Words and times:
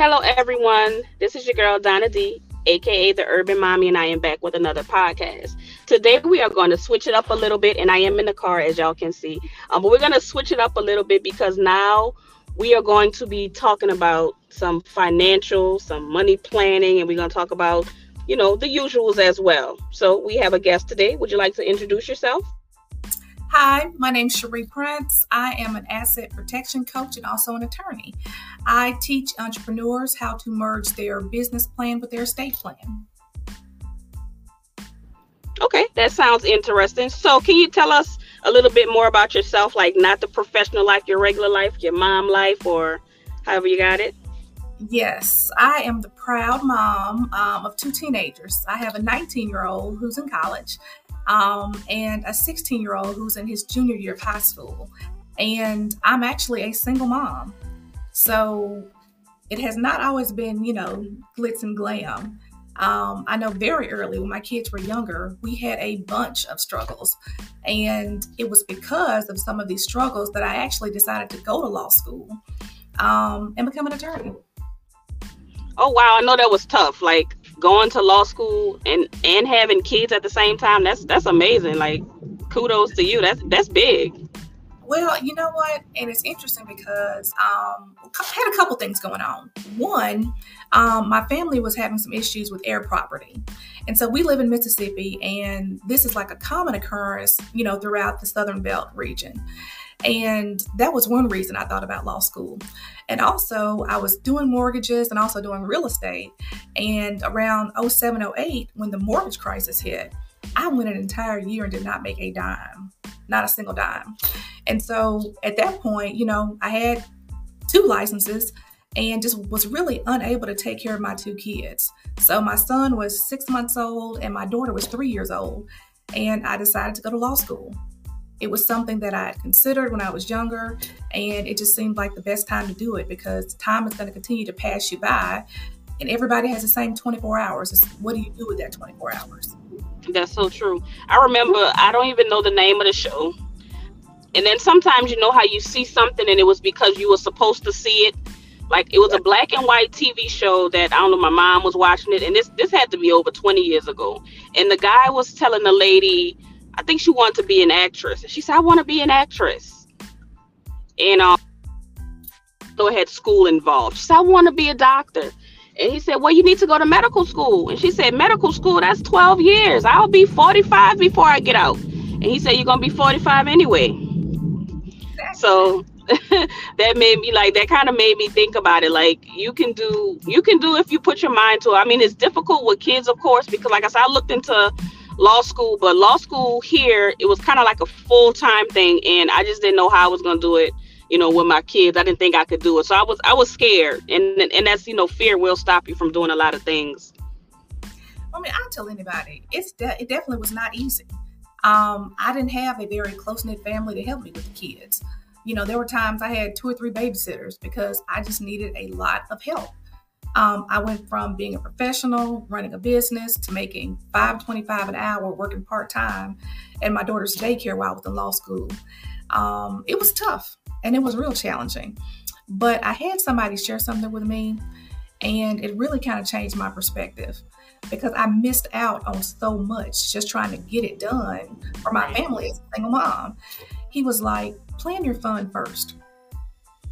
Hello, 0.00 0.18
everyone. 0.18 1.02
This 1.18 1.34
is 1.34 1.44
your 1.44 1.54
girl, 1.54 1.80
Donna 1.80 2.08
D, 2.08 2.40
aka 2.66 3.10
the 3.10 3.26
Urban 3.26 3.58
Mommy, 3.58 3.88
and 3.88 3.98
I 3.98 4.04
am 4.04 4.20
back 4.20 4.40
with 4.44 4.54
another 4.54 4.84
podcast. 4.84 5.56
Today, 5.86 6.20
we 6.20 6.40
are 6.40 6.48
going 6.48 6.70
to 6.70 6.78
switch 6.78 7.08
it 7.08 7.14
up 7.14 7.30
a 7.30 7.34
little 7.34 7.58
bit, 7.58 7.78
and 7.78 7.90
I 7.90 7.98
am 7.98 8.20
in 8.20 8.26
the 8.26 8.32
car, 8.32 8.60
as 8.60 8.78
y'all 8.78 8.94
can 8.94 9.12
see. 9.12 9.40
Um, 9.70 9.82
but 9.82 9.90
we're 9.90 9.98
going 9.98 10.12
to 10.12 10.20
switch 10.20 10.52
it 10.52 10.60
up 10.60 10.76
a 10.76 10.80
little 10.80 11.02
bit 11.02 11.24
because 11.24 11.58
now 11.58 12.12
we 12.56 12.76
are 12.76 12.80
going 12.80 13.10
to 13.10 13.26
be 13.26 13.48
talking 13.48 13.90
about 13.90 14.36
some 14.50 14.82
financial, 14.82 15.80
some 15.80 16.08
money 16.12 16.36
planning, 16.36 17.00
and 17.00 17.08
we're 17.08 17.16
going 17.16 17.28
to 17.28 17.34
talk 17.34 17.50
about, 17.50 17.92
you 18.28 18.36
know, 18.36 18.54
the 18.54 18.68
usuals 18.68 19.18
as 19.18 19.40
well. 19.40 19.76
So, 19.90 20.24
we 20.24 20.36
have 20.36 20.52
a 20.52 20.60
guest 20.60 20.86
today. 20.86 21.16
Would 21.16 21.32
you 21.32 21.38
like 21.38 21.56
to 21.56 21.68
introduce 21.68 22.06
yourself? 22.06 22.44
Hi, 23.50 23.90
my 23.96 24.10
name 24.10 24.26
is 24.26 24.36
Scherrie 24.36 24.66
Prince. 24.66 25.26
I 25.30 25.52
am 25.52 25.74
an 25.74 25.86
asset 25.88 26.30
protection 26.30 26.84
coach 26.84 27.16
and 27.16 27.24
also 27.24 27.54
an 27.54 27.62
attorney. 27.62 28.12
I 28.66 28.94
teach 29.00 29.30
entrepreneurs 29.38 30.14
how 30.14 30.36
to 30.36 30.50
merge 30.50 30.88
their 30.90 31.22
business 31.22 31.66
plan 31.66 31.98
with 31.98 32.10
their 32.10 32.22
estate 32.24 32.52
plan. 32.52 33.06
Okay, 35.62 35.86
that 35.94 36.12
sounds 36.12 36.44
interesting. 36.44 37.08
So, 37.08 37.40
can 37.40 37.56
you 37.56 37.70
tell 37.70 37.90
us 37.90 38.18
a 38.44 38.50
little 38.50 38.70
bit 38.70 38.88
more 38.90 39.06
about 39.06 39.34
yourself, 39.34 39.74
like 39.74 39.94
not 39.96 40.20
the 40.20 40.28
professional 40.28 40.84
life, 40.84 41.04
your 41.06 41.18
regular 41.18 41.48
life, 41.48 41.82
your 41.82 41.94
mom 41.94 42.28
life, 42.28 42.66
or 42.66 43.00
however 43.46 43.66
you 43.66 43.78
got 43.78 43.98
it? 43.98 44.14
Yes, 44.90 45.50
I 45.58 45.82
am 45.82 46.02
the 46.02 46.10
proud 46.10 46.62
mom 46.62 47.32
um, 47.32 47.66
of 47.66 47.76
two 47.76 47.90
teenagers. 47.90 48.64
I 48.68 48.76
have 48.76 48.94
a 48.94 49.02
19 49.02 49.48
year 49.48 49.64
old 49.64 49.98
who's 49.98 50.18
in 50.18 50.28
college 50.28 50.78
um, 51.28 51.80
and 51.88 52.24
a 52.26 52.34
16 52.34 52.80
year 52.80 52.96
old 52.96 53.14
who's 53.14 53.36
in 53.36 53.46
his 53.46 53.62
junior 53.64 53.96
year 53.96 54.14
of 54.14 54.20
high 54.20 54.40
school. 54.40 54.90
And 55.38 55.94
I'm 56.02 56.22
actually 56.22 56.62
a 56.62 56.72
single 56.72 57.06
mom. 57.06 57.54
So 58.12 58.88
it 59.50 59.60
has 59.60 59.76
not 59.76 60.00
always 60.00 60.32
been, 60.32 60.64
you 60.64 60.72
know, 60.72 61.06
glitz 61.38 61.62
and 61.62 61.76
glam. 61.76 62.40
Um, 62.76 63.24
I 63.26 63.36
know 63.36 63.50
very 63.50 63.90
early 63.90 64.18
when 64.18 64.28
my 64.28 64.40
kids 64.40 64.70
were 64.70 64.78
younger, 64.78 65.36
we 65.42 65.56
had 65.56 65.78
a 65.80 65.96
bunch 66.02 66.46
of 66.46 66.60
struggles. 66.60 67.16
And 67.64 68.26
it 68.38 68.48
was 68.48 68.62
because 68.64 69.28
of 69.28 69.38
some 69.38 69.60
of 69.60 69.68
these 69.68 69.84
struggles 69.84 70.30
that 70.32 70.42
I 70.42 70.56
actually 70.56 70.90
decided 70.90 71.28
to 71.30 71.42
go 71.42 71.60
to 71.60 71.68
law 71.68 71.88
school 71.88 72.28
um, 72.98 73.54
and 73.56 73.68
become 73.68 73.86
an 73.86 73.92
attorney. 73.92 74.32
Oh, 75.76 75.90
wow. 75.90 76.18
I 76.18 76.22
know 76.22 76.36
that 76.36 76.50
was 76.50 76.66
tough. 76.66 77.02
Like, 77.02 77.36
going 77.60 77.90
to 77.90 78.02
law 78.02 78.24
school 78.24 78.78
and 78.86 79.08
and 79.24 79.46
having 79.46 79.82
kids 79.82 80.12
at 80.12 80.22
the 80.22 80.30
same 80.30 80.56
time 80.56 80.84
that's 80.84 81.04
that's 81.04 81.26
amazing. 81.26 81.78
Like 81.78 82.02
kudos 82.50 82.92
to 82.92 83.04
you. 83.04 83.20
That's 83.20 83.42
that's 83.46 83.68
big. 83.68 84.12
Well 84.82 85.22
you 85.22 85.34
know 85.34 85.50
what? 85.50 85.82
And 85.96 86.10
it's 86.10 86.24
interesting 86.24 86.66
because 86.66 87.32
um 87.42 87.94
I 88.04 88.24
had 88.24 88.52
a 88.52 88.56
couple 88.56 88.76
things 88.76 89.00
going 89.00 89.20
on. 89.20 89.50
One 89.76 90.32
um, 90.72 91.08
my 91.08 91.24
family 91.28 91.60
was 91.60 91.74
having 91.74 91.96
some 91.96 92.12
issues 92.12 92.50
with 92.50 92.60
heir 92.66 92.82
property. 92.82 93.42
And 93.86 93.96
so 93.96 94.06
we 94.06 94.22
live 94.22 94.38
in 94.38 94.50
mississippi 94.50 95.18
and 95.22 95.80
this 95.86 96.04
is 96.04 96.14
like 96.14 96.30
a 96.30 96.36
common 96.36 96.74
occurrence 96.74 97.38
you 97.54 97.64
know 97.64 97.78
throughout 97.78 98.20
the 98.20 98.26
southern 98.26 98.60
belt 98.60 98.88
region 98.94 99.42
and 100.04 100.64
that 100.76 100.92
was 100.92 101.08
one 101.08 101.28
reason 101.28 101.56
I 101.56 101.64
thought 101.64 101.82
about 101.82 102.04
law 102.04 102.20
school. 102.20 102.58
And 103.08 103.20
also, 103.20 103.84
I 103.88 103.96
was 103.96 104.16
doing 104.18 104.50
mortgages 104.50 105.10
and 105.10 105.18
also 105.18 105.40
doing 105.40 105.62
real 105.62 105.86
estate. 105.86 106.30
And 106.76 107.22
around 107.24 107.72
07, 107.88 108.22
08, 108.36 108.70
when 108.74 108.90
the 108.90 108.98
mortgage 108.98 109.38
crisis 109.38 109.80
hit, 109.80 110.12
I 110.54 110.68
went 110.68 110.88
an 110.88 110.96
entire 110.96 111.38
year 111.38 111.64
and 111.64 111.72
did 111.72 111.84
not 111.84 112.02
make 112.02 112.20
a 112.20 112.30
dime, 112.30 112.92
not 113.28 113.44
a 113.44 113.48
single 113.48 113.74
dime. 113.74 114.16
And 114.66 114.80
so 114.80 115.34
at 115.42 115.56
that 115.56 115.80
point, 115.80 116.14
you 116.14 116.26
know, 116.26 116.58
I 116.62 116.68
had 116.68 117.04
two 117.68 117.82
licenses 117.82 118.52
and 118.96 119.20
just 119.20 119.38
was 119.48 119.66
really 119.66 120.02
unable 120.06 120.46
to 120.46 120.54
take 120.54 120.80
care 120.80 120.94
of 120.94 121.00
my 121.00 121.14
two 121.14 121.34
kids. 121.34 121.90
So 122.18 122.40
my 122.40 122.54
son 122.54 122.96
was 122.96 123.28
six 123.28 123.48
months 123.48 123.76
old 123.76 124.20
and 124.22 124.32
my 124.32 124.46
daughter 124.46 124.72
was 124.72 124.86
three 124.86 125.08
years 125.08 125.30
old. 125.30 125.68
And 126.14 126.46
I 126.46 126.56
decided 126.56 126.94
to 126.96 127.02
go 127.02 127.10
to 127.10 127.18
law 127.18 127.34
school. 127.34 127.74
It 128.40 128.50
was 128.50 128.64
something 128.64 129.00
that 129.00 129.14
I 129.14 129.26
had 129.26 129.40
considered 129.40 129.90
when 129.90 130.00
I 130.00 130.10
was 130.10 130.30
younger, 130.30 130.78
and 131.12 131.46
it 131.46 131.56
just 131.56 131.74
seemed 131.74 131.96
like 131.96 132.14
the 132.14 132.22
best 132.22 132.46
time 132.46 132.68
to 132.68 132.74
do 132.74 132.96
it 132.96 133.08
because 133.08 133.54
time 133.54 133.86
is 133.86 133.94
going 133.94 134.06
to 134.06 134.12
continue 134.12 134.46
to 134.46 134.52
pass 134.52 134.92
you 134.92 134.98
by, 134.98 135.44
and 136.00 136.08
everybody 136.08 136.48
has 136.48 136.62
the 136.62 136.68
same 136.68 136.94
24 136.94 137.38
hours. 137.38 137.72
It's 137.72 137.84
what 138.00 138.14
do 138.14 138.20
you 138.20 138.30
do 138.30 138.46
with 138.46 138.58
that 138.58 138.72
24 138.72 139.14
hours? 139.16 139.56
That's 140.12 140.32
so 140.32 140.48
true. 140.48 140.82
I 141.08 141.22
remember, 141.22 141.58
I 141.74 141.90
don't 141.92 142.06
even 142.06 142.28
know 142.28 142.42
the 142.42 142.50
name 142.50 142.80
of 142.80 142.86
the 142.86 142.92
show. 142.92 143.34
And 144.34 144.46
then 144.46 144.58
sometimes 144.58 145.10
you 145.10 145.18
know 145.18 145.32
how 145.32 145.42
you 145.42 145.60
see 145.60 145.84
something 145.84 146.28
and 146.28 146.38
it 146.38 146.44
was 146.44 146.60
because 146.60 146.98
you 146.98 147.10
were 147.10 147.16
supposed 147.16 147.64
to 147.64 147.72
see 147.72 148.06
it. 148.06 148.14
Like 148.70 148.92
it 148.92 148.98
was 148.98 149.12
a 149.14 149.20
black 149.20 149.52
and 149.52 149.66
white 149.66 149.92
TV 149.92 150.28
show 150.28 150.68
that 150.68 150.92
I 150.92 150.96
don't 150.98 151.10
know, 151.10 151.18
my 151.18 151.30
mom 151.30 151.64
was 151.64 151.74
watching 151.74 152.12
it, 152.12 152.22
and 152.22 152.36
this 152.36 152.50
this 152.58 152.70
had 152.70 152.90
to 152.90 152.98
be 152.98 153.10
over 153.10 153.30
20 153.30 153.62
years 153.62 153.88
ago. 153.88 154.22
And 154.54 154.70
the 154.70 154.76
guy 154.76 155.08
was 155.08 155.32
telling 155.32 155.62
the 155.62 155.72
lady 155.72 156.36
I 156.78 156.82
think 156.82 157.00
she 157.00 157.10
wanted 157.10 157.34
to 157.42 157.42
be 157.42 157.60
an 157.60 157.72
actress. 157.72 158.22
And 158.22 158.30
she 158.30 158.40
said, 158.40 158.54
I 158.54 158.60
want 158.60 158.78
to 158.78 158.84
be 158.84 159.02
an 159.02 159.10
actress. 159.10 159.88
And 160.96 161.20
um, 161.20 161.36
so 162.76 162.88
had 162.92 163.08
school 163.08 163.46
involved. 163.46 163.96
She 163.96 164.04
said, 164.04 164.18
I 164.18 164.20
want 164.20 164.46
to 164.46 164.52
be 164.52 164.68
a 164.68 164.74
doctor. 164.74 165.32
And 165.80 165.92
he 165.92 165.98
said, 165.98 166.16
Well, 166.16 166.32
you 166.32 166.44
need 166.44 166.58
to 166.58 166.68
go 166.68 166.78
to 166.78 166.86
medical 166.86 167.26
school. 167.26 167.68
And 167.68 167.80
she 167.80 167.90
said, 167.90 168.14
Medical 168.14 168.52
school, 168.52 168.80
that's 168.80 169.02
12 169.02 169.40
years. 169.40 169.84
I'll 169.84 170.06
be 170.06 170.24
45 170.24 170.98
before 170.98 171.26
I 171.26 171.40
get 171.40 171.56
out. 171.56 171.78
And 171.78 172.24
he 172.24 172.38
said, 172.38 172.52
You're 172.52 172.64
going 172.64 172.80
to 172.80 172.88
be 172.88 172.94
45 172.94 173.48
anyway. 173.48 173.88
So 175.34 175.84
that 176.78 176.96
made 176.96 177.18
me 177.18 177.32
like, 177.32 177.54
that 177.54 177.68
kind 177.68 177.88
of 177.88 177.96
made 177.96 178.16
me 178.18 178.28
think 178.28 178.54
about 178.54 178.84
it. 178.84 178.92
Like, 178.92 179.18
you 179.34 179.52
can 179.52 179.72
do, 179.72 180.20
you 180.28 180.42
can 180.42 180.58
do 180.58 180.76
if 180.76 180.92
you 180.92 181.00
put 181.00 181.22
your 181.22 181.34
mind 181.34 181.62
to 181.62 181.70
it. 181.70 181.76
I 181.76 181.84
mean, 181.84 182.00
it's 182.00 182.14
difficult 182.14 182.64
with 182.64 182.78
kids, 182.78 183.08
of 183.08 183.18
course, 183.18 183.46
because 183.48 183.72
like 183.72 183.84
I 183.84 183.88
said, 183.88 184.02
I 184.02 184.08
looked 184.08 184.30
into 184.30 184.72
law 185.18 185.42
school, 185.42 185.76
but 185.78 185.96
law 185.96 186.16
school 186.16 186.60
here, 186.60 187.12
it 187.18 187.26
was 187.26 187.38
kind 187.40 187.58
of 187.58 187.64
like 187.64 187.80
a 187.80 187.86
full 187.86 188.32
time 188.32 188.66
thing. 188.68 189.00
And 189.04 189.30
I 189.30 189.44
just 189.44 189.60
didn't 189.60 189.76
know 189.76 189.90
how 189.90 190.06
I 190.06 190.08
was 190.08 190.22
going 190.22 190.40
to 190.40 190.40
do 190.40 190.56
it, 190.56 190.72
you 191.10 191.18
know, 191.18 191.28
with 191.28 191.46
my 191.46 191.60
kids. 191.62 191.96
I 191.96 192.04
didn't 192.04 192.18
think 192.18 192.34
I 192.34 192.44
could 192.44 192.60
do 192.60 192.78
it. 192.78 192.86
So 192.86 192.94
I 192.94 193.02
was, 193.02 193.18
I 193.24 193.34
was 193.34 193.50
scared. 193.50 194.00
And, 194.08 194.40
and 194.40 194.66
that's, 194.66 194.86
you 194.86 194.94
know, 194.94 195.06
fear 195.06 195.36
will 195.36 195.56
stop 195.56 195.88
you 195.88 195.94
from 195.94 196.12
doing 196.12 196.30
a 196.30 196.36
lot 196.36 196.54
of 196.54 196.62
things. 196.62 197.12
I 198.32 198.40
mean, 198.40 198.52
I 198.52 198.68
tell 198.70 198.88
anybody, 198.88 199.42
it's 199.50 199.72
de- 199.72 200.00
it 200.00 200.08
definitely 200.08 200.38
was 200.38 200.52
not 200.52 200.74
easy. 200.74 201.04
Um, 201.64 202.14
I 202.20 202.32
didn't 202.32 202.50
have 202.50 202.80
a 202.80 202.86
very 202.86 203.12
close 203.12 203.44
knit 203.44 203.62
family 203.64 203.96
to 203.96 204.02
help 204.02 204.22
me 204.22 204.30
with 204.30 204.44
the 204.44 204.54
kids. 204.54 205.02
You 205.44 205.54
know, 205.54 205.64
there 205.64 205.78
were 205.78 205.86
times 205.86 206.22
I 206.22 206.28
had 206.28 206.54
two 206.54 206.68
or 206.68 206.74
three 206.74 206.90
babysitters 206.90 207.58
because 207.60 208.02
I 208.08 208.22
just 208.22 208.40
needed 208.40 208.76
a 208.76 208.88
lot 208.88 209.22
of 209.30 209.42
help. 209.42 209.70
Um, 210.36 210.66
I 210.68 210.78
went 210.78 211.08
from 211.08 211.36
being 211.36 211.54
a 211.56 211.58
professional, 211.58 212.46
running 212.48 212.74
a 212.74 212.78
business, 212.78 213.34
to 213.38 213.52
making 213.52 213.98
five 214.12 214.44
twenty-five 214.44 214.88
an 214.88 214.94
hour, 214.94 215.32
working 215.32 215.64
part 215.64 215.90
time, 215.90 216.38
and 216.82 216.94
my 216.94 217.02
daughter's 217.02 217.34
daycare 217.34 217.76
while 217.76 217.90
I 217.90 217.92
was 217.94 218.06
in 218.06 218.14
law 218.14 218.30
school. 218.30 218.68
Um, 219.30 219.84
it 219.86 219.98
was 219.98 220.12
tough 220.12 220.56
and 220.84 220.94
it 220.94 221.02
was 221.02 221.16
real 221.16 221.32
challenging, 221.32 221.98
but 222.48 222.82
I 222.84 222.92
had 222.92 223.20
somebody 223.20 223.56
share 223.56 223.78
something 223.78 224.12
with 224.12 224.22
me, 224.22 224.58
and 225.22 225.64
it 225.64 225.76
really 225.76 225.98
kind 225.98 226.20
of 226.20 226.26
changed 226.26 226.56
my 226.56 226.70
perspective 226.70 227.36
because 227.90 228.12
I 228.14 228.26
missed 228.26 228.68
out 228.72 229.06
on 229.06 229.22
so 229.22 229.58
much 229.58 230.12
just 230.12 230.28
trying 230.28 230.50
to 230.52 230.56
get 230.56 230.84
it 230.84 230.98
done 230.98 231.60
for 231.82 231.92
my 231.92 232.12
family 232.14 232.50
as 232.50 232.58
a 232.58 232.62
single 232.74 232.92
mom. 232.92 233.36
He 233.90 234.02
was 234.02 234.22
like, 234.22 234.54
"Plan 234.78 235.04
your 235.04 235.14
fun 235.14 235.50
first 235.50 235.96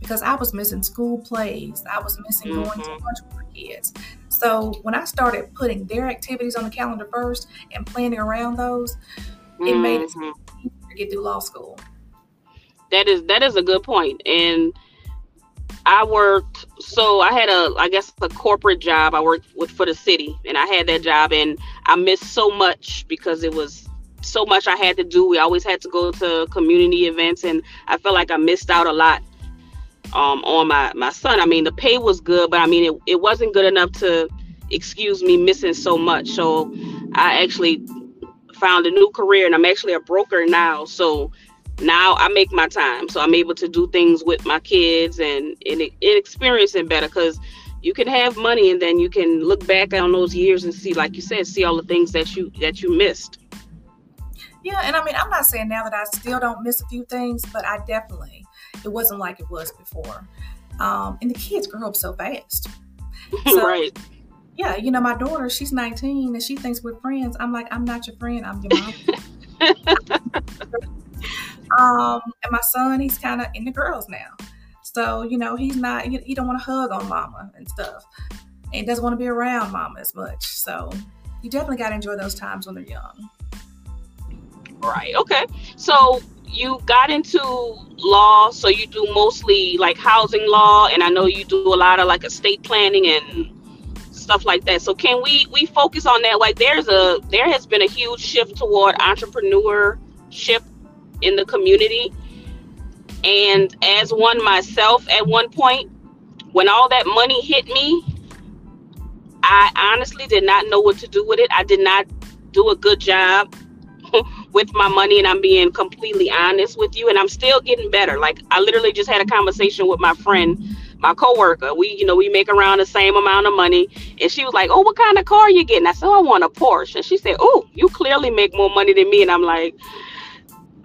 because 0.01 0.23
I 0.23 0.35
was 0.35 0.53
missing 0.53 0.83
school 0.83 1.19
plays. 1.19 1.85
I 1.91 2.01
was 2.01 2.19
missing 2.21 2.53
mm-hmm. 2.53 2.65
going 2.65 2.81
to 2.81 2.91
mm-hmm. 2.91 3.05
lunch 3.05 3.19
with 3.25 3.37
my 3.37 3.45
kids. 3.53 3.93
So 4.29 4.73
when 4.83 4.95
I 4.95 5.05
started 5.05 5.55
putting 5.55 5.85
their 5.87 6.09
activities 6.09 6.57
on 6.57 6.65
the 6.65 6.71
calendar 6.71 7.09
first 7.13 7.49
and 7.73 7.87
planning 7.87 8.19
around 8.19 8.57
those, 8.57 8.97
mm-hmm. 8.97 9.67
it 9.67 9.77
made 9.77 10.01
it 10.03 10.11
mm-hmm. 10.11 10.59
easier 10.61 10.89
to 10.89 10.95
get 10.95 11.11
through 11.11 11.23
law 11.23 11.39
school. 11.39 11.79
That 12.91 13.09
is 13.09 13.25
that 13.25 13.43
is 13.43 13.57
a 13.57 13.63
good 13.63 13.83
point. 13.83 14.23
And 14.27 14.73
I 15.85 16.05
worked 16.05 16.67
so 16.79 17.21
I 17.21 17.33
had 17.33 17.49
a 17.49 17.75
I 17.79 17.89
guess 17.89 18.13
a 18.21 18.29
corporate 18.29 18.81
job. 18.81 19.15
I 19.15 19.21
worked 19.21 19.47
with 19.57 19.71
for 19.71 19.87
the 19.87 19.95
city 19.95 20.39
and 20.45 20.57
I 20.57 20.67
had 20.67 20.87
that 20.89 21.03
job 21.03 21.33
and 21.33 21.59
I 21.87 21.97
missed 21.97 22.25
so 22.25 22.51
much 22.51 23.07
because 23.09 23.43
it 23.43 23.55
was 23.55 23.89
so 24.23 24.45
much 24.45 24.67
I 24.67 24.77
had 24.77 24.97
to 24.99 25.05
do. 25.05 25.27
We 25.29 25.39
always 25.39 25.65
had 25.65 25.81
to 25.83 25.89
go 25.89 26.11
to 26.13 26.47
community 26.51 27.07
events 27.07 27.45
and 27.45 27.63
I 27.89 27.99
felt 27.99 28.15
like 28.15 28.31
I 28.31 28.37
missed 28.37 28.71
out 28.71 28.87
a 28.87 28.93
lot 28.93 29.23
um, 30.13 30.45
on 30.45 30.69
my 30.69 30.93
my 30.95 31.11
son. 31.11 31.41
I 31.41 31.47
mean, 31.47 31.65
the 31.65 31.73
pay 31.73 31.99
was 31.99 32.21
good, 32.21 32.51
but 32.51 32.61
I 32.61 32.67
mean, 32.67 32.93
it, 32.93 33.01
it 33.07 33.21
wasn't 33.21 33.55
good 33.55 33.65
enough 33.65 33.93
to 33.93 34.29
excuse 34.71 35.23
me 35.23 35.37
missing 35.37 35.75
so 35.75 35.97
much. 35.97 36.29
So 36.29 36.73
I 37.15 37.43
actually 37.43 37.85
found 38.55 38.87
a 38.87 38.91
new 38.91 39.11
career, 39.15 39.47
and 39.47 39.55
I'm 39.55 39.65
actually 39.65 39.93
a 39.93 40.01
broker 40.01 40.47
now. 40.47 40.85
So 40.85 41.31
now 41.81 42.15
I 42.15 42.29
make 42.29 42.53
my 42.53 42.69
time, 42.69 43.09
so 43.09 43.21
I'm 43.21 43.35
able 43.35 43.55
to 43.55 43.69
do 43.69 43.89
things 43.89 44.23
with 44.25 44.45
my 44.45 44.61
kids 44.61 45.19
and 45.19 45.57
and, 45.67 45.81
and 45.81 45.93
experiencing 46.01 46.89
better 46.89 47.07
because 47.07 47.39
you 47.83 47.95
can 47.95 48.09
have 48.09 48.37
money 48.37 48.71
and 48.71 48.83
then 48.83 48.99
you 48.99 49.09
can 49.09 49.45
look 49.45 49.65
back 49.67 49.95
on 49.95 50.11
those 50.11 50.35
years 50.35 50.65
and 50.65 50.75
see, 50.75 50.93
like 50.95 51.15
you 51.15 51.23
said, 51.23 51.47
see 51.47 51.63
all 51.63 51.77
the 51.77 51.85
things 51.85 52.13
that 52.13 52.35
you 52.35 52.51
that 52.61 52.83
you 52.83 52.97
missed. 52.97 53.39
Yeah, 54.65 54.81
and 54.83 54.97
I 54.97 55.05
mean, 55.05 55.15
I'm 55.15 55.31
not 55.31 55.47
saying 55.47 55.69
now 55.69 55.85
that 55.85 55.95
I 55.95 56.03
still 56.17 56.41
don't 56.41 56.65
miss 56.65 56.81
a 56.81 56.87
few 56.87 57.05
things, 57.05 57.45
but 57.53 57.65
I 57.65 57.79
definitely 57.87 58.36
it 58.85 58.89
wasn't 58.89 59.21
like 59.21 59.41
it 59.41 59.51
was 59.51 59.73
before. 59.73 60.27
Um, 60.81 61.19
and 61.23 61.31
the 61.31 61.35
kids 61.35 61.67
grew 61.67 61.87
up 61.87 61.97
so 61.97 62.13
fast. 62.13 62.69
So, 63.45 63.67
right. 63.67 63.91
Yeah, 64.57 64.77
you 64.77 64.93
know, 64.93 65.01
my 65.01 65.17
daughter, 65.17 65.51
she's 65.51 65.73
19 65.73 66.35
and 66.35 66.43
she 66.43 66.55
thinks 66.55 66.85
we're 66.85 66.95
friends. 67.01 67.37
I'm 67.41 67.53
like, 67.53 67.67
I'm 67.73 67.85
not 67.85 68.07
your 68.07 68.15
friend, 68.17 68.47
I'm 68.47 68.63
your 68.63 68.81
mom. 68.81 68.95
um, 71.79 72.21
and 72.45 72.53
my 72.53 72.61
son, 72.63 73.01
he's 73.01 73.19
kind 73.19 73.41
of 73.41 73.49
in 73.55 73.65
the 73.65 73.73
girls 73.73 74.09
now. 74.09 74.37
So, 74.83 75.23
you 75.23 75.39
know, 75.39 75.57
he's 75.57 75.77
not, 75.77 76.05
he, 76.07 76.19
he 76.19 76.35
don't 76.35 76.47
want 76.47 76.61
to 76.61 76.65
hug 76.65 76.93
on 76.93 77.09
mama 77.09 77.51
and 77.57 77.69
stuff. 77.69 78.05
And 78.73 78.87
doesn't 78.87 79.03
want 79.03 79.13
to 79.13 79.19
be 79.19 79.27
around 79.27 79.73
mama 79.73 79.99
as 80.01 80.15
much. 80.15 80.47
So 80.47 80.93
you 81.43 81.51
definitely 81.51 81.77
got 81.79 81.91
to 81.91 81.97
enjoy 81.97 82.17
those 82.17 82.35
times 82.35 82.67
when 82.67 82.77
they're 82.77 82.85
young. 82.85 83.29
Right. 84.87 85.15
Okay. 85.17 85.45
So 85.77 86.21
you 86.47 86.81
got 86.87 87.11
into 87.11 87.41
law, 87.99 88.51
so 88.51 88.69
you 88.69 88.87
do 88.87 89.07
mostly 89.13 89.77
like 89.79 89.99
housing 89.99 90.49
law, 90.49 90.89
and 90.89 91.03
I 91.03 91.09
know 91.09 91.27
you 91.27 91.45
do 91.45 91.75
a 91.75 91.77
lot 91.77 91.99
of 91.99 92.07
like 92.07 92.25
estate 92.25 92.63
planning 92.63 93.07
and 93.07 93.51
stuff 94.13 94.45
like 94.45 94.65
that. 94.65 94.83
So 94.83 94.95
can 94.95 95.23
we 95.23 95.47
we 95.53 95.67
focus 95.67 96.07
on 96.07 96.23
that? 96.23 96.39
Like 96.39 96.57
there's 96.57 96.89
a 96.89 97.19
there 97.31 97.51
has 97.51 97.67
been 97.67 97.83
a 97.83 97.89
huge 97.89 98.21
shift 98.21 98.57
toward 98.57 98.97
entrepreneurship 98.97 100.63
in 101.23 101.37
the 101.37 101.45
community. 101.45 102.13
And 103.25 103.75
as 103.83 104.13
one 104.13 104.43
myself 104.45 105.09
at 105.11 105.27
one 105.27 105.51
point, 105.51 105.91
when 106.53 106.69
all 106.69 106.89
that 106.89 107.07
money 107.07 107.41
hit 107.43 107.67
me, 107.67 108.05
I 109.43 109.71
honestly 109.77 110.27
did 110.27 110.45
not 110.45 110.67
know 110.69 110.81
what 110.81 110.99
to 110.99 111.09
do 111.09 111.27
with 111.27 111.41
it. 111.41 111.49
I 111.51 111.65
did 111.65 111.81
not 111.81 112.07
do 112.53 112.71
a 112.71 112.77
good 112.77 113.01
job 113.01 113.55
with 114.57 114.73
my 114.73 114.89
money 114.89 115.19
and 115.19 115.27
I'm 115.27 115.43
being 115.43 115.71
completely 115.71 116.31
honest 116.31 116.79
with 116.79 116.97
you 116.97 117.11
and 117.11 117.19
I'm 117.19 117.29
still 117.29 117.61
getting 117.61 117.91
better. 117.91 118.19
Like 118.19 118.41
I 118.51 118.59
literally 118.61 118.91
just 118.91 119.07
had 119.07 119.21
a 119.21 119.27
conversation 119.27 119.87
with 119.87 120.01
my 120.01 120.15
friend, 120.15 120.59
my 120.97 121.13
coworker. 121.13 121.75
We, 121.75 121.91
you 121.91 122.07
know, 122.07 122.17
we 122.17 122.31
make 122.31 122.49
around 122.49 122.79
the 122.79 122.87
same 122.87 123.17
amount 123.17 123.47
of 123.47 123.53
money 123.53 123.87
and 124.19 124.33
she 124.33 124.47
was 124.47 124.55
like, 124.55 124.71
"Oh, 124.73 124.81
what 124.81 124.97
kind 124.97 125.19
of 125.19 125.27
car 125.27 125.43
are 125.43 125.51
you 125.51 125.63
getting?" 125.63 125.87
I 125.87 125.93
said, 125.93 126.09
"I 126.09 126.23
want 126.23 126.43
a 126.43 126.49
Porsche." 126.49 126.97
And 126.97 127.05
she 127.05 127.19
said, 127.19 127.37
"Oh, 127.39 127.69
you 127.75 127.91
clearly 127.91 128.31
make 128.31 128.55
more 128.55 128.71
money 128.71 128.95
than 128.95 129.11
me." 129.11 129.21
And 129.21 129.31
I'm 129.31 129.43
like, 129.43 129.75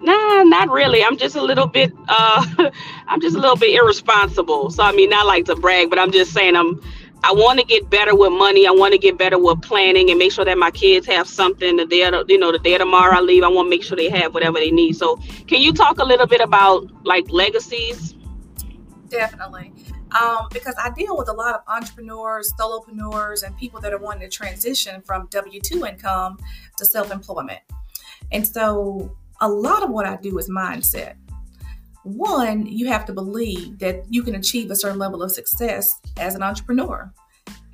Nah, 0.02 0.42
not 0.42 0.68
really. 0.68 1.02
I'm 1.04 1.16
just 1.16 1.36
a 1.36 1.42
little 1.42 1.66
bit 1.66 1.92
uh 2.08 2.44
I'm 3.08 3.22
just 3.22 3.36
a 3.36 3.38
little 3.38 3.56
bit 3.56 3.74
irresponsible. 3.74 4.70
So 4.70 4.82
I 4.82 4.92
mean 4.92 5.08
not 5.08 5.26
like 5.26 5.46
to 5.46 5.56
brag, 5.56 5.88
but 5.88 5.98
I'm 5.98 6.12
just 6.12 6.32
saying 6.34 6.56
I'm 6.56 6.78
I 7.24 7.32
want 7.32 7.60
to 7.60 7.64
get 7.64 7.88
better 7.88 8.16
with 8.16 8.32
money. 8.32 8.66
I 8.66 8.72
want 8.72 8.92
to 8.92 8.98
get 8.98 9.16
better 9.16 9.38
with 9.38 9.62
planning 9.62 10.10
and 10.10 10.18
make 10.18 10.32
sure 10.32 10.44
that 10.44 10.58
my 10.58 10.72
kids 10.72 11.06
have 11.06 11.28
something 11.28 11.76
the 11.76 11.86
day 11.86 11.98
you 12.28 12.38
know 12.38 12.50
the 12.50 12.58
day 12.58 12.76
tomorrow 12.78 13.16
I 13.16 13.20
leave. 13.20 13.44
I 13.44 13.48
want 13.48 13.66
to 13.66 13.70
make 13.70 13.84
sure 13.84 13.96
they 13.96 14.10
have 14.10 14.34
whatever 14.34 14.58
they 14.58 14.72
need. 14.72 14.96
So, 14.96 15.16
can 15.46 15.62
you 15.62 15.72
talk 15.72 15.98
a 15.98 16.04
little 16.04 16.26
bit 16.26 16.40
about 16.40 16.90
like 17.04 17.30
legacies? 17.30 18.14
Definitely, 19.08 19.72
um, 20.20 20.48
because 20.52 20.74
I 20.82 20.90
deal 20.90 21.16
with 21.16 21.28
a 21.28 21.32
lot 21.32 21.54
of 21.54 21.60
entrepreneurs, 21.68 22.52
solopreneurs, 22.58 23.44
and 23.44 23.56
people 23.56 23.80
that 23.82 23.92
are 23.92 23.98
wanting 23.98 24.28
to 24.28 24.36
transition 24.36 25.00
from 25.02 25.28
W 25.30 25.60
two 25.60 25.86
income 25.86 26.38
to 26.76 26.84
self 26.84 27.12
employment. 27.12 27.60
And 28.32 28.44
so, 28.44 29.16
a 29.40 29.48
lot 29.48 29.84
of 29.84 29.90
what 29.90 30.06
I 30.06 30.16
do 30.16 30.38
is 30.38 30.50
mindset 30.50 31.14
one, 32.04 32.66
you 32.66 32.88
have 32.88 33.04
to 33.06 33.12
believe 33.12 33.78
that 33.78 34.04
you 34.08 34.22
can 34.22 34.34
achieve 34.34 34.70
a 34.70 34.76
certain 34.76 34.98
level 34.98 35.22
of 35.22 35.32
success 35.32 36.00
as 36.18 36.34
an 36.34 36.42
entrepreneur. 36.42 37.12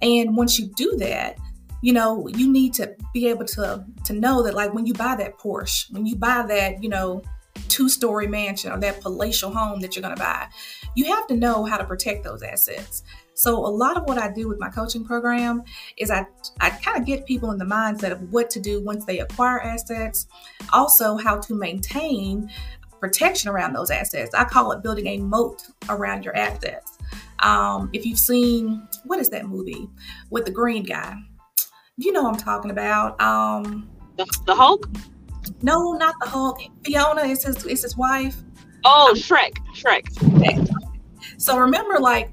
And 0.02 0.36
once 0.36 0.58
you 0.58 0.68
do 0.76 0.96
that, 0.98 1.38
you 1.80 1.92
know, 1.92 2.26
you 2.28 2.50
need 2.50 2.74
to 2.74 2.94
be 3.14 3.28
able 3.28 3.44
to 3.46 3.84
to 4.04 4.12
know 4.12 4.42
that 4.42 4.54
like 4.54 4.74
when 4.74 4.86
you 4.86 4.94
buy 4.94 5.14
that 5.16 5.38
Porsche, 5.38 5.92
when 5.92 6.06
you 6.06 6.16
buy 6.16 6.44
that, 6.48 6.82
you 6.82 6.88
know, 6.88 7.22
two-story 7.68 8.26
mansion 8.26 8.72
or 8.72 8.78
that 8.80 9.00
palatial 9.00 9.50
home 9.50 9.80
that 9.80 9.94
you're 9.94 10.02
going 10.02 10.14
to 10.14 10.20
buy, 10.20 10.48
you 10.94 11.04
have 11.06 11.26
to 11.28 11.36
know 11.36 11.64
how 11.64 11.76
to 11.76 11.84
protect 11.84 12.24
those 12.24 12.42
assets. 12.42 13.02
So 13.34 13.54
a 13.54 13.68
lot 13.68 13.96
of 13.96 14.04
what 14.04 14.18
I 14.18 14.32
do 14.32 14.48
with 14.48 14.58
my 14.58 14.68
coaching 14.68 15.04
program 15.04 15.62
is 15.96 16.10
I 16.10 16.26
I 16.60 16.70
kind 16.70 16.98
of 16.98 17.06
get 17.06 17.26
people 17.26 17.52
in 17.52 17.58
the 17.58 17.64
mindset 17.64 18.10
of 18.10 18.32
what 18.32 18.50
to 18.50 18.60
do 18.60 18.82
once 18.82 19.04
they 19.04 19.20
acquire 19.20 19.60
assets, 19.60 20.26
also 20.72 21.16
how 21.16 21.38
to 21.38 21.54
maintain 21.54 22.50
protection 23.00 23.48
around 23.48 23.74
those 23.74 23.90
assets. 23.90 24.34
I 24.34 24.44
call 24.44 24.72
it 24.72 24.82
building 24.82 25.06
a 25.06 25.18
moat 25.18 25.62
around 25.88 26.24
your 26.24 26.36
assets. 26.36 26.98
Um, 27.40 27.90
if 27.92 28.04
you've 28.04 28.18
seen, 28.18 28.86
what 29.04 29.18
is 29.18 29.30
that 29.30 29.46
movie 29.46 29.88
with 30.30 30.44
the 30.44 30.50
green 30.50 30.82
guy? 30.82 31.16
You 31.96 32.12
know 32.12 32.26
I'm 32.26 32.36
talking 32.36 32.70
about. 32.70 33.20
Um, 33.20 33.88
the, 34.16 34.26
the 34.46 34.54
Hulk? 34.54 34.88
No, 35.62 35.92
not 35.92 36.14
the 36.20 36.28
Hulk. 36.28 36.60
Fiona 36.84 37.22
is 37.22 37.44
his, 37.44 37.64
is 37.64 37.82
his 37.82 37.96
wife. 37.96 38.36
Oh, 38.84 39.12
Shrek. 39.16 39.56
Shrek. 39.74 40.06
So 41.36 41.56
remember, 41.56 42.00
like 42.00 42.30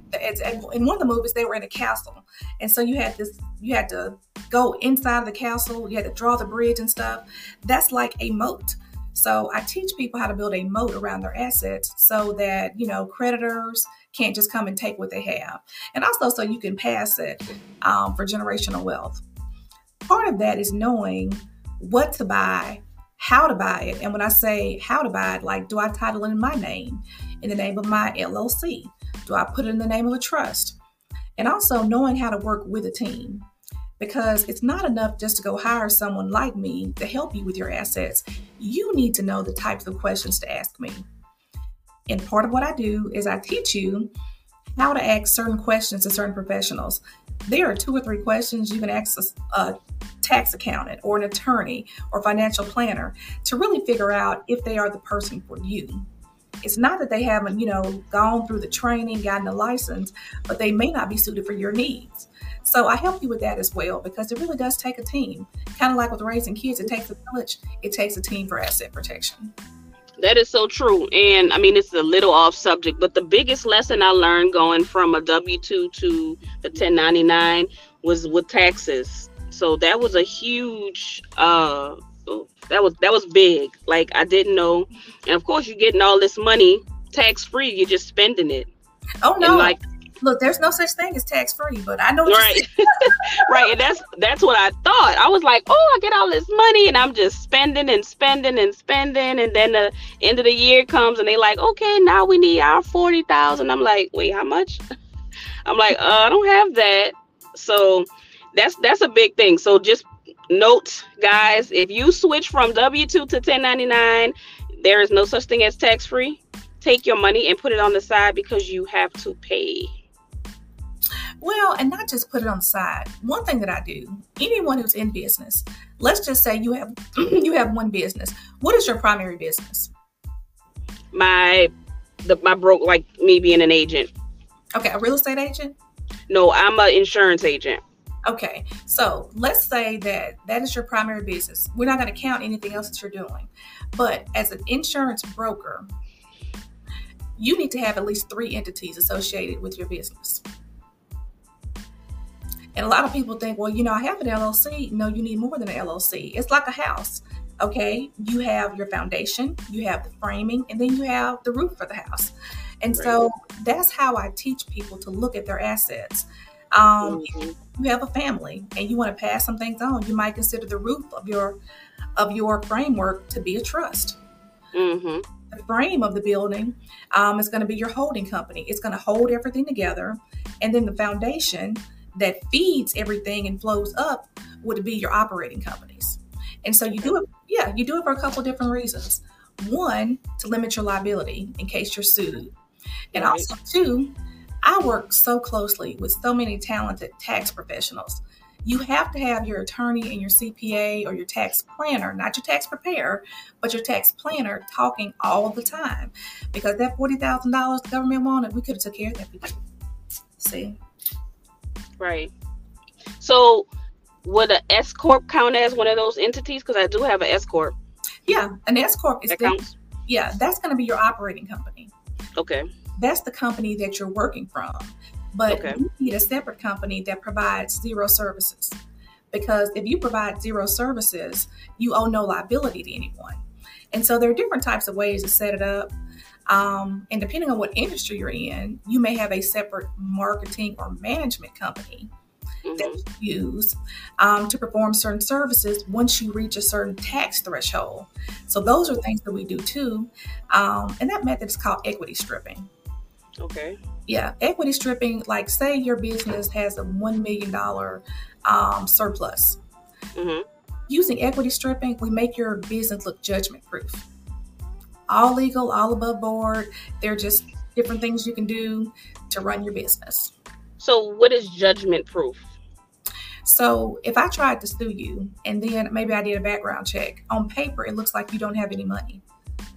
in 0.74 0.86
one 0.86 0.96
of 0.96 1.00
the 1.00 1.06
movies, 1.06 1.34
they 1.34 1.46
were 1.46 1.56
in 1.56 1.64
a 1.64 1.68
castle, 1.68 2.26
and 2.60 2.72
so 2.72 2.82
you 2.82 2.96
had 2.96 3.16
this, 3.18 3.38
you 3.62 3.76
had 3.76 3.88
to 3.90 4.18
go 4.50 4.74
inside 4.82 5.20
of 5.20 5.26
the 5.26 5.32
castle, 5.32 5.90
you 5.90 5.96
had 5.96 6.06
to 6.06 6.14
draw 6.14 6.36
the 6.36 6.46
bridge 6.46 6.80
and 6.80 6.90
stuff. 6.90 7.28
That's 7.66 7.92
like 7.92 8.16
a 8.20 8.32
moat. 8.32 8.76
So 9.16 9.50
I 9.54 9.62
teach 9.62 9.92
people 9.98 10.20
how 10.20 10.28
to 10.28 10.36
build 10.36 10.54
a 10.54 10.66
moat 10.66 10.94
around 10.94 11.22
their 11.22 11.36
assets 11.38 11.94
so 11.98 12.34
that, 12.34 12.78
you 12.78 12.86
know, 12.86 13.06
creditors 13.06 13.84
can't 14.14 14.36
just 14.36 14.52
come 14.52 14.68
and 14.68 14.78
take 14.78 15.00
what 15.00 15.10
they 15.10 15.22
have. 15.22 15.62
And 15.96 16.04
also 16.04 16.30
so 16.30 16.42
you 16.42 16.60
can 16.60 16.76
pass 16.76 17.18
it 17.18 17.42
um, 17.82 18.14
for 18.16 18.26
generational 18.26 18.84
wealth. 18.84 19.22
Part 20.02 20.28
of 20.28 20.38
that 20.40 20.60
is 20.60 20.74
knowing 20.74 21.32
what 21.80 22.12
to 22.14 22.26
buy, 22.26 22.82
how 23.16 23.48
to 23.48 23.56
buy 23.56 23.84
it. 23.84 24.02
And 24.02 24.12
when 24.12 24.22
I 24.22 24.28
say 24.28 24.80
how 24.80 25.02
to 25.02 25.10
buy 25.10 25.38
it, 25.38 25.44
like, 25.44 25.70
do 25.70 25.80
I 25.80 25.90
title 25.90 26.26
it 26.26 26.32
in 26.32 26.40
my 26.40 26.56
name, 26.56 27.02
in 27.42 27.50
the 27.50 27.56
name 27.56 27.78
of 27.78 27.86
my 27.86 28.14
LLC? 28.18 28.84
Do 29.26 29.34
I 29.34 29.46
put 29.46 29.66
it 29.66 29.70
in 29.70 29.78
the 29.78 29.88
name 29.88 30.08
of 30.08 30.14
a 30.14 30.20
trust? 30.20 30.78
And 31.38 31.48
also 31.48 31.84
knowing 31.84 32.18
how 32.18 32.32
to 32.32 32.38
work 32.38 32.66
with 32.68 32.86
a 32.86 32.92
team 32.92 33.44
because 34.06 34.48
it's 34.48 34.62
not 34.62 34.86
enough 34.86 35.18
just 35.18 35.38
to 35.38 35.44
go 35.44 35.58
hire 35.58 35.90
someone 35.90 36.30
like 36.30 36.56
me 36.56 36.94
to 36.94 37.06
help 37.08 37.34
you 37.34 37.44
with 37.44 37.58
your 37.58 37.72
assets. 37.72 38.24
You 38.60 38.94
need 38.96 39.16
to 39.16 39.24
know 39.24 39.42
the 39.42 39.54
types 39.54 39.88
of 39.88 39.98
questions 39.98 40.40
to 40.40 40.52
ask 40.52 40.80
me. 40.80 40.92
And 42.10 42.24
part 42.28 42.46
of 42.46 42.52
what 42.52 42.62
I 42.62 42.74
do 42.74 43.10
is 43.16 43.26
I 43.26 43.40
teach 43.40 43.74
you 43.74 44.12
how 44.78 44.94
to 44.94 45.04
ask 45.04 45.34
certain 45.34 45.58
questions 45.58 46.04
to 46.04 46.12
certain 46.12 46.36
professionals. 46.36 47.02
There 47.48 47.70
are 47.70 47.76
two 47.76 47.96
or 47.96 48.02
three 48.02 48.22
questions 48.22 48.72
you 48.72 48.80
can 48.80 48.92
ask 48.92 49.18
a, 49.18 49.60
a 49.60 49.80
tax 50.22 50.54
accountant 50.54 51.00
or 51.04 51.18
an 51.18 51.24
attorney 51.24 51.88
or 52.12 52.22
financial 52.22 52.64
planner 52.64 53.16
to 53.46 53.56
really 53.56 53.84
figure 53.86 54.12
out 54.12 54.44
if 54.48 54.64
they 54.64 54.78
are 54.78 54.90
the 54.90 55.00
person 55.00 55.42
for 55.42 55.58
you. 55.64 56.06
It's 56.64 56.78
not 56.78 57.00
that 57.00 57.10
they 57.10 57.24
haven't, 57.24 57.60
you 57.60 57.68
know, 57.68 58.04
gone 58.10 58.48
through 58.48 58.62
the 58.62 58.68
training, 58.68 59.22
gotten 59.22 59.48
a 59.48 59.54
license, 59.54 60.14
but 60.48 60.60
they 60.60 60.72
may 60.72 60.92
not 60.92 61.10
be 61.10 61.18
suited 61.18 61.46
for 61.46 61.54
your 61.54 61.72
needs. 61.72 62.30
So 62.64 62.88
I 62.88 62.96
help 62.96 63.22
you 63.22 63.30
with 63.30 63.40
that 63.42 63.60
as 63.60 63.76
well 63.76 64.02
because 64.02 64.32
it 64.32 64.40
really 64.40 64.58
does 64.58 64.78
take 64.78 64.98
a 64.98 65.04
team. 65.04 65.46
Kind 65.78 65.92
of 65.92 65.98
like 65.98 66.12
with 66.12 66.22
raising 66.22 66.56
kids, 66.56 66.80
it 66.80 66.88
takes 66.88 67.10
a 67.12 67.16
village, 67.32 67.60
it 67.84 67.92
takes 67.92 68.18
a 68.18 68.22
team 68.22 68.48
for 68.48 68.60
asset 68.60 68.92
protection. 68.92 69.54
That 70.20 70.38
is 70.38 70.50
so 70.50 70.68
true. 70.68 71.08
And 71.10 71.52
I 71.54 71.58
mean, 71.58 71.76
it's 71.76 71.94
a 71.94 72.02
little 72.02 72.32
off 72.32 72.56
subject, 72.56 73.00
but 73.00 73.14
the 73.14 73.22
biggest 73.22 73.66
lesson 73.66 74.02
I 74.02 74.10
learned 74.10 74.54
going 74.54 74.84
from 74.84 75.14
a 75.14 75.22
W 75.22 75.60
2 75.60 75.90
to 75.90 76.38
the 76.62 76.70
1099 76.70 77.68
was 78.02 78.28
with 78.28 78.48
taxes. 78.48 79.30
So 79.50 79.76
that 79.78 80.00
was 80.00 80.16
a 80.16 80.22
huge, 80.22 81.22
uh, 81.38 81.96
that 82.70 82.84
was 82.84 82.96
that 83.02 83.12
was 83.12 83.26
big. 83.28 83.70
Like 83.88 84.12
I 84.16 84.26
didn't 84.26 84.56
know, 84.56 84.88
and 85.28 85.36
of 85.36 85.44
course 85.44 85.68
you're 85.68 85.78
getting 85.78 86.02
all 86.02 86.20
this 86.20 86.38
money 86.38 86.82
tax 87.12 87.44
free. 87.46 87.74
You're 87.74 87.90
just 87.90 88.08
spending 88.08 88.52
it. 88.52 88.68
Oh 89.24 89.36
no! 89.40 89.50
And 89.50 89.58
like 89.58 89.80
look, 90.22 90.40
there's 90.40 90.60
no 90.60 90.72
such 90.72 90.92
thing 90.94 91.16
as 91.16 91.24
tax 91.24 91.54
free, 91.54 91.78
but 91.86 92.02
I 92.02 92.12
know 92.12 92.26
right, 92.26 92.62
right, 93.52 93.72
and 93.72 93.80
that's 93.80 94.02
that's 94.18 94.42
what 94.42 94.58
I 94.58 94.72
thought. 94.84 95.16
I 95.20 95.28
was 95.28 95.44
like, 95.44 95.64
oh, 95.68 95.94
I 95.96 96.00
get 96.00 96.14
all 96.14 96.30
this 96.30 96.48
money, 96.50 96.88
and 96.88 96.98
I'm 96.98 97.14
just 97.14 97.44
spending 97.44 97.90
and 97.90 98.04
spending 98.04 98.60
and 98.60 98.74
spending, 98.74 99.40
and 99.40 99.56
then 99.56 99.74
the 99.74 99.92
end 100.22 100.40
of 100.40 100.46
the 100.46 100.54
year 100.54 100.86
comes, 100.86 101.20
and 101.20 101.28
they 101.28 101.38
like, 101.38 101.60
okay, 101.60 102.00
now 102.02 102.26
we 102.26 102.38
need 102.38 102.60
our 102.60 102.82
forty 102.82 103.24
thousand. 103.24 103.72
I'm 103.72 103.82
like, 103.82 104.10
wait, 104.14 104.34
how 104.34 104.44
much? 104.44 104.80
I'm 105.66 105.78
like, 105.78 105.98
uh, 106.00 106.26
I 106.26 106.30
don't 106.30 106.48
have 106.48 106.76
that. 106.76 107.12
So 107.56 108.06
that's 108.56 108.76
that's 108.78 109.02
a 109.02 109.10
big 109.10 109.36
thing. 109.36 109.58
So 109.58 109.80
just 109.80 110.06
note, 110.50 111.04
guys, 111.22 111.72
if 111.72 111.90
you 111.90 112.12
switch 112.12 112.50
from 112.50 112.74
W 112.74 113.06
two 113.06 113.26
to 113.28 113.38
1099, 113.38 114.34
there 114.84 115.02
is 115.02 115.12
no 115.12 115.26
such 115.26 115.46
thing 115.46 115.64
as 115.64 115.76
tax 115.76 116.06
free. 116.06 116.42
Take 116.80 117.06
your 117.06 117.20
money 117.20 117.48
and 117.50 117.58
put 117.58 117.72
it 117.72 117.80
on 117.80 117.94
the 117.94 118.02
side 118.02 118.36
because 118.36 118.70
you 118.70 118.86
have 118.86 119.12
to 119.14 119.34
pay. 119.36 119.88
Well, 121.40 121.76
and 121.78 121.90
not 121.90 122.08
just 122.08 122.30
put 122.30 122.42
it 122.42 122.48
on 122.48 122.58
the 122.58 122.64
side. 122.64 123.08
One 123.22 123.44
thing 123.46 123.60
that 123.60 123.70
I 123.70 123.82
do, 123.86 124.06
anyone 124.40 124.80
who's 124.80 124.96
in 124.96 125.12
business, 125.12 125.64
let's 126.00 126.26
just 126.26 126.44
say 126.44 126.58
you 126.58 126.74
have 126.74 126.94
you 127.18 127.54
have 127.54 127.74
one 127.74 127.90
business. 127.90 128.34
What 128.62 128.76
is 128.76 128.88
your 128.88 128.98
primary 128.98 129.38
business? 129.38 129.92
My 131.12 131.70
the 132.26 132.38
my 132.38 132.56
broke 132.56 132.82
like 132.82 133.06
me 133.20 133.40
being 133.40 133.62
an 133.62 133.72
agent. 133.72 134.12
Okay, 134.76 134.90
a 134.90 135.00
real 135.00 135.16
estate 135.16 135.38
agent? 135.38 135.76
No, 136.30 136.52
I'm 136.52 136.80
an 136.80 136.90
insurance 136.90 137.44
agent. 137.44 137.82
Okay, 138.28 138.66
so 138.88 139.30
let's 139.36 139.66
say 139.66 139.98
that 139.98 140.36
that 140.48 140.62
is 140.64 140.74
your 140.74 140.84
primary 140.84 141.24
business. 141.24 141.70
We're 141.76 141.86
not 141.86 142.00
going 142.00 142.12
to 142.14 142.20
count 142.20 142.44
anything 142.44 142.74
else 142.74 142.90
that 142.90 143.02
you're 143.02 143.12
doing. 143.12 143.48
But 143.96 144.28
as 144.34 144.52
an 144.52 144.62
insurance 144.68 145.22
broker, 145.22 145.88
you 147.38 147.58
need 147.58 147.72
to 147.72 147.80
have 147.80 147.98
at 147.98 148.06
least 148.06 148.30
three 148.30 148.56
entities 148.56 148.98
associated 148.98 149.62
with 149.62 149.78
your 149.78 149.88
business. 149.88 150.42
And 152.76 152.86
a 152.86 152.90
lot 152.90 153.06
of 153.06 153.14
people 153.14 153.38
think, 153.38 153.58
well, 153.58 153.70
you 153.70 153.84
know, 153.84 153.94
I 153.94 154.04
have 154.04 154.20
an 154.22 154.28
LLC. 154.28 154.92
No, 154.92 155.08
you 155.08 155.22
need 155.22 155.40
more 155.40 155.58
than 155.58 155.70
an 155.70 155.76
LLC. 155.76 156.34
It's 156.36 156.52
like 156.52 156.68
a 156.68 156.72
house. 156.72 157.22
Okay, 157.62 158.12
you 158.18 158.40
have 158.40 158.76
your 158.76 158.88
foundation, 158.88 159.56
you 159.72 159.88
have 159.88 160.04
the 160.04 160.10
framing, 160.20 160.66
and 160.70 160.80
then 160.80 160.94
you 160.98 161.04
have 161.04 161.42
the 161.46 161.54
roof 161.54 161.78
for 161.78 161.86
the 161.86 161.96
house. 161.96 162.34
And 162.82 162.94
right. 162.98 163.04
so 163.04 163.32
that's 163.64 163.90
how 163.90 164.18
I 164.18 164.32
teach 164.36 164.68
people 164.68 164.98
to 164.98 165.10
look 165.10 165.38
at 165.38 165.46
their 165.46 165.62
assets. 165.62 166.26
Um, 166.76 167.24
mm-hmm. 167.24 167.84
You 167.84 167.90
have 167.90 168.04
a 168.04 168.08
family 168.08 168.66
and 168.78 168.90
you 168.90 168.98
want 168.98 169.18
to 169.18 169.20
pass 169.20 169.46
some 169.46 169.58
things 169.58 169.82
on. 169.82 170.06
You 170.06 170.16
might 170.16 170.36
consider 170.36 170.66
the 170.66 170.78
roof 170.78 171.06
of 171.14 171.28
your 171.28 171.58
of 172.18 172.32
your 172.32 172.62
framework 172.64 173.28
to 173.30 173.42
be 173.42 173.58
a 173.58 173.62
trust. 173.62 174.18
Mm-hmm. 174.74 175.20
The 175.58 175.64
frame 175.64 176.04
of 176.04 176.14
the 176.14 176.22
building 176.22 176.76
um, 177.12 177.40
is 177.40 177.50
going 177.50 177.62
to 177.62 177.68
be 177.68 177.76
your 177.76 177.90
holding 177.90 178.30
company. 178.30 178.66
It's 178.68 178.80
going 178.80 178.92
to 178.92 178.98
hold 178.98 179.32
everything 179.32 179.66
together, 179.66 180.18
and 180.62 180.74
then 180.74 180.86
the 180.86 180.96
foundation 180.96 181.76
that 182.18 182.38
feeds 182.52 182.94
everything 182.96 183.48
and 183.48 183.60
flows 183.60 183.94
up 183.98 184.28
would 184.64 184.84
be 184.84 184.96
your 184.96 185.12
operating 185.12 185.62
companies. 185.62 186.20
And 186.66 186.76
so 186.76 186.86
you 186.86 187.00
do 187.00 187.18
it, 187.18 187.30
yeah, 187.48 187.74
you 187.76 187.86
do 187.86 187.98
it 187.98 188.04
for 188.04 188.14
a 188.14 188.20
couple 188.20 188.42
different 188.42 188.72
reasons. 188.72 189.22
One, 189.70 190.18
to 190.40 190.48
limit 190.48 190.76
your 190.76 190.84
liability 190.84 191.54
in 191.60 191.68
case 191.68 191.96
you're 191.96 192.04
sued. 192.04 192.54
And 193.14 193.24
also, 193.24 193.56
two, 193.66 194.14
I 194.66 194.80
work 194.84 195.14
so 195.14 195.40
closely 195.40 195.96
with 196.00 196.12
so 196.24 196.34
many 196.34 196.58
talented 196.58 197.12
tax 197.20 197.52
professionals. 197.52 198.22
You 198.68 198.80
have 198.80 199.12
to 199.12 199.20
have 199.20 199.48
your 199.48 199.62
attorney 199.62 200.12
and 200.12 200.20
your 200.20 200.32
CPA 200.32 201.06
or 201.06 201.14
your 201.14 201.28
tax 201.28 201.64
planner, 201.78 202.14
not 202.14 202.36
your 202.36 202.44
tax 202.44 202.66
preparer, 202.66 203.24
but 203.62 203.74
your 203.74 203.84
tax 203.84 204.12
planner 204.14 204.66
talking 204.76 205.14
all 205.20 205.50
the 205.50 205.62
time. 205.62 206.12
Because 206.52 206.78
that 206.80 206.98
$40,000 206.98 207.84
the 207.84 207.90
government 207.90 208.24
wanted, 208.24 208.54
we 208.54 208.62
could 208.62 208.76
have 208.76 208.82
took 208.82 208.96
care 208.96 209.12
of 209.12 209.18
that. 209.20 209.54
See? 210.40 210.80
Right. 212.00 212.32
So 213.20 213.68
would 214.26 214.50
an 214.50 214.62
S 214.72 214.94
corp 214.94 215.28
count 215.30 215.56
as 215.56 215.76
one 215.76 215.86
of 215.86 215.96
those 215.96 216.18
entities? 216.18 216.64
Because 216.64 216.76
I 216.76 216.88
do 216.88 217.04
have 217.04 217.22
an 217.22 217.28
S 217.28 217.46
corp. 217.46 217.76
Yeah, 218.26 218.50
an 218.66 218.78
S 218.78 218.96
corp 218.96 219.24
is 219.24 219.30
that 219.30 219.38
counts. 219.38 219.78
Yeah, 220.08 220.34
that's 220.40 220.58
going 220.58 220.72
to 220.72 220.76
be 220.76 220.86
your 220.86 220.98
operating 220.98 221.46
company. 221.46 221.90
Okay. 222.36 222.64
That's 223.00 223.22
the 223.22 223.32
company 223.32 223.76
that 223.78 224.00
you're 224.00 224.10
working 224.10 224.48
from, 224.48 224.76
but 225.34 225.60
okay. 225.60 225.74
you 225.78 225.92
need 226.00 226.14
a 226.14 226.20
separate 226.20 226.60
company 226.60 227.02
that 227.04 227.22
provides 227.22 227.82
zero 227.82 228.08
services. 228.08 228.70
Because 229.32 229.70
if 229.76 229.86
you 229.86 229.98
provide 229.98 230.42
zero 230.42 230.66
services, 230.66 231.50
you 231.78 231.94
owe 231.94 232.06
no 232.06 232.24
liability 232.24 232.84
to 232.84 232.96
anyone. 232.96 233.36
And 233.94 234.06
so 234.06 234.18
there 234.18 234.30
are 234.30 234.34
different 234.34 234.64
types 234.64 234.88
of 234.88 234.96
ways 234.96 235.24
to 235.24 235.30
set 235.30 235.54
it 235.54 235.62
up. 235.62 235.92
Um, 236.48 237.08
and 237.12 237.20
depending 237.20 237.50
on 237.50 237.58
what 237.58 237.72
industry 237.76 238.18
you're 238.18 238.30
in, 238.30 238.80
you 238.88 239.00
may 239.00 239.18
have 239.18 239.32
a 239.32 239.42
separate 239.42 239.88
marketing 239.98 240.76
or 240.78 240.92
management 241.00 241.58
company 241.58 242.10
mm-hmm. 242.64 242.78
that 242.78 243.04
you 243.20 243.36
use 243.36 243.76
um, 244.20 244.48
to 244.50 244.58
perform 244.58 244.94
certain 244.94 245.22
services 245.22 245.88
once 245.88 246.22
you 246.22 246.32
reach 246.32 246.56
a 246.56 246.62
certain 246.62 246.96
tax 246.96 247.42
threshold. 247.42 248.06
So 248.48 248.62
those 248.62 248.90
are 248.90 248.96
things 248.96 249.22
that 249.22 249.32
we 249.32 249.44
do 249.44 249.58
too. 249.58 250.10
Um, 250.54 250.96
and 251.02 251.10
that 251.10 251.26
method 251.26 251.50
is 251.50 251.58
called 251.58 251.82
equity 251.86 252.14
stripping. 252.14 252.70
Okay. 253.40 253.78
Yeah, 254.08 254.34
equity 254.42 254.72
stripping, 254.72 255.24
like 255.28 255.50
say 255.50 255.76
your 255.76 255.98
business 255.98 256.50
has 256.50 256.78
a 256.78 256.84
$1 256.84 257.22
million 257.22 257.54
um, 258.46 258.88
surplus. 258.88 259.58
Mm-hmm. 260.14 260.42
Using 260.88 261.22
equity 261.24 261.50
stripping, 261.50 261.98
we 261.98 262.10
make 262.10 262.38
your 262.38 262.58
business 262.58 263.06
look 263.06 263.22
judgment 263.22 263.66
proof 263.66 263.92
all 265.10 265.34
legal, 265.34 265.72
all 265.72 265.94
above 265.94 266.22
board. 266.22 266.70
They're 267.02 267.16
just 267.16 267.46
different 267.76 268.02
things 268.02 268.26
you 268.26 268.34
can 268.34 268.46
do 268.46 268.94
to 269.30 269.42
run 269.42 269.64
your 269.64 269.74
business. 269.74 270.34
So, 270.78 271.04
what 271.16 271.32
is 271.32 271.50
judgment 271.50 272.06
proof? 272.06 272.38
So, 273.46 274.00
if 274.04 274.18
I 274.18 274.28
tried 274.28 274.62
to 274.62 274.68
sue 274.68 274.90
you 274.90 275.30
and 275.46 275.62
then 275.62 275.90
maybe 275.92 276.14
I 276.14 276.22
did 276.22 276.38
a 276.38 276.42
background 276.42 276.88
check, 276.88 277.24
on 277.30 277.50
paper 277.50 277.86
it 277.86 277.96
looks 277.96 278.14
like 278.14 278.34
you 278.34 278.40
don't 278.40 278.56
have 278.56 278.72
any 278.72 278.86
money. 278.86 279.22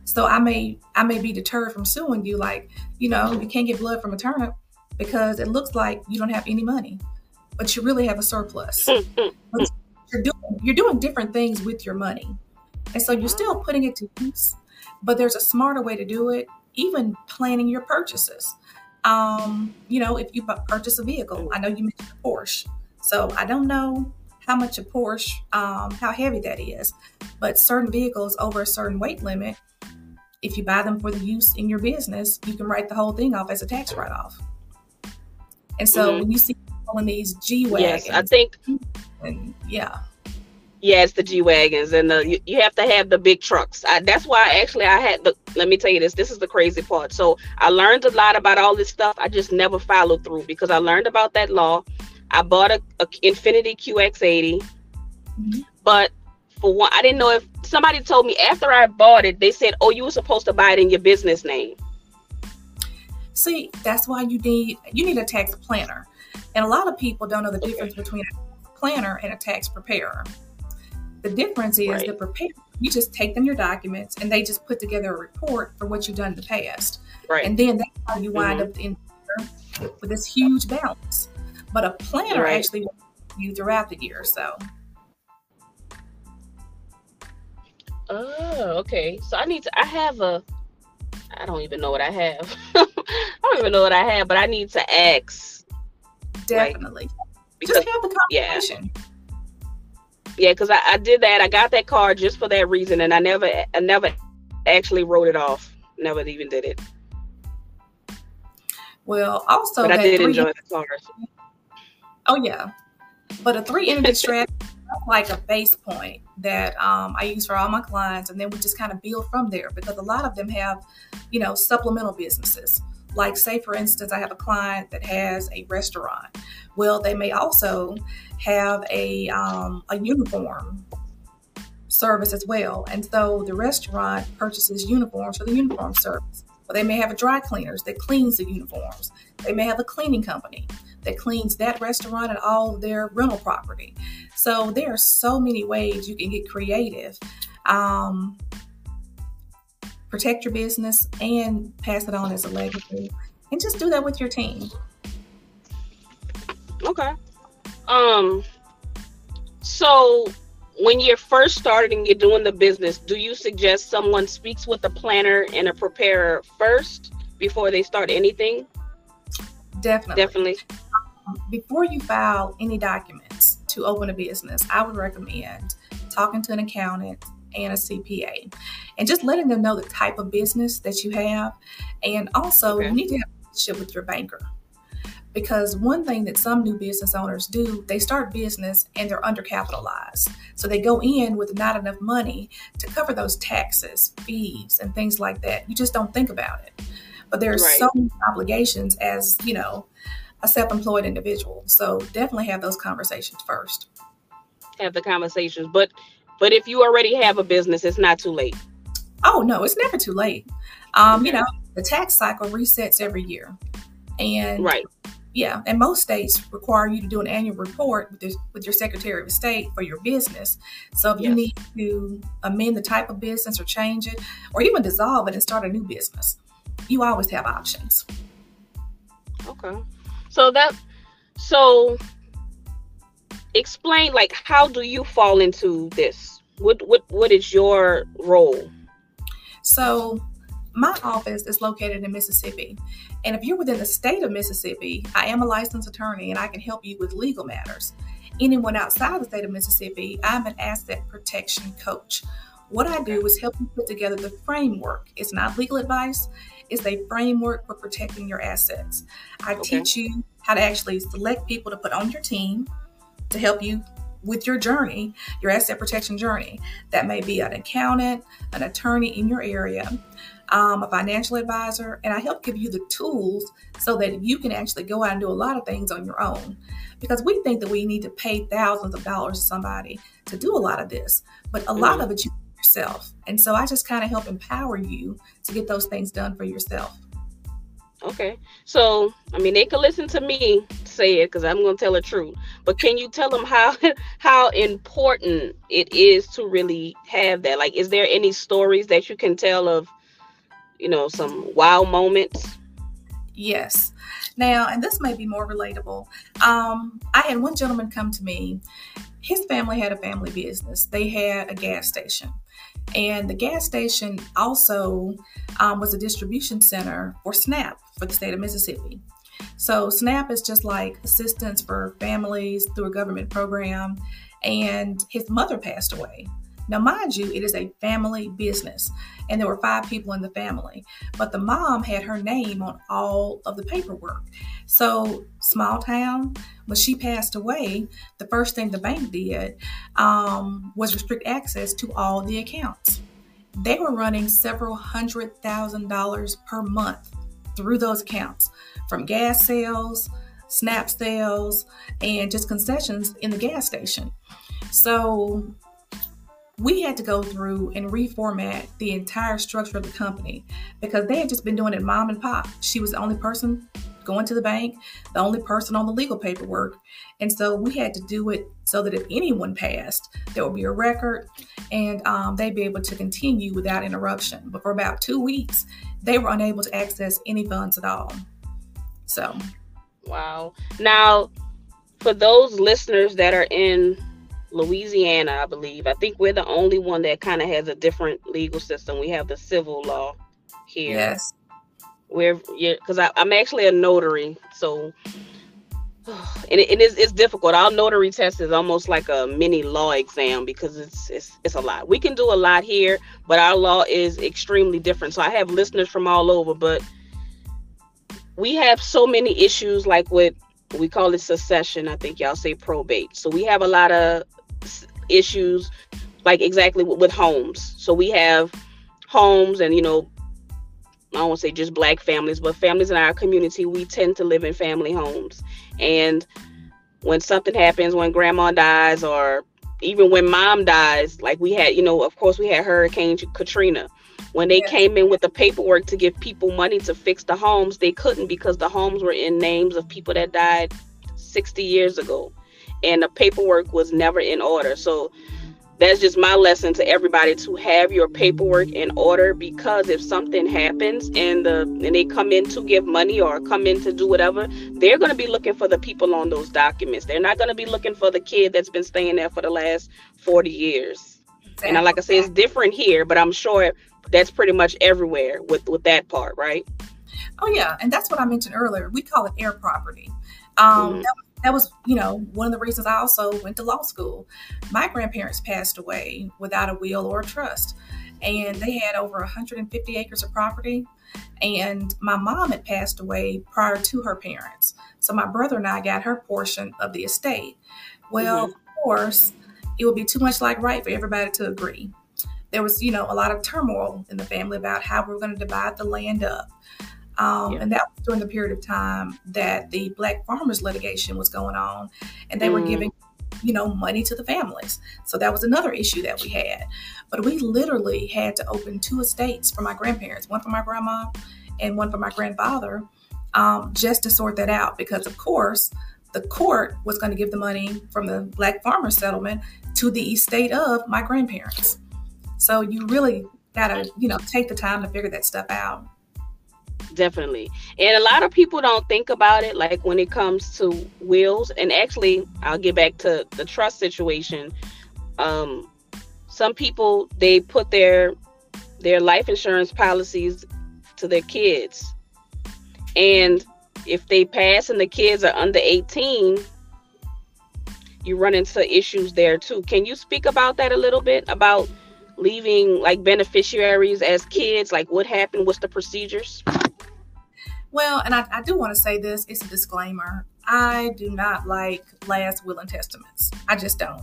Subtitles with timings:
[0.08, 3.66] So I may I may be deterred from suing you, like you know you can't
[3.66, 4.54] get blood from a turnip
[4.96, 6.98] because it looks like you don't have any money,
[7.56, 8.88] but you really have a surplus.
[8.88, 12.26] you're doing you're doing different things with your money,
[12.94, 14.54] and so you're still putting it to use
[15.02, 18.54] but there's a smarter way to do it, even planning your purchases.
[19.04, 22.66] Um, you know, if you purchase a vehicle, I know you mentioned a Porsche.
[23.02, 24.12] So I don't know
[24.46, 26.92] how much a Porsche, um, how heavy that is,
[27.40, 29.56] but certain vehicles over a certain weight limit,
[30.42, 33.12] if you buy them for the use in your business, you can write the whole
[33.12, 34.38] thing off as a tax write off.
[35.78, 36.20] And so mm-hmm.
[36.20, 38.56] when you see all in these G wagons, yes, I think,
[39.22, 39.98] and yeah,
[40.80, 43.84] yeah, it's the G wagons, and the, you, you, have to have the big trucks.
[43.86, 45.34] I, that's why actually I had the.
[45.56, 46.14] Let me tell you this.
[46.14, 47.12] This is the crazy part.
[47.12, 49.16] So I learned a lot about all this stuff.
[49.18, 51.82] I just never followed through because I learned about that law.
[52.30, 55.60] I bought a, a Infiniti QX80, mm-hmm.
[55.82, 56.10] but
[56.60, 59.74] for one, I didn't know if somebody told me after I bought it, they said,
[59.80, 61.76] "Oh, you were supposed to buy it in your business name."
[63.34, 66.06] See, that's why you need you need a tax planner,
[66.54, 69.68] and a lot of people don't know the difference between a planner and a tax
[69.68, 70.24] preparer.
[71.22, 72.06] The difference is right.
[72.06, 72.48] the prepare.
[72.80, 76.06] You just take them your documents, and they just put together a report for what
[76.06, 77.00] you've done in the past.
[77.28, 77.44] Right.
[77.44, 78.70] And then that's how you wind mm-hmm.
[78.70, 78.96] up in
[80.00, 81.28] with this huge balance.
[81.72, 82.56] But a planner right.
[82.56, 82.86] actually
[83.36, 84.24] you throughout the year.
[84.24, 84.56] So.
[88.10, 89.18] Oh, okay.
[89.28, 89.78] So I need to.
[89.78, 90.42] I have a.
[91.36, 92.56] I don't even know what I have.
[92.74, 92.86] I
[93.42, 95.66] don't even know what I have, but I need to ask.
[96.46, 97.04] Definitely.
[97.04, 98.90] Like, because, Just have the conversation.
[98.94, 99.02] Yeah
[100.38, 101.40] yeah, because I, I did that.
[101.40, 104.14] I got that card just for that reason, and I never, I never
[104.66, 105.74] actually wrote it off.
[105.98, 106.80] Never even did it.
[109.04, 110.88] Well, also, but I did enjoy the card.
[112.26, 112.70] Oh yeah,
[113.42, 114.54] but a three entity strategy
[115.06, 118.58] like a base point that um, I use for all my clients, and then we
[118.58, 120.84] just kind of build from there because a lot of them have,
[121.30, 122.80] you know, supplemental businesses.
[123.14, 126.38] Like, say, for instance, I have a client that has a restaurant.
[126.76, 127.96] Well, they may also
[128.38, 130.86] have a, um, a uniform
[131.88, 132.84] service as well.
[132.90, 136.44] And so the restaurant purchases uniforms for the uniform service.
[136.68, 139.10] Or they may have a dry cleaners that cleans the uniforms.
[139.38, 140.68] They may have a cleaning company
[141.02, 143.94] that cleans that restaurant and all their rental property.
[144.36, 147.18] So there are so many ways you can get creative.
[147.66, 148.36] Um,
[150.08, 153.10] protect your business and pass it on as a legacy.
[153.50, 154.70] And just do that with your team.
[156.84, 157.12] Okay.
[157.86, 158.42] Um
[159.60, 160.26] so
[160.80, 164.84] when you're first started and you're doing the business, do you suggest someone speaks with
[164.84, 168.66] a planner and a preparer first before they start anything?
[169.80, 170.22] Definitely.
[170.22, 170.56] Definitely.
[171.50, 175.74] Before you file any documents to open a business, I would recommend
[176.10, 178.52] talking to an accountant and a CPA
[178.98, 181.52] and just letting them know the type of business that you have.
[182.02, 182.86] And also, okay.
[182.86, 184.40] you need to have a relationship with your banker.
[185.34, 190.34] Because one thing that some new business owners do, they start business and they're undercapitalized.
[190.56, 195.20] So they go in with not enough money to cover those taxes, fees, and things
[195.20, 195.68] like that.
[195.68, 196.82] You just don't think about it.
[197.30, 197.78] But there's right.
[197.78, 199.86] so many obligations as, you know,
[200.42, 201.62] a self-employed individual.
[201.66, 203.88] So definitely have those conversations first.
[204.78, 205.90] Have the conversations, but
[206.38, 208.54] but if you already have a business, it's not too late.
[209.24, 210.48] Oh no, it's never too late.
[210.94, 213.56] Um, you know, the tax cycle resets every year,
[214.20, 214.84] and right,
[215.34, 219.20] yeah, and most states require you to do an annual report with, with your Secretary
[219.22, 220.58] of State for your business.
[220.94, 221.28] So if yes.
[221.28, 224.20] you need to amend the type of business or change it,
[224.54, 226.38] or even dissolve it and start a new business,
[226.88, 228.04] you always have options.
[229.46, 229.76] Okay.
[230.38, 230.72] So that
[231.36, 231.98] so
[233.54, 236.40] explain like how do you fall into this?
[236.58, 238.70] What what what is your role?
[239.62, 240.24] So
[240.74, 242.78] my office is located in Mississippi.
[243.24, 246.46] And if you're within the state of Mississippi, I am a licensed attorney and I
[246.46, 247.94] can help you with legal matters.
[248.40, 252.22] Anyone outside the state of Mississippi, I'm an asset protection coach.
[252.68, 255.08] What I do is help you put together the framework.
[255.16, 256.28] It's not legal advice,
[256.70, 259.04] it's a framework for protecting your assets.
[259.44, 259.78] I okay.
[259.78, 262.66] teach you how to actually select people to put on your team
[263.30, 263.82] to help you
[264.24, 266.60] with your journey, your asset protection journey.
[266.90, 269.88] That may be an accountant, an attorney in your area,
[270.50, 274.50] um, a financial advisor, and I help give you the tools so that you can
[274.50, 276.56] actually go out and do a lot of things on your own.
[277.00, 280.56] Because we think that we need to pay thousands of dollars to somebody to do
[280.56, 281.22] a lot of this,
[281.52, 282.00] but a lot mm-hmm.
[282.02, 283.12] of it you yourself.
[283.28, 286.44] And so I just kind of help empower you to get those things done for
[286.44, 286.98] yourself.
[288.02, 288.38] Okay.
[288.64, 291.92] So, I mean, they can listen to me say it because I'm going to tell
[291.92, 292.34] the truth.
[292.64, 293.74] But can you tell them how
[294.18, 297.58] how important it is to really have that?
[297.58, 299.88] Like, is there any stories that you can tell of,
[300.78, 302.56] you know, some wow moments?
[303.34, 303.92] Yes.
[304.36, 306.06] Now, and this may be more relatable.
[306.40, 308.60] Um, I had one gentleman come to me.
[309.20, 310.86] His family had a family business.
[310.86, 312.32] They had a gas station.
[312.94, 315.14] And the gas station also
[315.60, 319.00] um, was a distribution center for SNAP for the state of Mississippi.
[319.56, 323.96] So, SNAP is just like assistance for families through a government program.
[324.42, 326.26] And his mother passed away.
[326.68, 328.90] Now, mind you, it is a family business,
[329.28, 330.84] and there were five people in the family,
[331.16, 334.24] but the mom had her name on all of the paperwork.
[334.66, 336.34] So, small town,
[336.66, 337.86] when she passed away,
[338.18, 339.56] the first thing the bank did
[339.96, 343.00] um, was restrict access to all the accounts.
[343.64, 347.10] They were running several hundred thousand dollars per month
[347.56, 348.50] through those accounts
[348.88, 350.08] from gas sales,
[350.48, 351.66] SNAP sales,
[352.00, 354.12] and just concessions in the gas station.
[354.70, 355.54] So
[356.58, 360.44] we had to go through and reformat the entire structure of the company
[360.80, 362.48] because they had just been doing it mom and pop.
[362.60, 363.68] She was the only person
[364.04, 364.74] going to the bank,
[365.12, 366.76] the only person on the legal paperwork.
[367.20, 370.64] And so we had to do it so that if anyone passed, there would be
[370.64, 371.28] a record
[371.70, 374.44] and um, they'd be able to continue without interruption.
[374.46, 375.66] But for about two weeks,
[376.02, 378.12] they were unable to access any funds at all.
[379.06, 379.36] So,
[380.06, 380.54] wow.
[380.80, 381.30] Now,
[382.00, 383.96] for those listeners that are in
[384.50, 385.86] Louisiana, I believe.
[385.86, 388.98] I think we're the only one that kind of has a different legal system.
[388.98, 390.14] We have the civil law
[390.66, 390.96] here.
[390.96, 391.32] Yes.
[392.08, 394.92] We're yeah, because I'm actually a notary, so
[396.06, 397.54] and it, it is it's difficult.
[397.54, 401.60] Our notary test is almost like a mini law exam because it's it's it's a
[401.60, 401.88] lot.
[401.88, 405.12] We can do a lot here, but our law is extremely different.
[405.14, 406.82] So I have listeners from all over, but
[408.36, 410.34] we have so many issues like with
[410.78, 411.88] we call it succession.
[411.88, 413.16] I think y'all say probate.
[413.16, 414.22] So we have a lot of
[415.08, 415.70] issues
[416.24, 417.74] like exactly with, with homes.
[417.78, 418.52] So we have
[419.08, 420.10] homes and you know
[421.14, 424.16] I don't want to say just black families, but families in our community, we tend
[424.16, 425.42] to live in family homes.
[425.78, 426.26] And
[427.00, 429.44] when something happens, when grandma dies, or
[429.80, 433.88] even when mom dies, like we had, you know, of course, we had Hurricane Katrina.
[434.32, 437.78] When they came in with the paperwork to give people money to fix the homes,
[437.78, 440.74] they couldn't because the homes were in names of people that died
[441.16, 442.32] 60 years ago
[442.82, 444.76] and the paperwork was never in order.
[444.76, 445.10] So
[445.78, 450.46] that's just my lesson to everybody to have your paperwork in order because if something
[450.46, 454.06] happens and the and they come in to give money or come in to do
[454.06, 457.06] whatever, they're going to be looking for the people on those documents.
[457.06, 459.50] They're not going to be looking for the kid that's been staying there for the
[459.50, 461.18] last 40 years.
[461.44, 461.76] Exactly.
[461.76, 463.72] And like I say, it's different here, but I'm sure
[464.10, 466.66] that's pretty much everywhere with with that part, right?
[467.40, 468.88] Oh yeah, and that's what I mentioned earlier.
[468.90, 470.10] We call it heir property.
[470.56, 471.02] Um, mm-hmm.
[471.02, 474.26] that, that was, you know, one of the reasons I also went to law school.
[474.70, 477.76] My grandparents passed away without a will or a trust,
[478.22, 480.84] and they had over 150 acres of property.
[481.40, 484.74] And my mom had passed away prior to her parents.
[484.98, 487.56] So my brother and I got her portion of the estate.
[488.10, 488.52] Well, mm-hmm.
[488.52, 489.32] of course,
[489.78, 491.90] it would be too much like right for everybody to agree.
[492.50, 495.20] There was, you know, a lot of turmoil in the family about how we were
[495.20, 496.50] going to divide the land up.
[497.18, 497.62] Um, yeah.
[497.62, 501.56] And that was during the period of time that the Black Farmers litigation was going
[501.56, 501.90] on,
[502.30, 502.52] and they mm.
[502.52, 502.92] were giving,
[503.42, 504.80] you know, money to the families.
[505.04, 506.64] So that was another issue that we had.
[507.10, 511.06] But we literally had to open two estates for my grandparents, one for my grandma
[511.60, 512.84] and one for my grandfather,
[513.34, 514.78] um, just to sort that out.
[514.78, 515.70] Because of course,
[516.14, 519.40] the court was going to give the money from the Black Farmers settlement
[519.74, 521.78] to the estate of my grandparents.
[522.38, 525.84] So you really gotta, you know, take the time to figure that stuff out
[526.94, 527.50] definitely.
[527.78, 531.50] And a lot of people don't think about it like when it comes to wills.
[531.50, 534.52] And actually i'll get back to the trust situation.
[535.18, 535.70] Um
[536.28, 538.14] some people they put their
[538.80, 540.44] their life insurance policies
[540.96, 541.94] to their kids.
[542.96, 543.44] And
[543.86, 546.38] if they pass and the kids are under 18
[548.04, 549.62] you run into issues there too.
[549.62, 551.68] Can you speak about that a little bit about
[552.16, 554.72] leaving like beneficiaries as kids?
[554.72, 555.46] Like what happened?
[555.46, 556.42] What's the procedures
[557.70, 560.26] well, and I, I do want to say this it's a disclaimer.
[560.46, 563.30] I do not like last will and testaments.
[563.48, 564.00] I just don't.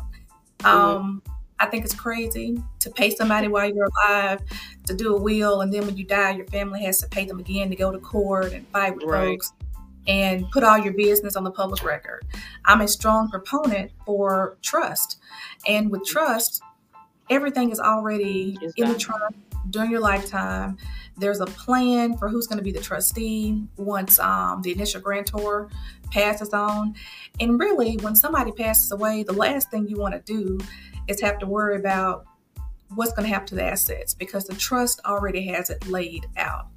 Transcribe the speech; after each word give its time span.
Mm-hmm. 0.59 0.67
Um, 0.67 1.23
I 1.59 1.67
think 1.67 1.85
it's 1.85 1.95
crazy 1.95 2.61
to 2.79 2.89
pay 2.89 3.09
somebody 3.09 3.47
while 3.47 3.67
you're 3.67 3.87
alive 4.05 4.41
to 4.87 4.93
do 4.93 5.15
a 5.15 5.21
will, 5.21 5.61
and 5.61 5.73
then 5.73 5.85
when 5.85 5.97
you 5.97 6.03
die, 6.03 6.31
your 6.31 6.47
family 6.47 6.83
has 6.83 6.99
to 6.99 7.07
pay 7.07 7.25
them 7.25 7.39
again 7.39 7.69
to 7.69 7.75
go 7.75 7.91
to 7.91 7.99
court 7.99 8.53
and 8.53 8.67
fight 8.67 8.95
with 8.95 9.05
right. 9.05 9.29
folks 9.29 9.53
and 10.07 10.49
put 10.51 10.63
all 10.63 10.77
your 10.77 10.93
business 10.93 11.35
on 11.35 11.43
the 11.43 11.51
public 11.51 11.83
record. 11.83 12.25
I'm 12.65 12.81
a 12.81 12.87
strong 12.87 13.29
proponent 13.29 13.91
for 14.05 14.57
trust. 14.61 15.19
And 15.67 15.89
with 15.89 16.05
trust, 16.05 16.61
everything 17.29 17.71
is 17.71 17.79
already 17.79 18.57
in 18.77 18.89
the 18.89 18.97
trust 18.97 19.35
during 19.69 19.91
your 19.91 19.99
lifetime. 19.99 20.77
There's 21.17 21.39
a 21.39 21.45
plan 21.45 22.17
for 22.17 22.27
who's 22.27 22.47
going 22.47 22.57
to 22.57 22.63
be 22.63 22.71
the 22.71 22.81
trustee 22.81 23.63
once 23.77 24.19
um, 24.19 24.61
the 24.61 24.71
initial 24.71 25.01
grantor 25.01 25.69
passes 26.11 26.53
on. 26.53 26.95
And 27.39 27.59
really, 27.59 27.97
when 27.97 28.15
somebody 28.15 28.51
passes 28.51 28.91
away, 28.91 29.23
the 29.23 29.33
last 29.33 29.71
thing 29.71 29.87
you 29.87 29.97
want 29.97 30.13
to 30.13 30.21
do 30.21 30.59
is 31.07 31.21
have 31.21 31.39
to 31.39 31.45
worry 31.45 31.77
about 31.77 32.25
what's 32.93 33.13
going 33.13 33.27
to 33.27 33.33
happen 33.33 33.47
to 33.47 33.55
the 33.55 33.63
assets 33.63 34.13
because 34.13 34.45
the 34.45 34.55
trust 34.55 34.99
already 35.05 35.45
has 35.47 35.69
it 35.69 35.87
laid 35.87 36.25
out. 36.37 36.67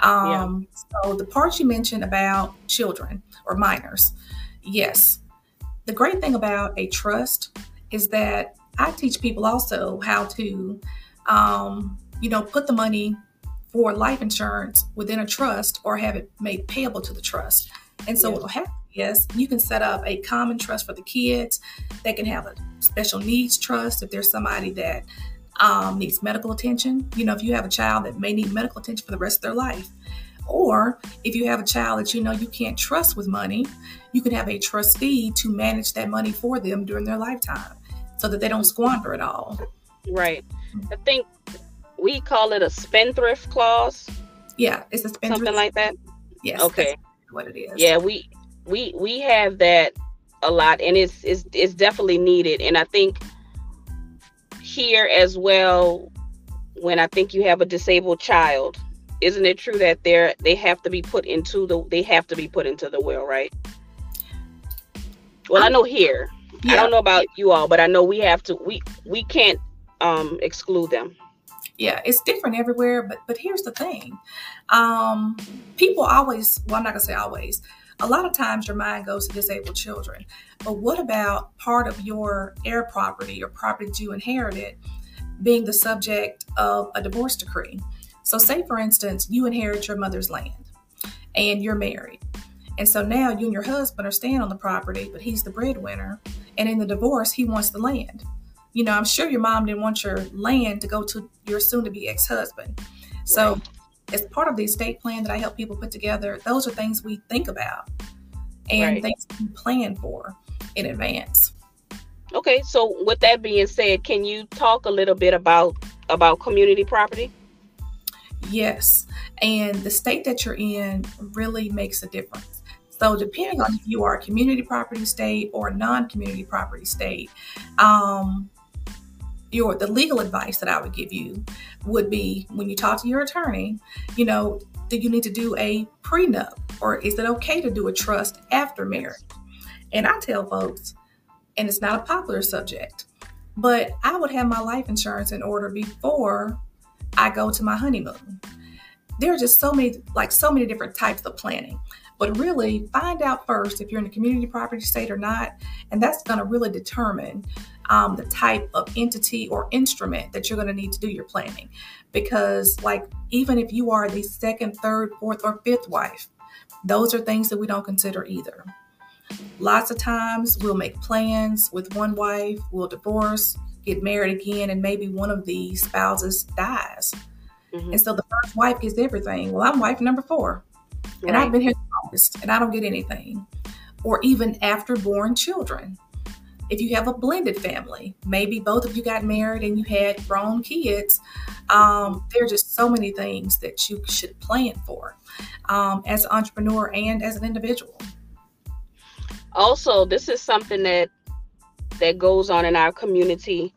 Um, 0.00 0.66
yeah. 0.70 1.00
So, 1.02 1.14
the 1.14 1.24
part 1.24 1.58
you 1.58 1.66
mentioned 1.66 2.04
about 2.04 2.54
children 2.68 3.22
or 3.46 3.56
minors, 3.56 4.12
yes. 4.62 5.20
The 5.86 5.92
great 5.92 6.20
thing 6.20 6.34
about 6.34 6.72
a 6.78 6.88
trust 6.88 7.58
is 7.90 8.08
that 8.08 8.56
I 8.78 8.90
teach 8.90 9.20
people 9.20 9.46
also 9.46 10.00
how 10.00 10.24
to, 10.24 10.80
um, 11.26 11.98
you 12.20 12.28
know, 12.28 12.42
put 12.42 12.66
the 12.66 12.72
money 12.72 13.16
for 13.76 13.92
life 13.92 14.22
insurance 14.22 14.86
within 14.94 15.20
a 15.20 15.26
trust 15.26 15.80
or 15.84 15.98
have 15.98 16.16
it 16.16 16.30
made 16.40 16.66
payable 16.66 17.02
to 17.02 17.12
the 17.12 17.20
trust. 17.20 17.70
And 18.08 18.18
so, 18.18 18.30
what 18.30 18.40
will 18.40 18.48
happen 18.48 18.72
is 18.94 19.28
you 19.34 19.46
can 19.46 19.60
set 19.60 19.82
up 19.82 20.02
a 20.06 20.16
common 20.22 20.56
trust 20.56 20.86
for 20.86 20.94
the 20.94 21.02
kids. 21.02 21.60
They 22.02 22.14
can 22.14 22.24
have 22.24 22.46
a 22.46 22.54
special 22.80 23.20
needs 23.20 23.58
trust 23.58 24.02
if 24.02 24.10
there's 24.10 24.30
somebody 24.30 24.70
that 24.70 25.04
um, 25.60 25.98
needs 25.98 26.22
medical 26.22 26.52
attention. 26.52 27.06
You 27.16 27.26
know, 27.26 27.34
if 27.34 27.42
you 27.42 27.54
have 27.54 27.66
a 27.66 27.68
child 27.68 28.06
that 28.06 28.18
may 28.18 28.32
need 28.32 28.50
medical 28.50 28.80
attention 28.80 29.04
for 29.04 29.12
the 29.12 29.18
rest 29.18 29.38
of 29.38 29.42
their 29.42 29.54
life, 29.54 29.88
or 30.48 30.98
if 31.22 31.34
you 31.34 31.46
have 31.46 31.60
a 31.60 31.64
child 31.64 32.00
that 32.00 32.14
you 32.14 32.22
know 32.22 32.32
you 32.32 32.46
can't 32.46 32.78
trust 32.78 33.14
with 33.14 33.28
money, 33.28 33.66
you 34.12 34.22
can 34.22 34.32
have 34.32 34.48
a 34.48 34.58
trustee 34.58 35.32
to 35.32 35.50
manage 35.50 35.92
that 35.92 36.08
money 36.08 36.32
for 36.32 36.58
them 36.60 36.86
during 36.86 37.04
their 37.04 37.18
lifetime 37.18 37.76
so 38.16 38.26
that 38.26 38.40
they 38.40 38.48
don't 38.48 38.64
squander 38.64 39.12
it 39.12 39.20
all. 39.20 39.60
Right. 40.08 40.46
I 40.90 40.96
think 41.04 41.26
we 41.98 42.20
call 42.20 42.52
it 42.52 42.62
a 42.62 42.70
spendthrift 42.70 43.50
clause. 43.50 44.08
Yeah, 44.56 44.84
it's 44.90 45.04
a 45.04 45.08
spendthrift. 45.08 45.36
Something 45.36 45.54
like 45.54 45.74
that. 45.74 45.94
Yes. 46.42 46.60
Okay. 46.62 46.96
What 47.30 47.46
it 47.48 47.58
is. 47.58 47.72
Yeah, 47.76 47.98
we 47.98 48.28
we 48.64 48.94
we 48.96 49.20
have 49.20 49.58
that 49.58 49.92
a 50.42 50.50
lot, 50.50 50.80
and 50.80 50.96
it's 50.96 51.24
it's 51.24 51.44
it's 51.52 51.74
definitely 51.74 52.18
needed. 52.18 52.60
And 52.60 52.76
I 52.78 52.84
think 52.84 53.18
here 54.62 55.08
as 55.12 55.36
well, 55.36 56.10
when 56.80 56.98
I 56.98 57.06
think 57.08 57.34
you 57.34 57.42
have 57.44 57.60
a 57.60 57.66
disabled 57.66 58.20
child, 58.20 58.78
isn't 59.20 59.44
it 59.44 59.58
true 59.58 59.78
that 59.78 60.02
they're 60.04 60.34
they 60.40 60.54
have 60.54 60.82
to 60.82 60.90
be 60.90 61.02
put 61.02 61.24
into 61.24 61.66
the 61.66 61.84
they 61.88 62.02
have 62.02 62.26
to 62.28 62.36
be 62.36 62.48
put 62.48 62.66
into 62.66 62.88
the 62.88 63.00
will, 63.00 63.26
right? 63.26 63.52
Well, 65.48 65.62
I 65.62 65.68
know 65.68 65.82
here. 65.82 66.30
Yeah. 66.62 66.72
I 66.72 66.76
don't 66.76 66.90
know 66.90 66.98
about 66.98 67.26
you 67.36 67.52
all, 67.52 67.68
but 67.68 67.80
I 67.80 67.86
know 67.86 68.02
we 68.02 68.18
have 68.20 68.42
to. 68.44 68.56
We 68.56 68.80
we 69.04 69.24
can't 69.24 69.60
um 70.00 70.38
exclude 70.42 70.90
them 70.90 71.16
yeah 71.78 72.00
it's 72.04 72.22
different 72.22 72.56
everywhere 72.56 73.02
but 73.02 73.18
but 73.26 73.38
here's 73.38 73.62
the 73.62 73.72
thing. 73.72 74.16
Um 74.70 75.36
people 75.76 76.04
always 76.04 76.60
well 76.66 76.76
i'm 76.76 76.84
not 76.84 76.90
gonna 76.90 77.00
say 77.00 77.14
always. 77.14 77.62
A 78.00 78.06
lot 78.06 78.26
of 78.26 78.32
times 78.32 78.68
your 78.68 78.76
mind 78.76 79.06
goes 79.06 79.26
to 79.26 79.34
disabled 79.34 79.74
children. 79.74 80.24
But 80.64 80.78
what 80.78 81.00
about 81.00 81.56
part 81.56 81.88
of 81.88 81.98
your 82.02 82.54
heir 82.64 82.84
property 82.92 83.42
or 83.42 83.48
property 83.48 83.90
you 83.98 84.12
inherited 84.12 84.76
being 85.42 85.64
the 85.64 85.72
subject 85.72 86.44
of 86.58 86.90
a 86.94 87.02
divorce 87.02 87.36
decree? 87.36 87.80
So 88.22 88.36
say 88.36 88.64
for 88.66 88.78
instance 88.78 89.28
you 89.30 89.46
inherit 89.46 89.88
your 89.88 89.96
mother's 89.96 90.30
land 90.30 90.70
and 91.34 91.62
you're 91.62 91.74
married. 91.74 92.20
And 92.78 92.86
so 92.86 93.02
now 93.02 93.30
you 93.30 93.46
and 93.46 93.52
your 93.52 93.62
husband 93.62 94.06
are 94.06 94.10
staying 94.10 94.42
on 94.42 94.50
the 94.50 94.56
property 94.56 95.08
but 95.10 95.22
he's 95.22 95.42
the 95.42 95.50
breadwinner. 95.50 96.20
And 96.58 96.68
in 96.68 96.78
the 96.78 96.86
divorce 96.86 97.32
he 97.32 97.46
wants 97.46 97.70
the 97.70 97.78
land 97.78 98.24
you 98.76 98.84
know, 98.84 98.92
I'm 98.92 99.06
sure 99.06 99.30
your 99.30 99.40
mom 99.40 99.64
didn't 99.64 99.80
want 99.80 100.04
your 100.04 100.18
land 100.34 100.82
to 100.82 100.86
go 100.86 101.02
to 101.02 101.30
your 101.46 101.60
soon 101.60 101.82
to 101.86 101.90
be 101.90 102.10
ex 102.10 102.26
husband. 102.26 102.78
So, 103.24 103.54
right. 103.54 103.68
as 104.12 104.26
part 104.26 104.48
of 104.48 104.56
the 104.56 104.64
estate 104.64 105.00
plan 105.00 105.22
that 105.22 105.32
I 105.32 105.38
help 105.38 105.56
people 105.56 105.76
put 105.76 105.90
together, 105.90 106.38
those 106.44 106.68
are 106.68 106.70
things 106.70 107.02
we 107.02 107.22
think 107.30 107.48
about 107.48 107.88
and 108.68 108.96
right. 108.96 109.02
things 109.02 109.26
we 109.40 109.48
plan 109.48 109.96
for 109.96 110.36
in 110.74 110.84
advance. 110.84 111.54
Okay, 112.34 112.60
so 112.66 113.02
with 113.06 113.18
that 113.20 113.40
being 113.40 113.66
said, 113.66 114.04
can 114.04 114.26
you 114.26 114.44
talk 114.48 114.84
a 114.84 114.90
little 114.90 115.14
bit 115.14 115.32
about 115.32 115.74
about 116.10 116.40
community 116.40 116.84
property? 116.84 117.32
Yes, 118.50 119.06
and 119.40 119.74
the 119.76 119.90
state 119.90 120.22
that 120.24 120.44
you're 120.44 120.54
in 120.54 121.02
really 121.32 121.70
makes 121.70 122.02
a 122.02 122.08
difference. 122.08 122.62
So, 122.90 123.16
depending 123.16 123.62
on 123.62 123.72
if 123.72 123.86
you 123.86 124.04
are 124.04 124.18
a 124.18 124.22
community 124.22 124.60
property 124.60 125.06
state 125.06 125.48
or 125.54 125.68
a 125.68 125.74
non-community 125.74 126.44
property 126.44 126.84
state, 126.84 127.30
um, 127.78 128.50
your 129.56 129.74
the 129.74 129.90
legal 129.90 130.20
advice 130.20 130.58
that 130.58 130.68
I 130.68 130.80
would 130.80 130.92
give 130.92 131.12
you 131.12 131.44
would 131.84 132.10
be 132.10 132.46
when 132.50 132.68
you 132.68 132.76
talk 132.76 133.02
to 133.02 133.08
your 133.08 133.22
attorney, 133.22 133.78
you 134.16 134.24
know, 134.24 134.60
do 134.88 134.96
you 134.96 135.10
need 135.10 135.24
to 135.24 135.32
do 135.32 135.56
a 135.56 135.86
prenup 136.02 136.58
or 136.80 136.98
is 136.98 137.18
it 137.18 137.26
okay 137.26 137.60
to 137.60 137.70
do 137.70 137.88
a 137.88 137.92
trust 137.92 138.40
after 138.52 138.84
marriage? 138.84 139.22
And 139.92 140.06
I 140.06 140.18
tell 140.20 140.48
folks, 140.48 140.94
and 141.56 141.68
it's 141.68 141.80
not 141.80 142.00
a 142.00 142.02
popular 142.02 142.42
subject, 142.42 143.06
but 143.56 143.90
I 144.04 144.16
would 144.16 144.30
have 144.30 144.46
my 144.46 144.60
life 144.60 144.88
insurance 144.88 145.32
in 145.32 145.42
order 145.42 145.70
before 145.70 146.60
I 147.16 147.30
go 147.30 147.50
to 147.50 147.62
my 147.62 147.76
honeymoon. 147.76 148.40
There 149.18 149.32
are 149.32 149.38
just 149.38 149.58
so 149.58 149.72
many, 149.72 149.94
like 150.14 150.30
so 150.30 150.50
many 150.50 150.66
different 150.66 150.94
types 150.94 151.22
of 151.22 151.36
planning. 151.36 151.80
But 152.18 152.38
really, 152.38 152.88
find 152.92 153.20
out 153.22 153.46
first 153.46 153.80
if 153.80 153.90
you're 153.90 154.00
in 154.00 154.06
a 154.06 154.10
community 154.10 154.46
property 154.46 154.82
state 154.82 155.10
or 155.10 155.18
not, 155.18 155.52
and 155.90 156.02
that's 156.02 156.22
going 156.22 156.38
to 156.38 156.44
really 156.44 156.70
determine 156.70 157.44
um, 157.88 158.16
the 158.16 158.24
type 158.26 158.68
of 158.74 158.92
entity 158.96 159.48
or 159.48 159.68
instrument 159.70 160.32
that 160.32 160.48
you're 160.48 160.56
going 160.56 160.68
to 160.68 160.74
need 160.74 160.92
to 160.92 161.00
do 161.00 161.08
your 161.08 161.24
planning. 161.24 161.68
Because, 162.12 162.80
like, 162.82 163.04
even 163.30 163.58
if 163.58 163.72
you 163.72 163.90
are 163.90 164.08
the 164.08 164.22
second, 164.22 164.74
third, 164.76 165.12
fourth, 165.20 165.42
or 165.44 165.60
fifth 165.64 165.88
wife, 165.88 166.28
those 166.84 167.14
are 167.14 167.18
things 167.18 167.48
that 167.48 167.58
we 167.58 167.66
don't 167.66 167.84
consider 167.84 168.24
either. 168.24 168.64
Lots 169.58 169.90
of 169.90 169.98
times 169.98 170.58
we'll 170.58 170.76
make 170.76 171.00
plans 171.00 171.70
with 171.72 171.94
one 171.94 172.14
wife, 172.14 172.60
we'll 172.70 172.86
divorce, 172.86 173.56
get 173.84 174.02
married 174.02 174.40
again, 174.40 174.70
and 174.70 174.80
maybe 174.80 175.08
one 175.08 175.30
of 175.30 175.44
the 175.46 175.74
spouses 175.74 176.44
dies. 176.56 177.12
Mm-hmm. 177.72 177.92
And 177.92 178.00
so 178.00 178.14
the 178.14 178.22
first 178.30 178.56
wife 178.56 178.80
gets 178.80 178.98
everything. 178.98 179.52
Well, 179.52 179.70
I'm 179.70 179.80
wife 179.80 180.00
number 180.00 180.22
four, 180.22 180.64
right. 181.04 181.28
and 181.28 181.36
I've 181.36 181.52
been 181.52 181.60
here 181.60 181.72
the 181.72 182.00
longest, 182.02 182.38
and 182.42 182.50
I 182.50 182.58
don't 182.58 182.70
get 182.70 182.84
anything. 182.84 183.46
Or 184.04 184.20
even 184.22 184.56
after 184.62 184.94
born 184.94 185.34
children. 185.34 185.98
If 186.68 186.80
you 186.80 186.94
have 186.96 187.06
a 187.06 187.12
blended 187.12 187.58
family, 187.58 188.14
maybe 188.26 188.58
both 188.58 188.84
of 188.84 188.96
you 188.96 189.02
got 189.02 189.24
married 189.24 189.62
and 189.62 189.78
you 189.78 189.84
had 189.84 190.26
grown 190.26 190.62
kids, 190.62 191.20
um, 191.70 192.24
there 192.32 192.44
are 192.44 192.48
just 192.48 192.74
so 192.74 192.88
many 192.88 193.12
things 193.12 193.58
that 193.58 193.88
you 193.88 194.02
should 194.08 194.38
plan 194.40 194.74
for 194.86 195.16
um, 195.68 196.02
as 196.06 196.24
an 196.24 196.30
entrepreneur 196.32 196.90
and 196.92 197.22
as 197.22 197.36
an 197.36 197.44
individual. 197.44 197.96
Also, 199.52 200.04
this 200.04 200.28
is 200.28 200.40
something 200.40 200.82
that 200.82 201.08
that 201.98 202.18
goes 202.18 202.50
on 202.50 202.64
in 202.64 202.76
our 202.76 202.92
community. 202.92 203.72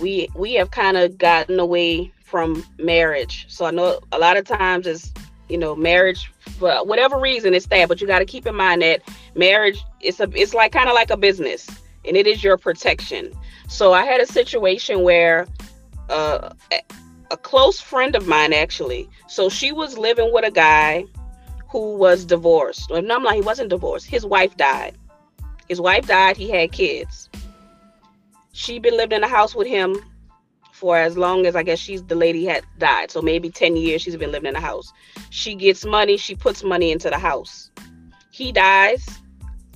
We 0.00 0.28
we 0.34 0.54
have 0.54 0.70
kind 0.70 0.96
of 0.96 1.18
gotten 1.18 1.60
away 1.60 2.12
from 2.24 2.64
marriage. 2.78 3.46
So 3.48 3.64
I 3.64 3.70
know 3.70 4.00
a 4.12 4.18
lot 4.18 4.36
of 4.36 4.44
times 4.44 4.86
it's 4.86 5.12
you 5.48 5.58
know 5.58 5.76
marriage 5.76 6.32
for 6.58 6.84
whatever 6.84 7.18
reason 7.18 7.54
it's 7.54 7.66
that, 7.66 7.88
but 7.88 8.00
you 8.00 8.06
got 8.06 8.18
to 8.18 8.24
keep 8.24 8.46
in 8.46 8.54
mind 8.54 8.82
that 8.82 9.02
marriage 9.34 9.82
it's 10.00 10.20
a 10.20 10.28
it's 10.34 10.54
like 10.54 10.72
kind 10.72 10.88
of 10.88 10.94
like 10.94 11.10
a 11.10 11.16
business 11.16 11.68
and 12.08 12.16
it 12.16 12.26
is 12.26 12.42
your 12.42 12.56
protection. 12.56 13.32
So 13.68 13.92
I 13.92 14.04
had 14.04 14.20
a 14.20 14.26
situation 14.26 15.02
where 15.02 15.46
uh, 16.08 16.50
a 17.30 17.36
close 17.36 17.80
friend 17.80 18.16
of 18.16 18.26
mine 18.26 18.52
actually. 18.52 19.08
So 19.26 19.48
she 19.48 19.72
was 19.72 19.98
living 19.98 20.32
with 20.32 20.44
a 20.44 20.50
guy 20.50 21.04
who 21.68 21.96
was 21.96 22.24
divorced. 22.24 22.90
And 22.90 23.12
I'm 23.12 23.22
like, 23.22 23.36
he 23.36 23.42
wasn't 23.42 23.70
divorced. 23.70 24.06
His 24.06 24.24
wife 24.24 24.56
died. 24.56 24.96
His 25.68 25.80
wife 25.80 26.06
died. 26.06 26.36
He 26.36 26.50
had 26.50 26.72
kids. 26.72 27.28
She 28.52 28.78
been 28.78 28.96
living 28.96 29.16
in 29.16 29.20
the 29.20 29.28
house 29.28 29.54
with 29.54 29.68
him 29.68 29.96
for 30.72 30.96
as 30.96 31.18
long 31.18 31.44
as 31.44 31.54
I 31.54 31.62
guess 31.62 31.78
she's 31.78 32.02
the 32.04 32.14
lady 32.14 32.46
had 32.46 32.64
died. 32.78 33.10
So 33.10 33.20
maybe 33.20 33.50
10 33.50 33.76
years 33.76 34.00
she's 34.00 34.16
been 34.16 34.32
living 34.32 34.48
in 34.48 34.54
the 34.54 34.60
house. 34.60 34.92
She 35.30 35.54
gets 35.54 35.84
money. 35.84 36.16
She 36.16 36.34
puts 36.34 36.64
money 36.64 36.90
into 36.90 37.10
the 37.10 37.18
house. 37.18 37.70
He 38.30 38.52
dies. 38.52 39.06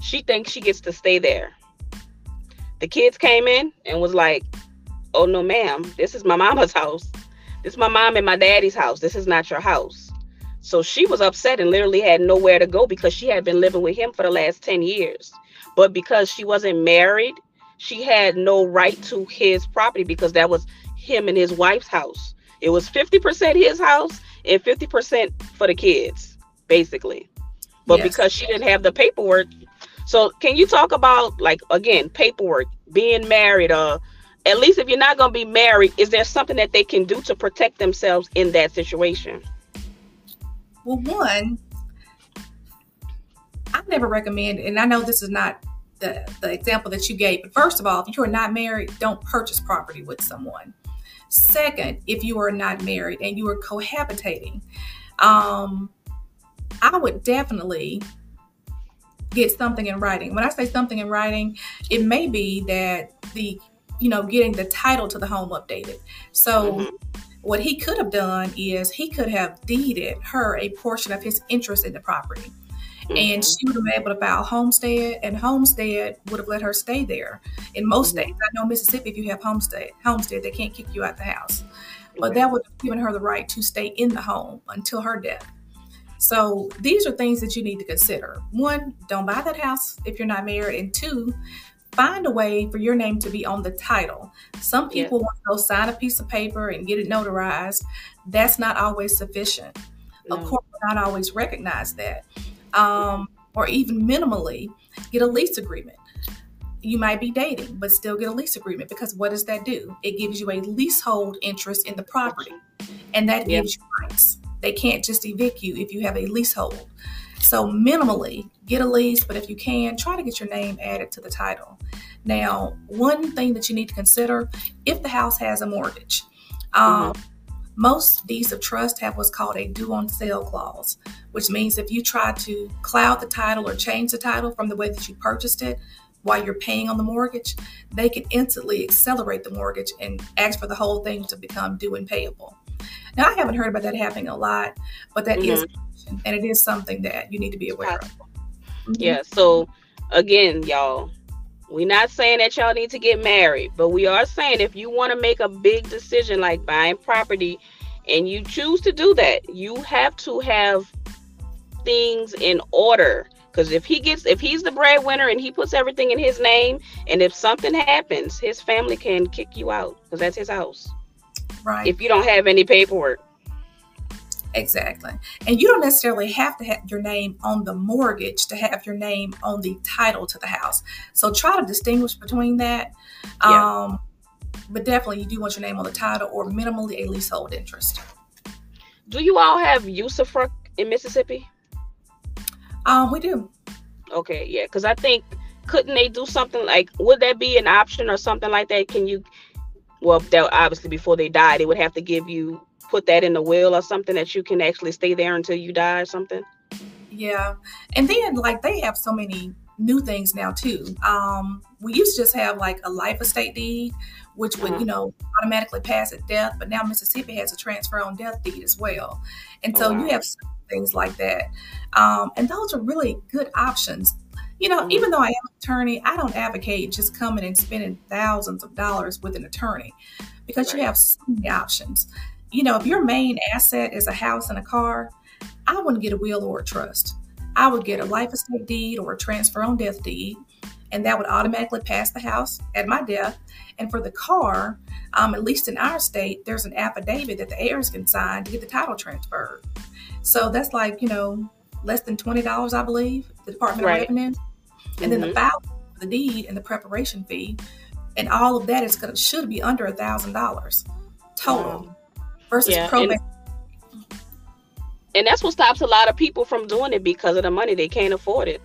She 0.01 0.23
thinks 0.23 0.51
she 0.51 0.61
gets 0.61 0.81
to 0.83 0.93
stay 0.93 1.19
there. 1.19 1.53
The 2.83 2.89
kids 2.89 3.17
came 3.17 3.47
in 3.47 3.73
and 3.87 4.01
was 4.01 4.13
like, 4.13 4.43
oh 5.15 5.25
no, 5.25 5.41
ma'am, 5.41 5.85
this 5.97 6.17
is 6.17 6.25
my 6.25 6.35
mama's 6.35 6.73
house. 6.73 7.09
This 7.63 7.75
is 7.75 7.79
my 7.79 7.87
mom 7.87 8.17
and 8.17 8.27
my 8.27 8.35
daddy's 8.35 8.75
house. 8.75 8.99
This 8.99 9.15
is 9.15 9.29
not 9.29 9.49
your 9.51 9.61
house. 9.61 10.11
So 10.63 10.83
she 10.83 11.07
was 11.07 11.21
upset 11.21 11.61
and 11.61 11.71
literally 11.71 12.01
had 12.01 12.21
nowhere 12.21 12.59
to 12.59 12.67
go 12.67 12.89
because 12.89 13.15
she 13.15 13.29
had 13.29 13.45
been 13.45 13.61
living 13.61 13.83
with 13.83 13.97
him 13.97 14.13
for 14.13 14.25
the 14.25 14.33
last 14.33 14.65
10 14.65 14.83
years. 14.83 15.33
But 15.77 15.93
because 15.93 16.29
she 16.29 16.45
wasn't 16.45 16.83
married, 16.83 17.37
she 17.79 18.03
had 18.03 18.37
no 18.37 18.67
right 18.67 19.01
to 19.05 19.27
his 19.27 19.65
property 19.65 20.03
because 20.03 20.33
that 20.33 20.51
was 20.51 20.67
him 20.97 21.29
and 21.29 21.37
his 21.37 21.53
wife's 21.53 21.87
house. 21.87 22.35
It 22.61 22.71
was 22.71 22.91
50% 22.91 23.55
his 23.55 23.79
house 23.79 24.21
and 24.45 24.61
50% 24.61 25.41
for 25.55 25.69
the 25.69 25.75
kids, 25.77 26.37
basically. 26.67 27.31
But 27.87 28.01
yes. 28.01 28.09
because 28.09 28.33
she 28.33 28.47
didn't 28.47 28.67
have 28.67 28.83
the 28.83 28.91
paperwork. 28.91 29.47
So 30.13 30.29
can 30.41 30.59
you 30.59 30.67
talk 30.67 30.93
about 30.93 31.41
like 31.41 31.61
again, 31.71 32.11
paperwork, 32.11 32.67
being 32.93 33.27
married, 33.29 33.73
uh 33.73 33.99
at 34.45 34.59
least 34.59 34.79
if 34.79 34.87
you're 34.87 34.99
not 34.99 35.17
to 35.17 35.31
be 35.31 35.47
married, 35.47 35.95
is 35.97 36.11
there 36.11 36.23
something 36.23 36.57
that 36.57 36.75
they 36.75 36.85
can 36.85 37.05
do 37.05 37.23
to 37.23 37.35
protect 37.35 37.79
themselves 37.79 38.29
in 38.35 38.53
that 38.53 38.73
situation? 38.73 39.43
Well, 40.85 40.99
one, 40.99 41.59
I 43.73 43.81
never 43.89 44.07
recommend, 44.07 44.59
and 44.59 44.79
I 44.79 44.85
know 44.85 45.01
this 45.01 45.23
is 45.23 45.31
not 45.31 45.65
the, 46.01 46.31
the 46.43 46.53
example 46.53 46.91
that 46.91 47.09
you 47.09 47.17
gave, 47.17 47.45
but 47.45 47.55
first 47.55 47.81
of 47.81 47.87
all, 47.87 48.05
if 48.07 48.15
you 48.15 48.23
are 48.23 48.35
not 48.41 48.53
married, 48.53 48.91
don't 48.99 49.21
purchase 49.23 49.61
property 49.61 50.03
with 50.03 50.21
someone. 50.21 50.75
Second, 51.31 52.03
if 52.07 52.23
you 52.23 52.39
are 52.39 52.53
not 52.53 52.83
married 52.83 53.21
and 53.23 53.39
you 53.39 53.49
are 53.49 53.59
cohabitating, 53.61 54.61
um, 55.21 55.89
I 56.83 56.99
would 56.99 57.25
definitely 57.25 58.03
get 59.35 59.57
something 59.57 59.87
in 59.87 60.01
writing. 60.01 60.35
When 60.35 60.45
I 60.45 60.49
say 60.49 60.67
something 60.67 60.99
in 60.99 61.09
writing, 61.09 61.59
it 61.91 62.05
may 62.05 62.29
be 62.29 62.63
that 62.69 63.13
the 63.35 63.61
you 64.03 64.09
know, 64.09 64.25
getting 64.25 64.53
the 64.53 64.65
title 64.65 65.07
to 65.07 65.19
the 65.19 65.27
home 65.27 65.51
updated. 65.51 65.99
So 66.33 66.73
mm-hmm. 66.73 67.21
what 67.43 67.61
he 67.61 67.79
could 67.79 67.97
have 67.99 68.11
done 68.11 68.53
is 68.57 68.91
he 68.91 69.09
could 69.09 69.29
have 69.29 69.61
deeded 69.65 70.17
her 70.25 70.59
a 70.59 70.71
portion 70.71 71.13
of 71.13 71.23
his 71.23 71.41
interest 71.49 71.87
in 71.87 71.93
the 71.93 72.01
property. 72.01 72.51
Mm-hmm. 73.05 73.17
And 73.17 73.45
she 73.45 73.65
would 73.65 73.77
have 73.77 73.85
been 73.85 74.01
able 74.01 74.15
to 74.15 74.21
file 74.21 74.43
homestead, 74.43 75.21
and 75.23 75.37
homestead 75.37 76.17
would 76.27 76.41
have 76.41 76.49
let 76.49 76.63
her 76.63 76.73
stay 76.73 77.05
there. 77.05 77.41
In 77.75 77.87
most 77.87 78.09
mm-hmm. 78.15 78.25
states, 78.25 78.39
I 78.43 78.49
know 78.55 78.67
Mississippi, 78.67 79.11
if 79.11 79.17
you 79.17 79.31
have 79.31 79.43
homestead, 79.43 79.91
homestead, 80.05 80.43
they 80.43 80.51
can't 80.51 80.75
kick 80.75 80.87
you 80.93 81.05
out 81.05 81.17
the 81.17 81.25
house. 81.25 81.63
But 82.19 82.35
that 82.35 82.51
would 82.51 82.63
have 82.65 82.79
given 82.79 82.99
her 82.99 83.13
the 83.13 83.21
right 83.21 83.49
to 83.49 83.63
stay 83.63 83.87
in 83.87 84.09
the 84.09 84.21
home 84.21 84.61
until 84.69 85.01
her 85.01 85.19
death. 85.19 85.47
So 86.23 86.71
these 86.79 87.05
are 87.05 87.11
things 87.11 87.41
that 87.41 87.57
you 87.57 87.65
need 87.65 87.81
to 87.81 87.85
consider. 87.85 88.41
One, 88.53 88.95
don't 89.09 89.27
buy 89.27 89.43
that 89.43 89.57
house 89.57 89.99
if 90.05 90.21
you're 90.21 90.29
not 90.29 90.45
married. 90.45 90.79
And 90.79 90.95
two, 90.95 91.35
find 91.91 92.27
a 92.27 92.31
way 92.31 92.71
for 92.71 92.79
your 92.79 92.95
name 92.95 93.19
to 93.19 93.29
be 93.29 93.45
on 93.45 93.61
the 93.61 93.73
title. 93.73 94.33
Some 94.61 94.89
people 94.89 95.19
want 95.19 95.37
to 95.39 95.43
go 95.49 95.57
sign 95.57 95.89
a 95.89 95.93
piece 95.93 96.21
of 96.21 96.29
paper 96.29 96.69
and 96.69 96.87
get 96.87 97.01
it 97.01 97.09
notarized. 97.09 97.83
That's 98.29 98.61
not 98.61 98.77
always 98.77 99.19
sufficient. 99.19 99.77
No. 100.29 100.37
Of 100.37 100.45
course, 100.45 100.65
not 100.85 100.97
always 100.97 101.33
recognize 101.33 101.93
that. 101.95 102.25
Um, 102.73 103.29
or 103.57 103.67
even 103.67 104.07
minimally, 104.07 104.69
get 105.11 105.23
a 105.23 105.27
lease 105.27 105.59
agreement. 105.59 105.99
You 106.83 106.99
might 106.99 107.19
be 107.19 107.33
dating, 107.33 107.79
but 107.81 107.91
still 107.91 108.17
get 108.17 108.29
a 108.29 108.33
lease 108.33 108.55
agreement 108.55 108.89
because 108.89 109.17
what 109.17 109.33
does 109.33 109.45
that 109.47 109.65
do? 109.65 109.97
It 110.05 110.19
gives 110.19 110.41
you 110.41 110.53
a 110.53 110.61
leasehold 110.61 111.37
interest 111.43 111.89
in 111.89 111.97
the 111.97 112.05
property, 112.05 112.53
and 113.13 113.29
that 113.29 113.49
gives 113.49 113.77
you 113.77 113.83
rights. 114.01 114.39
They 114.63 114.73
can't 114.73 115.05
just 115.05 115.27
evict 115.27 115.63
you 115.63 115.77
if 115.77 115.93
you 115.93 116.01
have 116.03 116.17
a 116.17 116.27
leasehold. 116.27 116.89
So, 117.41 117.67
minimally, 117.67 118.49
get 118.67 118.81
a 118.81 118.87
lease, 118.87 119.25
but 119.25 119.37
if 119.37 119.51
you 119.51 119.57
can, 119.57 119.97
try 119.97 120.17
to 120.17 120.23
get 120.23 120.39
your 120.39 120.49
name 120.49 120.79
added 120.81 121.11
to 121.13 121.21
the 121.21 121.29
title. 121.29 121.79
Now, 122.25 122.77
one 122.87 123.33
thing 123.33 123.53
that 123.55 123.69
you 123.69 123.75
need 123.75 123.89
to 123.89 123.95
consider 123.95 124.49
if 124.87 125.03
the 125.03 125.09
house 125.09 125.39
has 125.39 125.61
a 125.61 125.67
mortgage, 125.67 126.23
um, 126.73 127.13
mm-hmm. 127.13 127.23
most 127.75 128.27
deeds 128.29 128.53
of 128.53 128.61
trust 128.61 129.01
have 129.01 129.17
what's 129.17 129.29
called 129.29 129.57
a 129.57 129.67
due 129.67 129.93
on 129.93 130.09
sale 130.09 130.45
clause, 130.45 130.99
which 131.33 131.51
means 131.51 131.79
if 131.79 131.91
you 131.91 132.01
try 132.01 132.31
to 132.33 132.71
cloud 132.83 133.21
the 133.21 133.27
title 133.27 133.69
or 133.69 133.75
change 133.75 134.13
the 134.13 134.19
title 134.19 134.53
from 134.53 134.69
the 134.69 134.77
way 134.77 134.89
that 134.89 135.09
you 135.09 135.17
purchased 135.17 135.63
it, 135.63 135.81
while 136.23 136.45
you're 136.45 136.55
paying 136.55 136.89
on 136.89 136.97
the 136.97 137.03
mortgage, 137.03 137.57
they 137.95 138.09
can 138.09 138.23
instantly 138.31 138.85
accelerate 138.85 139.43
the 139.43 139.51
mortgage 139.51 139.93
and 140.01 140.23
ask 140.37 140.61
for 140.61 140.69
the 140.69 140.75
whole 140.75 141.03
thing 141.03 141.25
to 141.25 141.37
become 141.37 141.77
due 141.77 141.97
and 141.97 142.07
payable. 142.07 142.57
Now, 143.17 143.27
I 143.27 143.35
haven't 143.35 143.55
heard 143.55 143.69
about 143.69 143.83
that 143.83 143.95
happening 143.95 144.29
a 144.29 144.37
lot, 144.37 144.79
but 145.15 145.25
that 145.27 145.39
mm-hmm. 145.39 145.51
is 145.51 145.67
and 146.25 146.35
it 146.37 146.45
is 146.45 146.63
something 146.63 147.03
that 147.03 147.33
you 147.33 147.39
need 147.39 147.51
to 147.51 147.59
be 147.59 147.71
aware 147.71 147.97
of. 147.97 148.01
Mm-hmm. 148.87 148.93
Yeah. 148.99 149.23
So 149.25 149.69
again, 150.11 150.63
y'all, 150.65 151.11
we're 151.71 151.87
not 151.87 152.11
saying 152.11 152.39
that 152.39 152.57
y'all 152.57 152.75
need 152.75 152.91
to 152.91 152.99
get 152.99 153.23
married, 153.23 153.73
but 153.77 153.91
we 153.91 154.07
are 154.07 154.27
saying 154.27 154.61
if 154.61 154.77
you 154.77 154.91
want 154.91 155.13
to 155.13 155.21
make 155.21 155.41
a 155.41 155.49
big 155.49 155.89
decision 155.89 156.41
like 156.41 156.65
buying 156.67 156.97
property 156.97 157.59
and 158.09 158.29
you 158.29 158.43
choose 158.43 158.81
to 158.83 158.93
do 158.93 159.15
that, 159.15 159.49
you 159.55 159.77
have 159.83 160.17
to 160.17 160.41
have 160.41 160.91
things 161.85 162.35
in 162.35 162.61
order. 162.73 163.29
Because 163.51 163.71
if 163.71 163.85
he 163.85 164.01
gets, 164.01 164.25
if 164.25 164.41
he's 164.41 164.63
the 164.63 164.71
breadwinner 164.71 165.29
and 165.29 165.41
he 165.41 165.51
puts 165.51 165.75
everything 165.75 166.11
in 166.11 166.19
his 166.19 166.41
name, 166.41 166.79
and 167.07 167.21
if 167.21 167.35
something 167.35 167.75
happens, 167.75 168.39
his 168.39 168.61
family 168.61 168.97
can 168.97 169.27
kick 169.29 169.57
you 169.57 169.71
out 169.71 170.01
because 170.05 170.21
that's 170.21 170.37
his 170.37 170.49
house. 170.49 170.89
Right. 171.65 171.87
If 171.87 172.01
you 172.01 172.09
don't 172.09 172.27
have 172.27 172.47
any 172.47 172.65
paperwork. 172.65 173.21
Exactly. 174.55 175.13
And 175.47 175.61
you 175.61 175.69
don't 175.69 175.81
necessarily 175.81 176.31
have 176.33 176.59
to 176.59 176.65
have 176.65 176.83
your 176.87 177.01
name 177.01 177.39
on 177.43 177.65
the 177.65 177.75
mortgage 177.75 178.47
to 178.47 178.57
have 178.57 178.85
your 178.85 178.95
name 178.95 179.35
on 179.43 179.63
the 179.63 179.79
title 179.83 180.27
to 180.27 180.39
the 180.39 180.47
house. 180.47 180.83
So 181.15 181.33
try 181.33 181.59
to 181.59 181.67
distinguish 181.67 182.15
between 182.15 182.59
that. 182.59 182.93
Yeah. 183.43 183.85
Um, 183.85 183.99
but 184.69 184.85
definitely, 184.85 185.21
you 185.21 185.27
do 185.27 185.41
want 185.41 185.57
your 185.57 185.63
name 185.63 185.79
on 185.79 185.85
the 185.85 185.93
title 185.93 186.29
or 186.33 186.47
minimally 186.51 187.05
a 187.05 187.11
leasehold 187.11 187.53
interest. 187.53 188.01
Do 189.09 189.23
you 189.23 189.39
all 189.39 189.59
have 189.59 189.85
usufruct 189.85 190.51
in 190.77 190.89
Mississippi? 190.89 191.49
Um, 192.87 193.11
we 193.11 193.21
do. 193.21 193.51
Okay, 194.13 194.47
yeah, 194.47 194.65
because 194.65 194.85
I 194.85 194.95
think 194.95 195.25
couldn't 195.67 195.95
they 195.95 196.09
do 196.09 196.27
something 196.27 196.65
like 196.67 196.91
would 196.99 197.21
that 197.21 197.39
be 197.39 197.57
an 197.57 197.67
option 197.67 198.11
or 198.11 198.17
something 198.17 198.51
like 198.51 198.69
that? 198.69 198.89
Can 198.89 199.07
you? 199.07 199.23
Well, 200.03 200.23
obviously 200.53 200.91
before 200.91 201.17
they 201.17 201.29
die, 201.29 201.59
they 201.59 201.67
would 201.67 201.79
have 201.79 201.95
to 201.95 202.03
give 202.03 202.29
you 202.29 202.61
put 202.93 203.07
that 203.07 203.25
in 203.25 203.33
the 203.33 203.41
will 203.43 203.75
or 203.75 203.81
something 203.81 204.15
that 204.15 204.35
you 204.35 204.43
can 204.43 204.61
actually 204.61 204.93
stay 204.93 205.15
there 205.15 205.35
until 205.35 205.57
you 205.57 205.73
die 205.73 206.01
or 206.01 206.05
something? 206.05 206.43
Yeah. 207.11 207.55
And 207.97 208.07
then 208.07 208.35
like 208.35 208.61
they 208.61 208.81
have 208.81 208.99
so 208.99 209.13
many 209.13 209.55
new 209.79 210.01
things 210.01 210.35
now 210.35 210.53
too. 210.53 210.95
Um, 211.05 211.63
we 211.81 211.95
used 211.95 212.17
to 212.17 212.23
just 212.23 212.37
have 212.37 212.59
like 212.59 212.81
a 212.85 212.91
life 212.91 213.21
estate 213.21 213.55
deed, 213.55 213.95
which 214.37 214.59
would, 214.59 214.73
uh-huh. 214.73 214.81
you 214.81 214.87
know, 214.87 215.15
automatically 215.39 215.81
pass 215.81 216.13
at 216.13 216.27
death, 216.29 216.57
but 216.59 216.69
now 216.69 216.83
Mississippi 216.83 217.35
has 217.37 217.53
a 217.53 217.57
transfer 217.57 218.03
on 218.03 218.15
death 218.15 218.43
deed 218.43 218.63
as 218.63 218.79
well. 218.79 219.23
And 219.63 219.77
so 219.77 219.87
oh, 219.87 219.93
wow. 219.93 220.05
you 220.05 220.11
have 220.11 220.25
things 220.69 220.95
like 220.95 221.17
that. 221.17 221.45
Um, 221.95 222.31
and 222.37 222.47
those 222.47 222.75
are 222.75 222.81
really 222.81 223.17
good 223.31 223.51
options. 223.55 224.15
You 224.63 224.69
know, 224.69 224.83
mm-hmm. 224.83 224.93
even 224.93 225.11
though 225.11 225.19
I 225.19 225.27
am 225.27 225.33
an 225.43 225.55
attorney, 225.61 226.01
I 226.05 226.17
don't 226.17 226.37
advocate 226.37 226.93
just 226.93 227.19
coming 227.19 227.45
and 227.45 227.57
spending 227.57 227.99
thousands 228.09 228.63
of 228.63 228.77
dollars 228.77 229.21
with 229.21 229.35
an 229.35 229.45
attorney 229.45 229.93
because 230.47 230.73
right. 230.73 230.79
you 230.79 230.87
have 230.87 230.97
so 230.97 231.19
many 231.27 231.49
options. 231.49 232.07
You 232.53 232.63
know, 232.63 232.77
if 232.77 232.87
your 232.87 233.05
main 233.05 233.41
asset 233.53 233.93
is 233.93 234.07
a 234.07 234.13
house 234.13 234.51
and 234.51 234.61
a 234.61 234.63
car, 234.63 235.11
I 235.67 235.81
wouldn't 235.81 236.01
get 236.01 236.13
a 236.13 236.17
will 236.17 236.45
or 236.45 236.61
a 236.61 236.65
trust. 236.65 237.17
I 237.57 237.67
would 237.67 237.85
get 237.85 237.99
a 237.99 238.05
life 238.05 238.33
estate 238.33 238.67
deed 238.67 239.01
or 239.01 239.15
a 239.15 239.19
transfer 239.19 239.65
on 239.65 239.77
death 239.77 240.01
deed, 240.01 240.37
and 240.93 241.05
that 241.05 241.19
would 241.19 241.27
automatically 241.27 241.81
pass 241.81 242.13
the 242.13 242.21
house 242.21 242.61
at 242.77 242.87
my 242.87 243.03
death. 243.03 243.41
And 243.81 243.91
for 243.91 244.01
the 244.01 244.13
car, 244.13 244.79
um, 245.15 245.35
at 245.35 245.43
least 245.43 245.67
in 245.67 245.77
our 245.77 245.99
state, 245.99 246.45
there's 246.45 246.67
an 246.67 246.75
affidavit 246.77 247.39
that 247.39 247.49
the 247.49 247.61
heirs 247.61 247.91
can 247.91 248.07
sign 248.07 248.45
to 248.45 248.53
get 248.53 248.61
the 248.61 248.69
title 248.69 248.95
transferred. 248.95 249.65
So 250.23 250.51
that's 250.51 250.73
like, 250.73 251.03
you 251.03 251.09
know, 251.09 251.51
less 251.83 252.03
than 252.03 252.17
$20, 252.17 252.73
I 252.73 252.83
believe, 252.85 253.33
the 253.45 253.51
Department 253.51 253.87
right. 253.87 254.09
of 254.09 254.15
Revenue. 254.15 254.35
And 255.01 255.11
mm-hmm. 255.11 255.11
then 255.11 255.21
the 255.21 255.27
mm-hmm. 255.29 255.35
file, 255.35 255.63
the 256.01 256.07
deed, 256.07 256.47
and 256.47 256.57
the 256.57 256.61
preparation 256.61 257.25
fee. 257.25 257.57
And 258.17 258.29
all 258.29 258.57
of 258.57 258.67
that 258.67 258.83
is 258.83 258.97
going 258.97 259.15
to 259.15 259.21
should 259.21 259.49
be 259.49 259.63
under 259.63 259.87
a 259.87 259.93
thousand 259.93 260.33
dollars 260.33 260.85
total 261.35 261.97
versus 262.51 262.75
yeah, 262.75 262.89
probate. 262.89 263.19
And, 263.93 264.15
and 265.15 265.27
that's 265.27 265.43
what 265.43 265.53
stops 265.53 265.81
a 265.81 265.87
lot 265.87 266.09
of 266.09 266.17
people 266.17 266.45
from 266.45 266.67
doing 266.67 266.93
it 266.93 267.03
because 267.03 267.37
of 267.37 267.43
the 267.43 267.51
money. 267.51 267.75
They 267.75 267.89
can't 267.89 268.13
afford 268.13 268.49
it. 268.49 268.61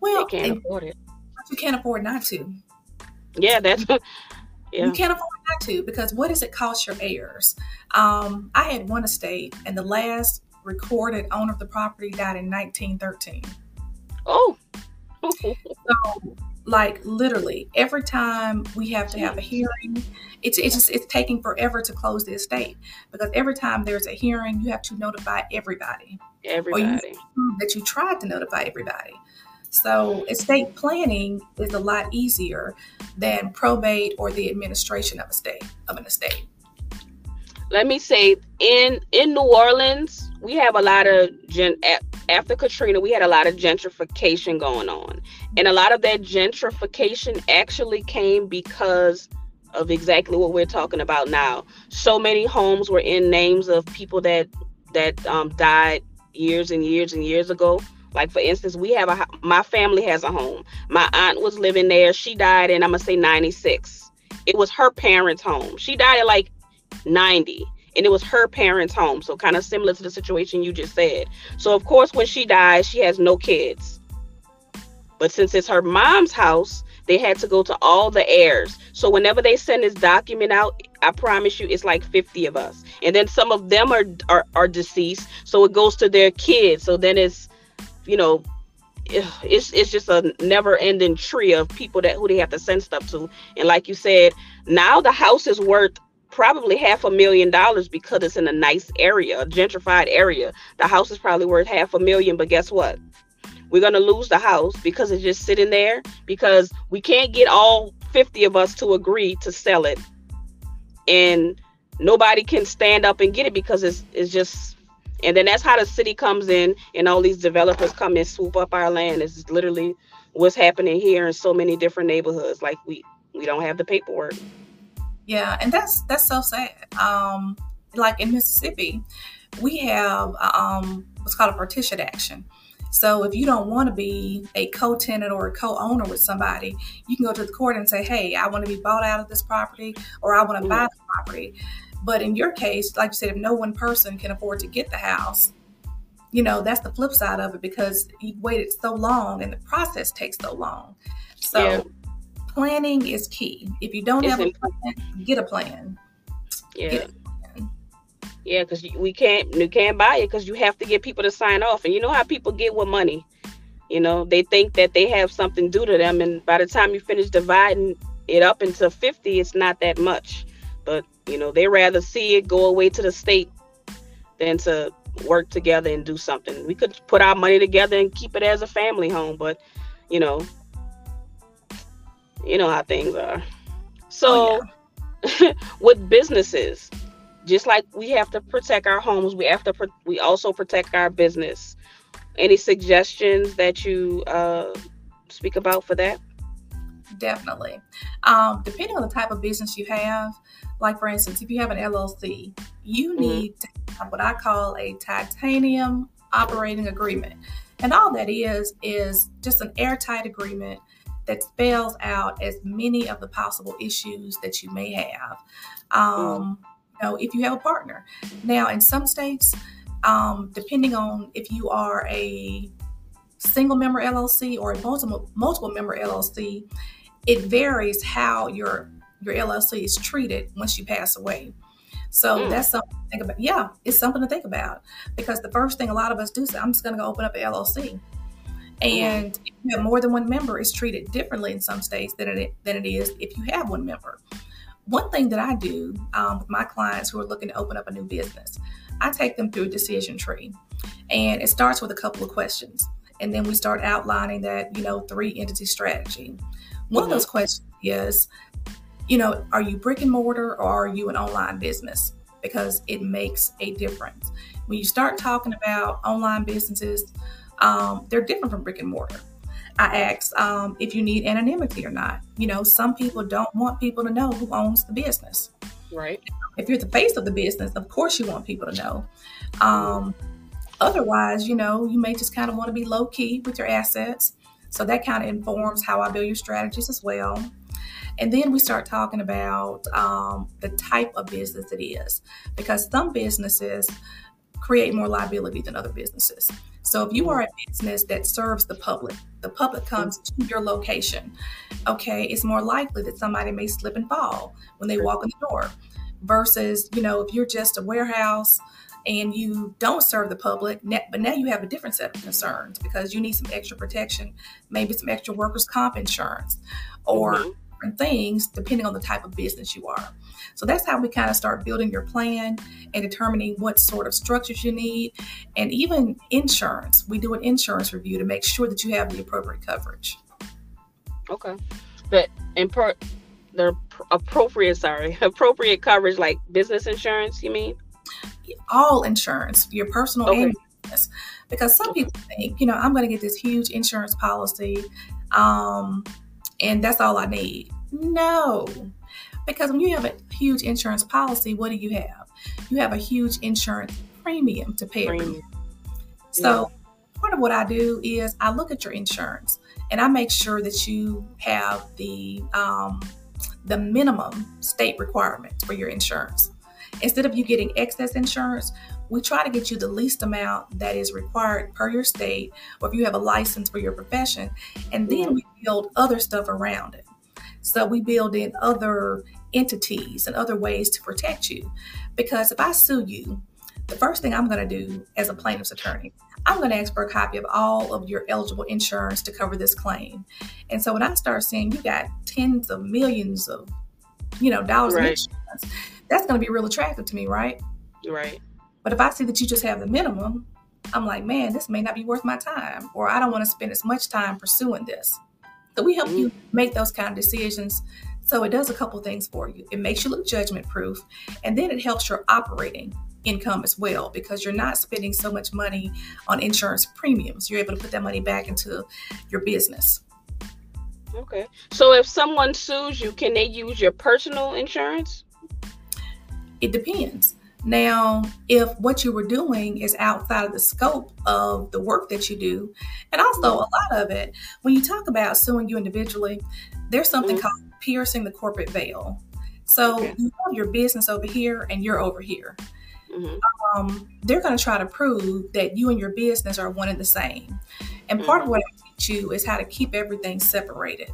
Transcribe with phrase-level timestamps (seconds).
[0.00, 0.96] Well, they can't afford it.
[1.50, 2.52] You can't afford not to.
[3.36, 3.84] Yeah, that's
[4.72, 4.86] yeah.
[4.86, 7.56] You can't afford not to because what does it cost your heirs?
[7.92, 12.50] Um, I had one estate, and the last recorded owner of the property died in
[12.50, 13.42] 1913.
[14.28, 14.56] Oh.
[15.40, 15.56] so,
[16.66, 20.02] like literally, every time we have to have a hearing,
[20.42, 22.76] it's it's just it's taking forever to close the estate
[23.10, 26.18] because every time there's a hearing, you have to notify everybody.
[26.44, 27.14] Everybody.
[27.36, 29.14] You that you tried to notify everybody.
[29.70, 32.74] So estate planning is a lot easier
[33.16, 36.46] than probate or the administration of a state of an estate.
[37.70, 41.76] Let me say in in New Orleans, we have a lot of gen
[42.28, 45.20] after Katrina, we had a lot of gentrification going on.
[45.56, 49.28] And a lot of that gentrification actually came because
[49.74, 51.64] of exactly what we're talking about now.
[51.88, 54.48] So many homes were in names of people that
[54.94, 57.80] that um, died years and years and years ago
[58.14, 60.64] like for instance, we have a my family has a home.
[60.88, 62.12] My aunt was living there.
[62.12, 64.10] She died in I'm gonna say 96.
[64.46, 65.76] It was her parents' home.
[65.76, 66.50] She died at like
[67.04, 67.64] 90
[67.98, 69.20] and it was her parents' home.
[69.20, 71.26] So kind of similar to the situation you just said.
[71.58, 73.98] So of course when she dies, she has no kids.
[75.18, 78.78] But since it's her mom's house, they had to go to all the heirs.
[78.92, 82.84] So whenever they send this document out, I promise you it's like 50 of us.
[83.02, 85.28] And then some of them are are, are deceased.
[85.42, 86.84] So it goes to their kids.
[86.84, 87.48] So then it's
[88.06, 88.44] you know,
[89.06, 92.82] it's it's just a never ending tree of people that who they have to send
[92.82, 93.28] stuff to.
[93.56, 94.34] And like you said,
[94.66, 95.98] now the house is worth
[96.38, 100.52] probably half a million dollars because it's in a nice area, a gentrified area.
[100.76, 102.96] The house is probably worth half a million, but guess what?
[103.70, 107.92] We're gonna lose the house because it's just sitting there because we can't get all
[108.12, 109.98] 50 of us to agree to sell it.
[111.08, 111.60] And
[111.98, 114.76] nobody can stand up and get it because it's it's just
[115.24, 118.56] and then that's how the city comes in and all these developers come and swoop
[118.56, 119.22] up our land.
[119.22, 119.96] It's literally
[120.34, 122.62] what's happening here in so many different neighborhoods.
[122.62, 123.02] Like we
[123.34, 124.34] we don't have the paperwork.
[125.28, 126.74] Yeah, and that's that's so sad.
[126.98, 127.54] Um,
[127.94, 129.02] like in Mississippi,
[129.60, 132.46] we have um, what's called a partition action.
[132.90, 136.74] So if you don't want to be a co-tenant or a co-owner with somebody,
[137.06, 139.20] you can go to the court and say, "Hey, I want to be bought out
[139.20, 141.60] of this property, or I want to buy the property."
[142.04, 144.88] But in your case, like you said, if no one person can afford to get
[144.90, 145.52] the house,
[146.32, 149.58] you know, that's the flip side of it because you waited so long and the
[149.58, 150.94] process takes so long.
[151.36, 151.82] So yeah.
[152.58, 153.68] Planning is key.
[153.80, 155.96] If you don't it's have a plan, get a plan.
[156.74, 157.06] Yeah.
[158.44, 161.30] Yeah, because we can't you can't buy it because you have to get people to
[161.30, 163.24] sign off, and you know how people get with money.
[163.90, 166.94] You know, they think that they have something due to them, and by the time
[166.94, 170.46] you finish dividing it up into fifty, it's not that much.
[170.84, 173.50] But you know, they rather see it go away to the state
[174.40, 174.92] than to
[175.26, 176.66] work together and do something.
[176.66, 179.60] We could put our money together and keep it as a family home, but
[180.08, 180.46] you know,
[182.46, 183.42] you know how things are.
[184.08, 185.52] So, oh, yeah.
[185.80, 186.90] with businesses,
[187.44, 190.94] just like we have to protect our homes, we have to pro- we also protect
[190.94, 191.76] our business.
[192.36, 194.72] Any suggestions that you uh,
[195.28, 196.20] speak about for that?
[197.18, 197.80] Definitely.
[198.24, 200.32] Um, depending on the type of business you have,
[200.80, 203.20] like for instance, if you have an LLC, you mm-hmm.
[203.20, 203.68] need to
[203.98, 207.34] have what I call a titanium operating agreement.
[207.80, 210.80] And all that is, is just an airtight agreement
[211.28, 215.38] that spells out as many of the possible issues that you may have.
[215.92, 216.58] Um,
[217.00, 218.04] you know, if you have a partner.
[218.42, 219.54] Now, in some states,
[220.02, 222.70] um, depending on if you are a
[223.38, 226.68] single member LLC or a multiple multiple member LLC,
[227.26, 231.52] it varies how your your LLC is treated once you pass away.
[232.10, 232.50] So mm.
[232.50, 233.40] that's something to think about.
[233.40, 234.82] Yeah, it's something to think about
[235.14, 237.06] because the first thing a lot of us do is I'm just going to go
[237.06, 238.00] open up an LLC.
[238.80, 239.38] And mm.
[239.38, 242.54] if you have more than one member, is treated differently in some states than it,
[242.64, 244.18] than it is if you have one member.
[244.86, 247.88] One thing that I do um, with my clients who are looking to open up
[247.88, 248.58] a new business,
[249.00, 250.52] I take them through a decision tree.
[251.10, 252.88] And it starts with a couple of questions.
[253.20, 256.36] and then we start outlining that you know three entity strategy.
[256.88, 257.04] One mm-hmm.
[257.04, 258.28] of those questions is,
[259.08, 262.14] you know, are you brick and mortar or are you an online business?
[262.42, 264.30] Because it makes a difference.
[264.66, 267.12] When you start talking about online businesses,
[267.60, 269.20] um, they're different from brick and mortar.
[269.78, 272.20] I asked um, if you need anonymity or not.
[272.36, 275.50] You know, some people don't want people to know who owns the business.
[275.92, 276.20] Right.
[276.56, 279.06] If you're the face of the business, of course you want people to know.
[279.60, 280.14] Um,
[280.80, 283.68] otherwise, you know, you may just kind of want to be low key with your
[283.68, 284.34] assets.
[284.70, 287.42] So that kind of informs how I build your strategies as well.
[288.18, 292.22] And then we start talking about um, the type of business it is,
[292.56, 293.88] because some businesses
[294.60, 296.50] create more liability than other businesses.
[296.82, 300.60] So if you are a business that serves the public, the public comes to your
[300.60, 301.32] location,
[301.86, 305.46] okay, it's more likely that somebody may slip and fall when they walk in the
[305.48, 305.70] door
[306.22, 308.58] versus, you know, if you're just a warehouse
[309.06, 312.78] and you don't serve the public, but now you have a different set of concerns
[312.78, 314.32] because you need some extra protection,
[314.70, 316.56] maybe some extra workers' comp insurance
[317.04, 317.50] or mm-hmm.
[317.78, 320.08] Different things depending on the type of business you are.
[320.54, 322.58] So that's how we kind of start building your plan
[322.94, 325.12] and determining what sort of structures you need
[325.56, 327.06] and even insurance.
[327.08, 330.18] We do an insurance review to make sure that you have the appropriate coverage.
[331.30, 331.56] Okay.
[332.10, 333.02] But in part,
[333.54, 333.76] the
[334.10, 337.74] appropriate, sorry, appropriate coverage like business insurance, you mean?
[338.70, 340.44] All insurance, your personal okay.
[340.44, 341.08] and business.
[341.50, 344.84] Because some people think, you know, I'm going to get this huge insurance policy
[345.32, 346.04] um,
[346.60, 347.70] and that's all I need.
[347.92, 348.66] No,
[349.46, 352.28] because when you have a huge insurance policy, what do you have?
[352.70, 355.42] You have a huge insurance premium to pay every
[356.32, 357.20] So yeah.
[357.20, 359.58] part of what I do is I look at your insurance
[359.90, 363.00] and I make sure that you have the um,
[363.64, 366.50] the minimum state requirements for your insurance.
[367.02, 368.72] Instead of you getting excess insurance,
[369.10, 372.88] we try to get you the least amount that is required per your state, or
[372.88, 374.50] if you have a license for your profession,
[374.92, 377.04] and then we build other stuff around it.
[377.60, 381.70] So we build in other entities and other ways to protect you.
[382.16, 383.42] Because if I sue you,
[383.86, 386.12] the first thing I'm going to do as a plaintiff's attorney,
[386.46, 389.56] I'm going to ask for a copy of all of your eligible insurance to cover
[389.56, 390.24] this claim.
[390.70, 393.68] And so when I start seeing you got tens of millions of,
[394.40, 395.04] you know, dollars right.
[395.04, 395.64] in insurance,
[396.08, 397.60] that's going to be real attractive to me, right?
[398.08, 398.40] Right.
[398.88, 400.46] But if I see that you just have the minimum,
[400.94, 403.50] I'm like, man, this may not be worth my time, or I don't want to
[403.50, 405.14] spend as much time pursuing this.
[405.76, 406.16] So we help mm-hmm.
[406.16, 407.82] you make those kind of decisions
[408.24, 409.66] so it does a couple things for you.
[409.70, 410.98] It makes you look judgment proof,
[411.44, 415.52] and then it helps your operating income as well because you're not spending so much
[415.52, 415.92] money
[416.26, 417.50] on insurance premiums.
[417.50, 418.86] You're able to put that money back into
[419.28, 420.00] your business.
[421.14, 421.46] Okay.
[421.72, 425.24] So if someone sues you, can they use your personal insurance?
[426.62, 427.34] It depends.
[427.64, 432.30] Now, if what you were doing is outside of the scope of the work that
[432.30, 432.72] you do,
[433.12, 436.40] and also a lot of it, when you talk about suing you individually,
[436.90, 437.42] there's something mm-hmm.
[437.42, 439.20] called piercing the corporate veil.
[439.64, 440.14] So okay.
[440.16, 442.56] you have your business over here and you're over here.
[443.14, 443.36] Mm-hmm.
[443.76, 446.98] Um, they're going to try to prove that you and your business are one and
[446.98, 447.58] the same.
[448.08, 448.44] And part mm-hmm.
[448.44, 451.10] of what I teach you is how to keep everything separated.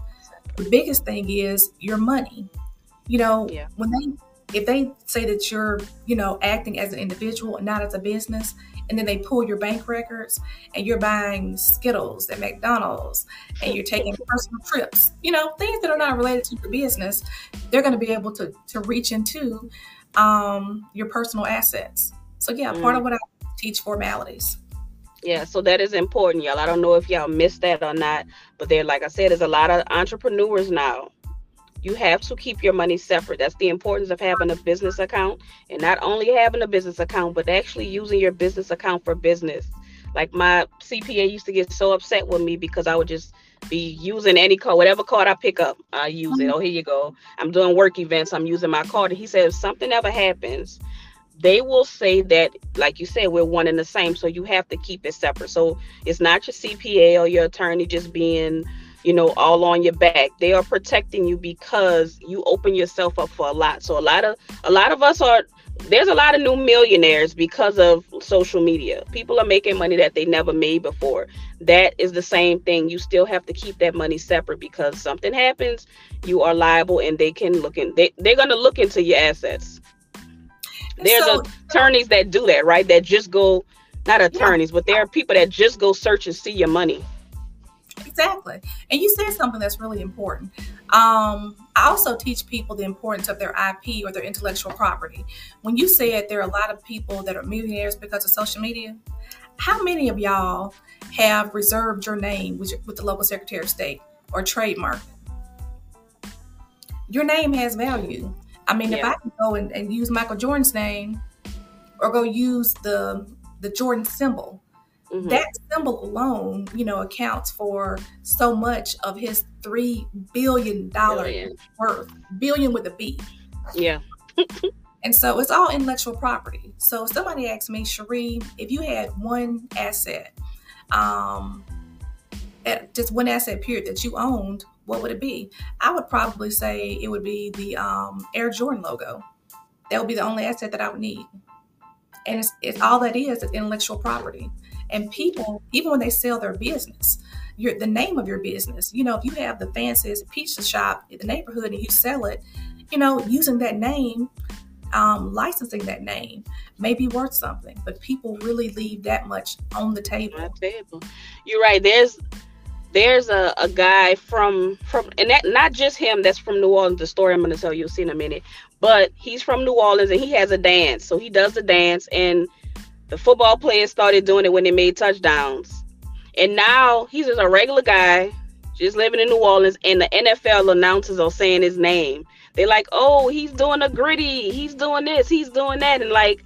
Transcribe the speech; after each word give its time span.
The 0.56 0.68
biggest 0.70 1.04
thing 1.04 1.28
is 1.30 1.72
your 1.80 1.96
money. 1.96 2.48
You 3.08 3.18
know, 3.18 3.48
yeah. 3.50 3.66
when 3.76 3.90
they 3.90 4.12
if 4.54 4.66
they 4.66 4.92
say 5.06 5.24
that 5.26 5.50
you're, 5.50 5.80
you 6.06 6.16
know, 6.16 6.38
acting 6.42 6.78
as 6.78 6.92
an 6.92 6.98
individual 6.98 7.56
and 7.56 7.66
not 7.66 7.82
as 7.82 7.94
a 7.94 7.98
business, 7.98 8.54
and 8.88 8.98
then 8.98 9.06
they 9.06 9.18
pull 9.18 9.42
your 9.42 9.56
bank 9.56 9.88
records 9.88 10.40
and 10.74 10.86
you're 10.86 10.98
buying 10.98 11.56
Skittles 11.56 12.28
at 12.30 12.38
McDonald's 12.38 13.26
and 13.62 13.74
you're 13.74 13.84
taking 13.84 14.14
personal 14.26 14.60
trips, 14.66 15.12
you 15.22 15.32
know, 15.32 15.52
things 15.52 15.80
that 15.80 15.90
are 15.90 15.96
not 15.96 16.16
related 16.16 16.44
to 16.44 16.56
your 16.56 16.70
business, 16.70 17.22
they're 17.70 17.82
going 17.82 17.92
to 17.92 17.98
be 17.98 18.12
able 18.12 18.32
to, 18.32 18.52
to 18.68 18.80
reach 18.80 19.12
into 19.12 19.70
um, 20.16 20.88
your 20.92 21.06
personal 21.06 21.46
assets. 21.46 22.12
So, 22.38 22.52
yeah, 22.52 22.72
mm. 22.72 22.82
part 22.82 22.96
of 22.96 23.02
what 23.02 23.14
I 23.14 23.18
teach 23.56 23.80
formalities. 23.80 24.58
Yeah, 25.22 25.44
so 25.44 25.62
that 25.62 25.80
is 25.80 25.94
important, 25.94 26.44
y'all. 26.44 26.58
I 26.58 26.66
don't 26.66 26.82
know 26.82 26.94
if 26.94 27.08
y'all 27.08 27.28
missed 27.28 27.62
that 27.62 27.82
or 27.82 27.94
not, 27.94 28.26
but 28.58 28.68
there, 28.68 28.84
like 28.84 29.02
I 29.02 29.08
said, 29.08 29.30
there's 29.30 29.40
a 29.40 29.48
lot 29.48 29.70
of 29.70 29.82
entrepreneurs 29.90 30.70
now 30.70 31.08
you 31.84 31.94
have 31.94 32.22
to 32.22 32.34
keep 32.34 32.62
your 32.62 32.72
money 32.72 32.96
separate. 32.96 33.38
That's 33.38 33.54
the 33.56 33.68
importance 33.68 34.10
of 34.10 34.18
having 34.18 34.50
a 34.50 34.56
business 34.56 34.98
account 34.98 35.40
and 35.68 35.80
not 35.80 35.98
only 36.02 36.34
having 36.34 36.62
a 36.62 36.66
business 36.66 36.98
account, 36.98 37.34
but 37.34 37.48
actually 37.48 37.86
using 37.86 38.18
your 38.18 38.32
business 38.32 38.70
account 38.70 39.04
for 39.04 39.14
business. 39.14 39.66
Like 40.14 40.32
my 40.32 40.66
CPA 40.80 41.30
used 41.30 41.46
to 41.46 41.52
get 41.52 41.72
so 41.72 41.92
upset 41.92 42.26
with 42.26 42.40
me 42.40 42.56
because 42.56 42.86
I 42.86 42.96
would 42.96 43.08
just 43.08 43.34
be 43.68 43.98
using 44.00 44.36
any 44.38 44.56
card, 44.56 44.76
whatever 44.76 45.04
card 45.04 45.28
I 45.28 45.34
pick 45.34 45.60
up, 45.60 45.76
I 45.92 46.06
use 46.06 46.38
it. 46.38 46.48
Oh, 46.48 46.58
here 46.58 46.72
you 46.72 46.82
go. 46.82 47.14
I'm 47.38 47.50
doing 47.50 47.76
work 47.76 47.98
events. 47.98 48.32
I'm 48.32 48.46
using 48.46 48.70
my 48.70 48.84
card. 48.84 49.10
And 49.10 49.18
he 49.18 49.26
said, 49.26 49.48
if 49.48 49.54
something 49.54 49.92
ever 49.92 50.10
happens, 50.10 50.80
they 51.38 51.60
will 51.60 51.84
say 51.84 52.22
that, 52.22 52.52
like 52.76 53.00
you 53.00 53.06
said, 53.06 53.28
we're 53.28 53.44
one 53.44 53.66
and 53.66 53.78
the 53.78 53.84
same. 53.84 54.16
So 54.16 54.26
you 54.26 54.44
have 54.44 54.68
to 54.68 54.76
keep 54.78 55.04
it 55.04 55.14
separate. 55.14 55.50
So 55.50 55.78
it's 56.06 56.20
not 56.20 56.46
your 56.46 56.54
CPA 56.54 57.20
or 57.20 57.26
your 57.26 57.44
attorney 57.44 57.86
just 57.86 58.12
being 58.12 58.64
you 59.04 59.12
know, 59.12 59.28
all 59.36 59.64
on 59.64 59.82
your 59.82 59.92
back. 59.92 60.30
They 60.40 60.52
are 60.52 60.62
protecting 60.62 61.26
you 61.26 61.36
because 61.36 62.18
you 62.26 62.42
open 62.44 62.74
yourself 62.74 63.18
up 63.18 63.28
for 63.28 63.46
a 63.46 63.52
lot. 63.52 63.82
So 63.82 63.98
a 63.98 64.00
lot 64.00 64.24
of 64.24 64.36
a 64.64 64.70
lot 64.70 64.90
of 64.92 65.02
us 65.02 65.20
are 65.20 65.44
there's 65.88 66.08
a 66.08 66.14
lot 66.14 66.34
of 66.34 66.40
new 66.40 66.56
millionaires 66.56 67.34
because 67.34 67.78
of 67.78 68.04
social 68.20 68.62
media. 68.62 69.04
People 69.12 69.38
are 69.38 69.46
making 69.46 69.76
money 69.76 69.96
that 69.96 70.14
they 70.14 70.24
never 70.24 70.52
made 70.52 70.82
before. 70.82 71.26
That 71.60 71.94
is 71.98 72.12
the 72.12 72.22
same 72.22 72.60
thing. 72.60 72.88
You 72.88 72.98
still 72.98 73.26
have 73.26 73.44
to 73.46 73.52
keep 73.52 73.78
that 73.78 73.94
money 73.94 74.16
separate 74.16 74.60
because 74.60 75.00
something 75.00 75.32
happens, 75.32 75.86
you 76.24 76.42
are 76.42 76.54
liable 76.54 77.00
and 77.00 77.18
they 77.18 77.32
can 77.32 77.60
look 77.60 77.76
in 77.76 77.92
they, 77.96 78.12
they're 78.18 78.36
gonna 78.36 78.56
look 78.56 78.78
into 78.78 79.02
your 79.02 79.18
assets. 79.18 79.80
There's 80.96 81.24
so, 81.24 81.42
attorneys 81.68 82.08
that 82.08 82.30
do 82.30 82.46
that, 82.46 82.64
right? 82.64 82.86
That 82.86 83.02
just 83.02 83.30
go 83.30 83.64
not 84.06 84.20
attorneys, 84.20 84.70
yeah. 84.70 84.74
but 84.74 84.86
there 84.86 85.02
are 85.02 85.06
people 85.06 85.34
that 85.34 85.48
just 85.48 85.80
go 85.80 85.92
search 85.92 86.26
and 86.26 86.36
see 86.36 86.52
your 86.52 86.68
money. 86.68 87.04
Exactly. 88.16 88.60
And 88.90 89.00
you 89.00 89.10
said 89.10 89.32
something 89.32 89.58
that's 89.58 89.80
really 89.80 90.00
important. 90.00 90.52
Um, 90.90 91.56
I 91.74 91.88
also 91.88 92.16
teach 92.16 92.46
people 92.46 92.76
the 92.76 92.84
importance 92.84 93.28
of 93.28 93.40
their 93.40 93.50
IP 93.50 94.04
or 94.06 94.12
their 94.12 94.22
intellectual 94.22 94.72
property. 94.72 95.24
When 95.62 95.76
you 95.76 95.88
said 95.88 96.28
there 96.28 96.38
are 96.38 96.48
a 96.48 96.52
lot 96.52 96.70
of 96.70 96.84
people 96.84 97.24
that 97.24 97.36
are 97.36 97.42
millionaires 97.42 97.96
because 97.96 98.24
of 98.24 98.30
social 98.30 98.62
media, 98.62 98.96
How 99.56 99.82
many 99.82 100.08
of 100.08 100.18
y'all 100.18 100.74
have 101.12 101.54
reserved 101.54 102.06
your 102.06 102.16
name 102.16 102.58
with, 102.58 102.72
with 102.86 102.96
the 102.96 103.04
local 103.04 103.24
Secretary 103.24 103.62
of 103.62 103.68
State 103.68 104.00
or 104.32 104.42
trademark? 104.42 105.00
Your 107.08 107.24
name 107.24 107.52
has 107.52 107.74
value. 107.74 108.32
I 108.66 108.74
mean, 108.74 108.92
yeah. 108.92 108.98
if 108.98 109.04
I 109.04 109.14
can 109.14 109.32
go 109.40 109.56
and, 109.56 109.72
and 109.72 109.92
use 109.92 110.10
Michael 110.10 110.36
Jordan's 110.36 110.74
name 110.74 111.20
or 112.00 112.10
go 112.10 112.22
use 112.22 112.74
the 112.82 113.26
the 113.60 113.70
Jordan 113.70 114.04
symbol, 114.04 114.62
mm-hmm. 115.14 115.28
that 115.28 115.46
symbol 115.72 116.04
alone, 116.04 116.66
you 116.74 116.84
know, 116.84 117.02
accounts 117.02 117.50
for 117.50 117.98
so 118.22 118.54
much 118.54 118.96
of 119.04 119.16
his 119.16 119.44
three 119.62 120.06
billion 120.32 120.88
dollar 120.88 121.30
worth. 121.78 122.12
Billion 122.38 122.72
with 122.72 122.86
a 122.86 122.90
B. 122.90 123.18
Yeah. 123.74 124.00
and 125.04 125.14
so 125.14 125.38
it's 125.38 125.50
all 125.50 125.70
intellectual 125.70 126.16
property. 126.16 126.72
So 126.78 127.04
if 127.04 127.12
somebody 127.12 127.48
asked 127.48 127.70
me, 127.70 127.84
Scherrie, 127.84 128.40
if 128.58 128.70
you 128.70 128.82
had 128.82 129.10
one 129.18 129.68
asset, 129.76 130.36
um, 130.90 131.64
just 132.92 133.12
one 133.12 133.28
asset 133.28 133.62
period 133.62 133.86
that 133.86 134.02
you 134.02 134.16
owned, 134.16 134.64
what 134.86 135.02
would 135.02 135.10
it 135.10 135.20
be? 135.20 135.50
I 135.80 135.92
would 135.92 136.08
probably 136.08 136.50
say 136.50 136.98
it 137.00 137.08
would 137.08 137.24
be 137.24 137.50
the 137.50 137.76
um, 137.76 138.26
Air 138.34 138.50
Jordan 138.50 138.82
logo. 138.82 139.22
That 139.90 139.98
would 139.98 140.08
be 140.08 140.14
the 140.14 140.22
only 140.22 140.44
asset 140.44 140.72
that 140.72 140.80
I 140.80 140.88
would 140.88 141.00
need. 141.00 141.24
And 142.26 142.40
it's, 142.40 142.52
it's 142.62 142.80
all 142.80 142.98
that 143.00 143.16
is 143.16 143.42
is 143.42 143.52
intellectual 143.52 143.98
property. 143.98 144.50
And 144.90 145.10
people, 145.10 145.62
even 145.72 145.90
when 145.90 146.00
they 146.00 146.10
sell 146.10 146.38
their 146.38 146.54
business, 146.54 147.18
your 147.56 147.78
the 147.78 147.86
name 147.86 148.18
of 148.18 148.26
your 148.26 148.38
business, 148.38 148.92
you 148.92 149.04
know, 149.04 149.16
if 149.16 149.24
you 149.24 149.32
have 149.32 149.58
the 149.58 149.72
fanciest 149.72 150.28
pizza 150.30 150.62
shop 150.62 151.04
in 151.10 151.18
the 151.18 151.26
neighborhood 151.26 151.72
and 151.72 151.80
you 151.82 151.88
sell 151.90 152.24
it, 152.24 152.42
you 152.90 152.98
know, 152.98 153.24
using 153.26 153.58
that 153.58 153.76
name, 153.76 154.28
um, 154.92 155.32
licensing 155.32 155.84
that 155.84 156.02
name 156.02 156.44
may 156.78 156.94
be 156.94 157.08
worth 157.08 157.34
something. 157.34 157.80
But 157.84 158.00
people 158.00 158.36
really 158.38 158.70
leave 158.70 159.02
that 159.04 159.26
much 159.26 159.56
on 159.74 159.94
the 159.94 160.02
table. 160.02 160.40
On 160.40 160.50
the 160.54 160.60
table. 160.60 161.02
You're 161.44 161.60
right. 161.60 161.82
There's 161.82 162.18
there's 162.92 163.28
a, 163.28 163.52
a 163.58 163.68
guy 163.68 164.14
from 164.14 164.76
from 164.84 165.10
and 165.18 165.28
that 165.28 165.42
not 165.44 165.72
just 165.72 165.96
him 165.96 166.22
that's 166.22 166.38
from 166.38 166.60
New 166.60 166.68
Orleans. 166.68 167.00
The 167.00 167.06
story 167.06 167.34
I'm 167.34 167.40
going 167.40 167.52
to 167.52 167.60
tell 167.60 167.72
you, 167.72 167.88
see 167.88 168.02
in 168.02 168.10
a 168.10 168.14
minute, 168.14 168.42
but 168.80 169.10
he's 169.16 169.42
from 169.42 169.64
New 169.64 169.74
Orleans 169.74 170.10
and 170.10 170.20
he 170.20 170.30
has 170.30 170.52
a 170.52 170.58
dance. 170.58 171.04
So 171.04 171.18
he 171.18 171.28
does 171.28 171.54
the 171.54 171.62
dance, 171.62 172.08
and 172.12 172.48
the 173.08 173.18
football 173.18 173.56
players 173.56 173.90
started 173.90 174.24
doing 174.24 174.44
it 174.44 174.52
when 174.52 174.64
they 174.64 174.70
made 174.70 174.96
touchdowns, 174.96 175.82
and 176.36 176.56
now 176.56 177.06
he's 177.06 177.26
just 177.26 177.40
a 177.40 177.48
regular 177.48 177.82
guy, 177.82 178.32
just 178.76 178.96
living 178.96 179.20
in 179.20 179.28
New 179.28 179.42
Orleans, 179.42 179.76
and 179.84 180.00
the 180.00 180.08
NFL 180.08 180.70
announcers 180.70 181.18
are 181.18 181.30
saying 181.30 181.62
his 181.62 181.78
name. 181.78 182.24
They're 182.54 182.66
like, 182.66 182.86
"Oh, 182.92 183.28
he's 183.28 183.52
doing 183.52 183.82
a 183.82 183.88
Griddy. 183.88 184.50
He's 184.50 184.74
doing 184.74 185.04
this. 185.04 185.28
He's 185.28 185.48
doing 185.50 185.80
that," 185.80 186.02
and 186.02 186.10
like, 186.10 186.44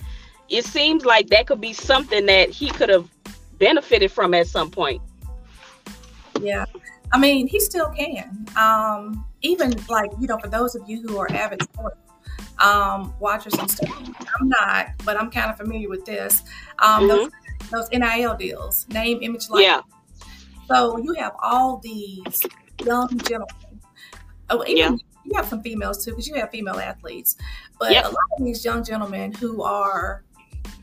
it 0.49 0.65
seems 0.65 1.05
like 1.05 1.29
that 1.29 1.47
could 1.47 1.61
be 1.61 1.73
something 1.73 2.27
that 2.27 2.51
he 2.51 2.69
could 2.71 2.89
have 2.89 3.09
benefited 3.59 4.11
from 4.11 4.35
at 4.35 4.47
some 4.47 4.71
point 4.71 5.03
yeah. 6.43 6.65
I 7.13 7.19
mean, 7.19 7.47
he 7.47 7.61
still 7.61 7.89
can. 7.91 8.47
Um, 8.57 9.25
even 9.43 9.73
like, 9.89 10.11
you 10.21 10.27
know, 10.27 10.39
for 10.39 10.49
those 10.49 10.75
of 10.75 10.89
you 10.89 11.03
who 11.03 11.19
are 11.19 11.31
avid 11.33 11.63
sports 11.63 11.97
um, 12.61 13.15
watchers 13.21 13.55
and 13.55 13.71
stuff, 13.71 13.91
I'm 14.41 14.49
not, 14.49 14.89
but 15.05 15.17
I'm 15.17 15.31
kind 15.31 15.51
of 15.51 15.57
familiar 15.57 15.89
with 15.89 16.05
this. 16.05 16.43
Um, 16.79 17.09
mm-hmm. 17.09 17.29
those, 17.71 17.89
those 17.91 17.99
NIL 17.99 18.37
deals, 18.37 18.87
name, 18.89 19.19
image, 19.23 19.49
like. 19.51 19.65
Yeah. 19.65 19.81
So 20.67 20.99
you 20.99 21.15
have 21.15 21.33
all 21.43 21.79
these 21.79 22.45
young 22.85 23.09
gentlemen. 23.19 23.81
Oh, 24.51 24.65
even 24.65 24.77
yeah. 24.77 24.91
you 25.25 25.33
have 25.35 25.47
some 25.47 25.63
females 25.63 26.05
too, 26.05 26.13
because 26.13 26.27
you 26.27 26.35
have 26.35 26.51
female 26.51 26.77
athletes. 26.77 27.37
But 27.79 27.93
yep. 27.93 28.05
a 28.05 28.09
lot 28.09 28.17
of 28.39 28.45
these 28.45 28.65
young 28.65 28.85
gentlemen 28.85 29.33
who 29.33 29.63
are 29.63 30.25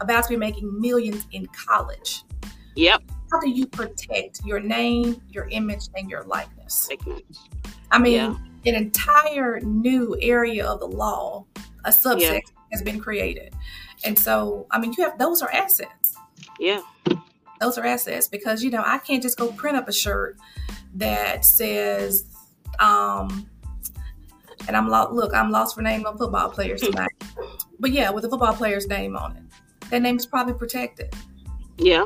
about 0.01 0.23
to 0.23 0.29
be 0.29 0.37
making 0.37 0.79
millions 0.79 1.27
in 1.31 1.47
college. 1.47 2.23
Yep 2.75 3.03
how 3.31 3.39
do 3.39 3.49
you 3.49 3.67
protect 3.67 4.45
your 4.45 4.59
name, 4.59 5.21
your 5.29 5.47
image, 5.49 5.89
and 5.95 6.09
your 6.09 6.23
likeness? 6.23 6.89
I 7.91 7.99
mean, 7.99 8.13
yeah. 8.13 8.35
An 8.65 8.75
entire 8.75 9.59
new 9.61 10.17
area 10.21 10.65
of 10.65 10.79
the 10.79 10.87
law, 10.87 11.45
a 11.83 11.89
subset 11.89 12.19
yeah. 12.19 12.39
has 12.71 12.81
been 12.81 12.99
created. 12.99 13.53
And 14.03 14.17
so, 14.17 14.67
I 14.71 14.79
mean, 14.79 14.93
you 14.97 15.03
have 15.03 15.17
those 15.17 15.41
are 15.41 15.51
assets. 15.51 16.15
Yeah. 16.59 16.81
Those 17.61 17.77
are 17.77 17.85
assets 17.85 18.27
because, 18.27 18.63
you 18.63 18.69
know, 18.69 18.83
I 18.85 18.97
can't 18.97 19.23
just 19.23 19.37
go 19.37 19.51
print 19.51 19.77
up 19.77 19.87
a 19.87 19.93
shirt 19.93 20.37
that 20.95 21.45
says, 21.45 22.25
um, 22.79 23.49
and 24.67 24.75
I'm 24.75 24.89
lo- 24.89 25.09
look, 25.11 25.33
I'm 25.33 25.51
lost 25.51 25.75
for 25.75 25.81
name 25.81 26.05
of 26.05 26.17
football 26.17 26.49
players 26.49 26.81
tonight. 26.81 27.11
but 27.79 27.91
yeah, 27.91 28.09
with 28.09 28.25
a 28.25 28.29
football 28.29 28.53
player's 28.53 28.87
name 28.87 29.15
on 29.15 29.37
it. 29.37 29.43
That 29.89 30.01
name 30.01 30.17
is 30.17 30.25
probably 30.25 30.53
protected. 30.55 31.13
Yeah. 31.77 32.05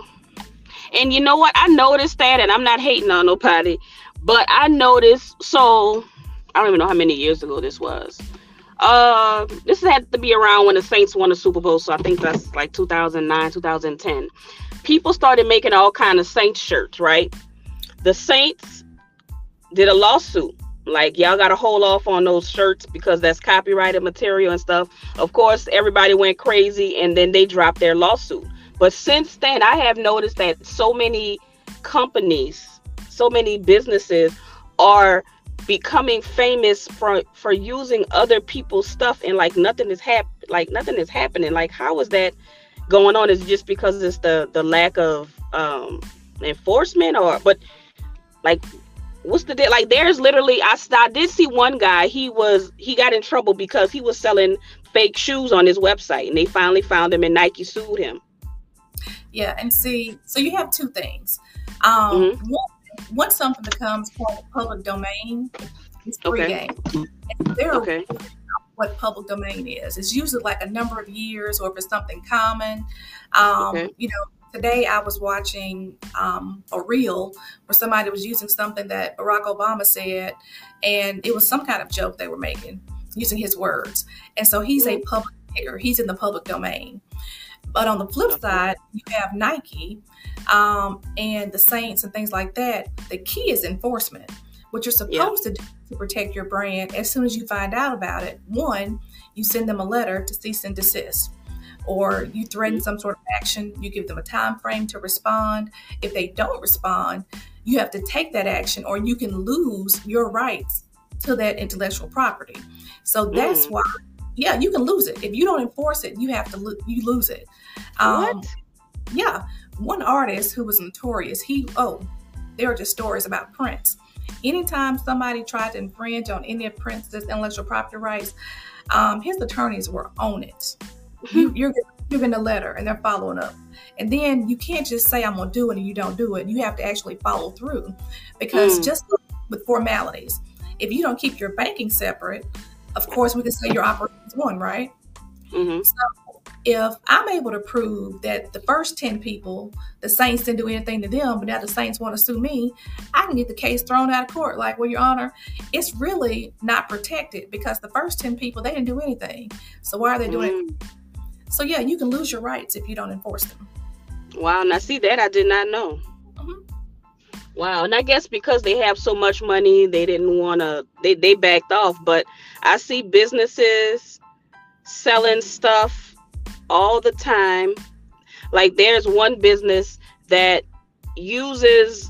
And 0.99 1.14
you 1.14 1.22
know 1.22 1.38
what? 1.38 1.51
I 1.55 1.68
noticed 1.68 2.18
that, 2.18 2.39
and 2.39 2.51
I'm 2.51 2.64
not 2.64 2.80
hating 2.80 3.12
on 3.12 3.28
nobody, 3.28 3.78
but 4.24 4.45
I 4.49 4.68
noticed. 4.68 5.41
So 5.41 6.03
I 6.60 6.64
don't 6.64 6.72
even 6.72 6.80
know 6.80 6.89
how 6.89 6.93
many 6.93 7.14
years 7.14 7.41
ago 7.41 7.62
this 7.62 7.80
was. 7.80 8.20
Uh, 8.82 9.45
this 9.66 9.82
had 9.82 10.12
to 10.12 10.18
be 10.18 10.34
around 10.34 10.66
when 10.66 10.76
the 10.76 10.82
Saints 10.82 11.16
won 11.16 11.30
the 11.30 11.36
Super 11.38 11.62
Bowl, 11.62 11.80
so 11.80 11.93
I 11.93 11.97
think 11.97 12.20
that's 12.20 12.53
like 12.53 12.74
2009, 12.74 13.51
2010. 13.51 14.28
People 14.84 15.14
started 15.14 15.47
making 15.47 15.72
all 15.72 15.89
kind 15.89 16.20
of 16.20 16.28
Saints 16.28 16.60
shirts, 16.60 16.99
right? 16.99 17.34
The 18.03 18.14
Saints 18.14 18.84
did 19.74 19.88
a 19.88 19.93
lawsuit 19.93 20.53
like 20.86 21.18
y'all 21.18 21.38
got 21.38 21.47
to 21.47 21.55
hold 21.55 21.82
off 21.82 22.10
on 22.10 22.26
those 22.26 22.49
shirts 22.49 22.86
because 22.86 23.22
that's 23.22 23.39
copyrighted 23.39 24.03
material 24.03 24.51
and 24.51 24.60
stuff. 24.60 24.89
Of 25.18 25.32
course, 25.32 25.70
everybody 25.72 26.14
went 26.14 26.39
crazy 26.39 26.99
and 26.99 27.16
then 27.16 27.32
they 27.32 27.45
dropped 27.45 27.80
their 27.80 27.95
lawsuit. 27.95 28.45
But 28.80 28.91
since 28.91 29.38
then, 29.38 29.64
I 29.64 29.78
have 29.78 29.95
noticed 29.95 30.36
that 30.38 30.66
so 30.66 30.91
many 30.91 31.39
companies, 31.84 32.82
so 33.07 33.30
many 33.30 33.57
businesses 33.57 34.38
are 34.78 35.24
becoming 35.70 36.20
famous 36.20 36.88
for 36.88 37.22
for 37.34 37.53
using 37.53 38.03
other 38.09 38.41
people's 38.41 38.88
stuff 38.88 39.22
and 39.24 39.38
like 39.38 39.55
nothing 39.55 39.91
is 39.91 39.99
hap 39.99 40.26
like 40.49 40.67
nothing 40.72 40.95
is 40.95 41.07
happening. 41.07 41.53
Like 41.53 41.70
how 41.70 41.99
is 41.99 42.09
that 42.09 42.34
going 42.89 43.15
on? 43.15 43.30
Is 43.30 43.45
just 43.45 43.67
because 43.67 44.01
it's 44.01 44.17
the 44.17 44.49
the 44.51 44.63
lack 44.63 44.97
of 44.97 45.32
um 45.53 46.01
enforcement 46.41 47.15
or 47.15 47.39
but 47.43 47.59
like 48.43 48.65
what's 49.22 49.43
the 49.43 49.53
deal? 49.53 49.70
Like 49.70 49.89
there's 49.89 50.20
literally 50.20 50.59
I, 50.63 50.76
I 50.91 51.09
did 51.09 51.30
see 51.30 51.45
one 51.45 51.78
guy 51.78 52.07
he 52.07 52.32
was 52.32 52.72
he 52.78 52.95
got 52.95 53.13
in 53.13 53.22
trouble 53.22 53.53
because 53.53 53.91
he 53.91 54.01
was 54.01 54.17
selling 54.17 54.57
fake 54.91 55.17
shoes 55.17 55.51
on 55.51 55.67
his 55.67 55.78
website 55.78 56.30
and 56.30 56.36
they 56.36 56.45
finally 56.45 56.82
found 56.82 57.13
him 57.13 57.24
and 57.24 57.36
Nike 57.36 57.63
sued 57.63 57.99
him. 57.99 58.20
Yeah, 59.32 59.53
and 59.59 59.72
see, 59.72 60.17
so 60.26 60.39
you 60.39 60.57
have 60.57 60.72
two 60.72 60.89
things. 60.89 61.39
Um, 61.82 61.93
mm-hmm. 61.93 62.49
one, 62.49 62.70
once 63.14 63.36
something 63.36 63.64
becomes 63.64 64.12
public 64.51 64.84
domain, 64.84 65.49
it's 66.05 66.18
free 66.22 66.43
okay. 66.43 66.70
game. 66.93 67.07
There 67.55 67.74
okay. 67.74 68.05
what 68.76 68.97
public 68.97 69.28
domain 69.28 69.68
is. 69.68 69.97
It's 69.97 70.16
usually 70.16 70.43
like 70.43 70.62
a 70.62 70.70
number 70.70 70.99
of 70.99 71.10
years, 71.10 71.60
or 71.60 71.72
if 71.72 71.78
it's 71.78 71.89
something 71.89 72.22
common. 72.30 72.86
Um, 73.34 73.76
okay. 73.76 73.89
You 73.97 74.10
know, 74.10 74.51
today 74.53 74.86
I 74.86 74.99
was 74.99 75.20
watching 75.20 75.95
um, 76.20 76.64
a 76.72 76.82
reel 76.82 77.34
where 77.66 77.74
somebody 77.74 78.10
was 78.10 78.26
using 78.26 78.47
something 78.47 78.88
that 78.88 79.18
Barack 79.18 79.43
Obama 79.43 79.86
said, 79.86 80.34
and 80.84 81.26
it 81.26 81.34
was 81.34 81.47
some 81.47 81.66
kind 81.66 81.82
of 81.82 81.89
joke 81.89 82.18
they 82.18 82.28
were 82.28 82.38
making 82.38 82.82
using 83.16 83.38
his 83.38 83.57
words. 83.57 84.05
And 84.38 84.47
so 84.47 84.62
he's 84.62 84.86
mm-hmm. 84.86 85.01
a 85.01 85.05
public 85.05 85.36
figure. 85.55 85.78
He's 85.78 85.99
in 85.99 86.07
the 86.07 86.16
public 86.16 86.43
domain. 86.45 87.01
But 87.72 87.88
on 87.88 87.99
the 87.99 88.07
flip 88.07 88.39
side, 88.39 88.78
you 88.93 89.01
have 89.10 89.34
Nike 89.34 89.99
um, 90.52 91.02
and 91.18 91.52
the 91.52 91.60
Saints 91.60 92.04
and 92.04 92.14
things 92.14 92.32
like 92.32 92.56
that. 92.56 92.89
The 93.10 93.18
key 93.20 93.52
is 93.52 93.64
enforcement. 93.64 94.30
What 94.72 94.86
you're 94.86 94.91
supposed 94.91 95.45
yeah. 95.45 95.52
to 95.52 95.54
do 95.54 95.64
to 95.89 95.95
protect 95.95 96.36
your 96.36 96.45
brand 96.45 96.93
as 96.93 97.10
soon 97.10 97.24
as 97.24 97.36
you 97.36 97.47
find 97.47 97.74
out 97.74 97.93
about 97.93 98.24
it, 98.24 98.39
one, 98.47 99.00
you 99.34 99.43
send 99.43 99.68
them 99.68 99.80
a 99.80 99.84
letter 99.84 100.24
to 100.24 100.34
cease 100.34 100.64
and 100.64 100.76
desist 100.76 101.32
or 101.88 102.30
you 102.34 102.45
threaten 102.45 102.78
mm-hmm. 102.78 102.84
some 102.84 103.00
sort 103.00 103.16
of 103.16 103.24
action 103.36 103.74
you 103.82 103.89
give 103.89 104.06
them 104.06 104.18
a 104.18 104.22
time 104.22 104.60
frame 104.60 104.86
to 104.86 105.00
respond 105.00 105.72
if 106.02 106.14
they 106.14 106.28
don't 106.28 106.62
respond 106.62 107.24
you 107.64 107.80
have 107.80 107.89
to 107.89 108.02
take 108.02 108.34
that 108.34 108.45
action 108.45 108.84
or 108.84 108.97
you 108.97 109.16
can 109.16 109.32
lose 109.32 110.06
your 110.06 110.30
rights 110.30 110.84
to 111.20 111.38
that 111.38 111.58
intellectual 111.58 112.10
property 112.10 112.56
so 113.04 113.26
that's 113.26 113.68
mm. 113.68 113.72
why 113.72 113.84
yeah, 114.39 114.58
you 114.58 114.72
can 114.72 114.84
lose 114.84 115.08
it 115.08 115.22
if 115.22 115.36
you 115.36 115.43
don't 115.43 115.62
enforce 115.62 116.06
it. 116.06 116.16
You 116.18 116.30
have 116.30 116.50
to 116.52 116.58
lo- 116.58 116.76
you 116.88 117.04
lose 117.06 117.30
it. 117.30 117.45
Um, 118.00 118.38
what? 118.38 118.45
Yeah, 119.12 119.43
one 119.80 120.02
artist 120.02 120.54
who 120.54 120.64
was 120.64 120.80
notorious. 120.80 121.42
He 121.42 121.68
oh, 121.78 122.02
there 122.58 122.72
are 122.72 122.76
just 122.76 122.92
stories 122.92 123.26
about 123.26 123.54
Prince. 123.54 123.98
Anytime 124.44 124.98
somebody 124.98 125.44
tried 125.44 125.72
to 125.72 125.80
infringe 125.80 126.30
on 126.30 126.46
any 126.46 126.66
of 126.66 126.76
Prince's 126.76 127.24
intellectual 127.24 127.66
property 127.66 127.98
rights, 127.98 128.36
um, 128.92 129.22
his 129.22 129.38
attorneys 129.42 129.90
were 129.90 130.12
on 130.18 130.44
it. 130.44 130.76
you, 131.32 131.52
you're 131.56 131.74
giving 132.10 132.34
a 132.34 132.40
letter 132.40 132.74
and 132.74 132.88
they're 132.88 133.00
following 133.02 133.40
up. 133.40 133.54
And 133.98 134.12
then 134.12 134.48
you 134.48 134.58
can't 134.58 134.86
just 134.86 135.08
say 135.08 135.24
I'm 135.24 135.36
gonna 135.36 135.52
do 135.52 135.72
it 135.72 135.78
and 135.78 135.86
you 135.86 135.94
don't 135.94 136.18
do 136.18 136.36
it. 136.36 136.48
You 136.48 136.62
have 136.64 136.76
to 136.78 136.86
actually 136.86 137.16
follow 137.16 137.52
through 137.52 137.94
because 138.40 138.80
mm. 138.80 138.84
just 138.84 139.06
with 139.50 139.66
formalities, 139.66 140.40
if 140.80 140.92
you 140.92 141.02
don't 141.02 141.20
keep 141.20 141.40
your 141.40 141.50
banking 141.50 141.90
separate, 141.90 142.46
of 142.96 143.08
course 143.08 143.36
we 143.36 143.44
can 143.44 143.52
say 143.52 143.72
your 143.74 143.84
operations 143.84 144.36
one, 144.36 144.58
right? 144.58 144.92
Mm-hmm. 145.52 145.82
So 145.84 146.39
if 146.70 146.93
I'm 147.07 147.28
able 147.30 147.51
to 147.51 147.59
prove 147.59 148.22
that 148.22 148.53
the 148.53 148.61
first 148.61 148.97
10 148.97 149.20
people, 149.20 149.74
the 150.01 150.09
Saints 150.09 150.43
didn't 150.43 150.59
do 150.59 150.67
anything 150.67 151.01
to 151.01 151.07
them, 151.07 151.39
but 151.39 151.47
now 151.47 151.59
the 151.59 151.67
Saints 151.67 151.99
want 151.99 152.15
to 152.15 152.22
sue 152.22 152.39
me, 152.39 152.72
I 153.13 153.26
can 153.26 153.36
get 153.36 153.47
the 153.47 153.55
case 153.55 153.82
thrown 153.82 154.11
out 154.11 154.30
of 154.30 154.34
court. 154.34 154.57
Like, 154.57 154.78
well, 154.78 154.89
Your 154.89 154.99
Honor, 154.99 155.34
it's 155.74 155.95
really 155.95 156.53
not 156.61 156.88
protected 156.88 157.49
because 157.49 157.80
the 157.80 157.89
first 157.89 158.20
10 158.20 158.38
people, 158.38 158.61
they 158.61 158.70
didn't 158.70 158.86
do 158.86 158.99
anything. 158.99 159.49
So 159.82 159.97
why 159.97 160.15
are 160.15 160.20
they 160.20 160.30
doing 160.30 160.51
mm. 160.51 160.82
it? 160.82 160.88
So, 161.51 161.63
yeah, 161.63 161.80
you 161.80 161.97
can 161.97 162.09
lose 162.09 162.32
your 162.32 162.41
rights 162.41 162.76
if 162.76 162.88
you 162.88 162.95
don't 162.95 163.11
enforce 163.11 163.45
them. 163.45 163.67
Wow. 164.36 164.61
Now, 164.61 164.78
see, 164.78 164.99
that 164.99 165.20
I 165.20 165.28
did 165.28 165.47
not 165.47 165.70
know. 165.70 165.99
Mm-hmm. 166.36 166.76
Wow. 167.55 167.84
And 167.84 167.95
I 167.95 168.03
guess 168.03 168.28
because 168.28 168.61
they 168.61 168.78
have 168.78 168.99
so 168.99 169.15
much 169.15 169.41
money, 169.41 169.88
they 169.88 170.05
didn't 170.05 170.38
want 170.38 170.61
to, 170.61 170.86
they, 171.01 171.15
they 171.15 171.34
backed 171.34 171.72
off. 171.72 171.97
But 172.05 172.28
I 172.61 172.78
see 172.78 173.01
businesses 173.01 174.20
selling 174.84 175.41
stuff 175.41 176.09
all 176.70 177.01
the 177.01 177.11
time. 177.13 177.74
Like 178.51 178.76
there's 178.78 179.07
one 179.07 179.39
business 179.39 179.99
that 180.28 180.63
uses 181.15 182.09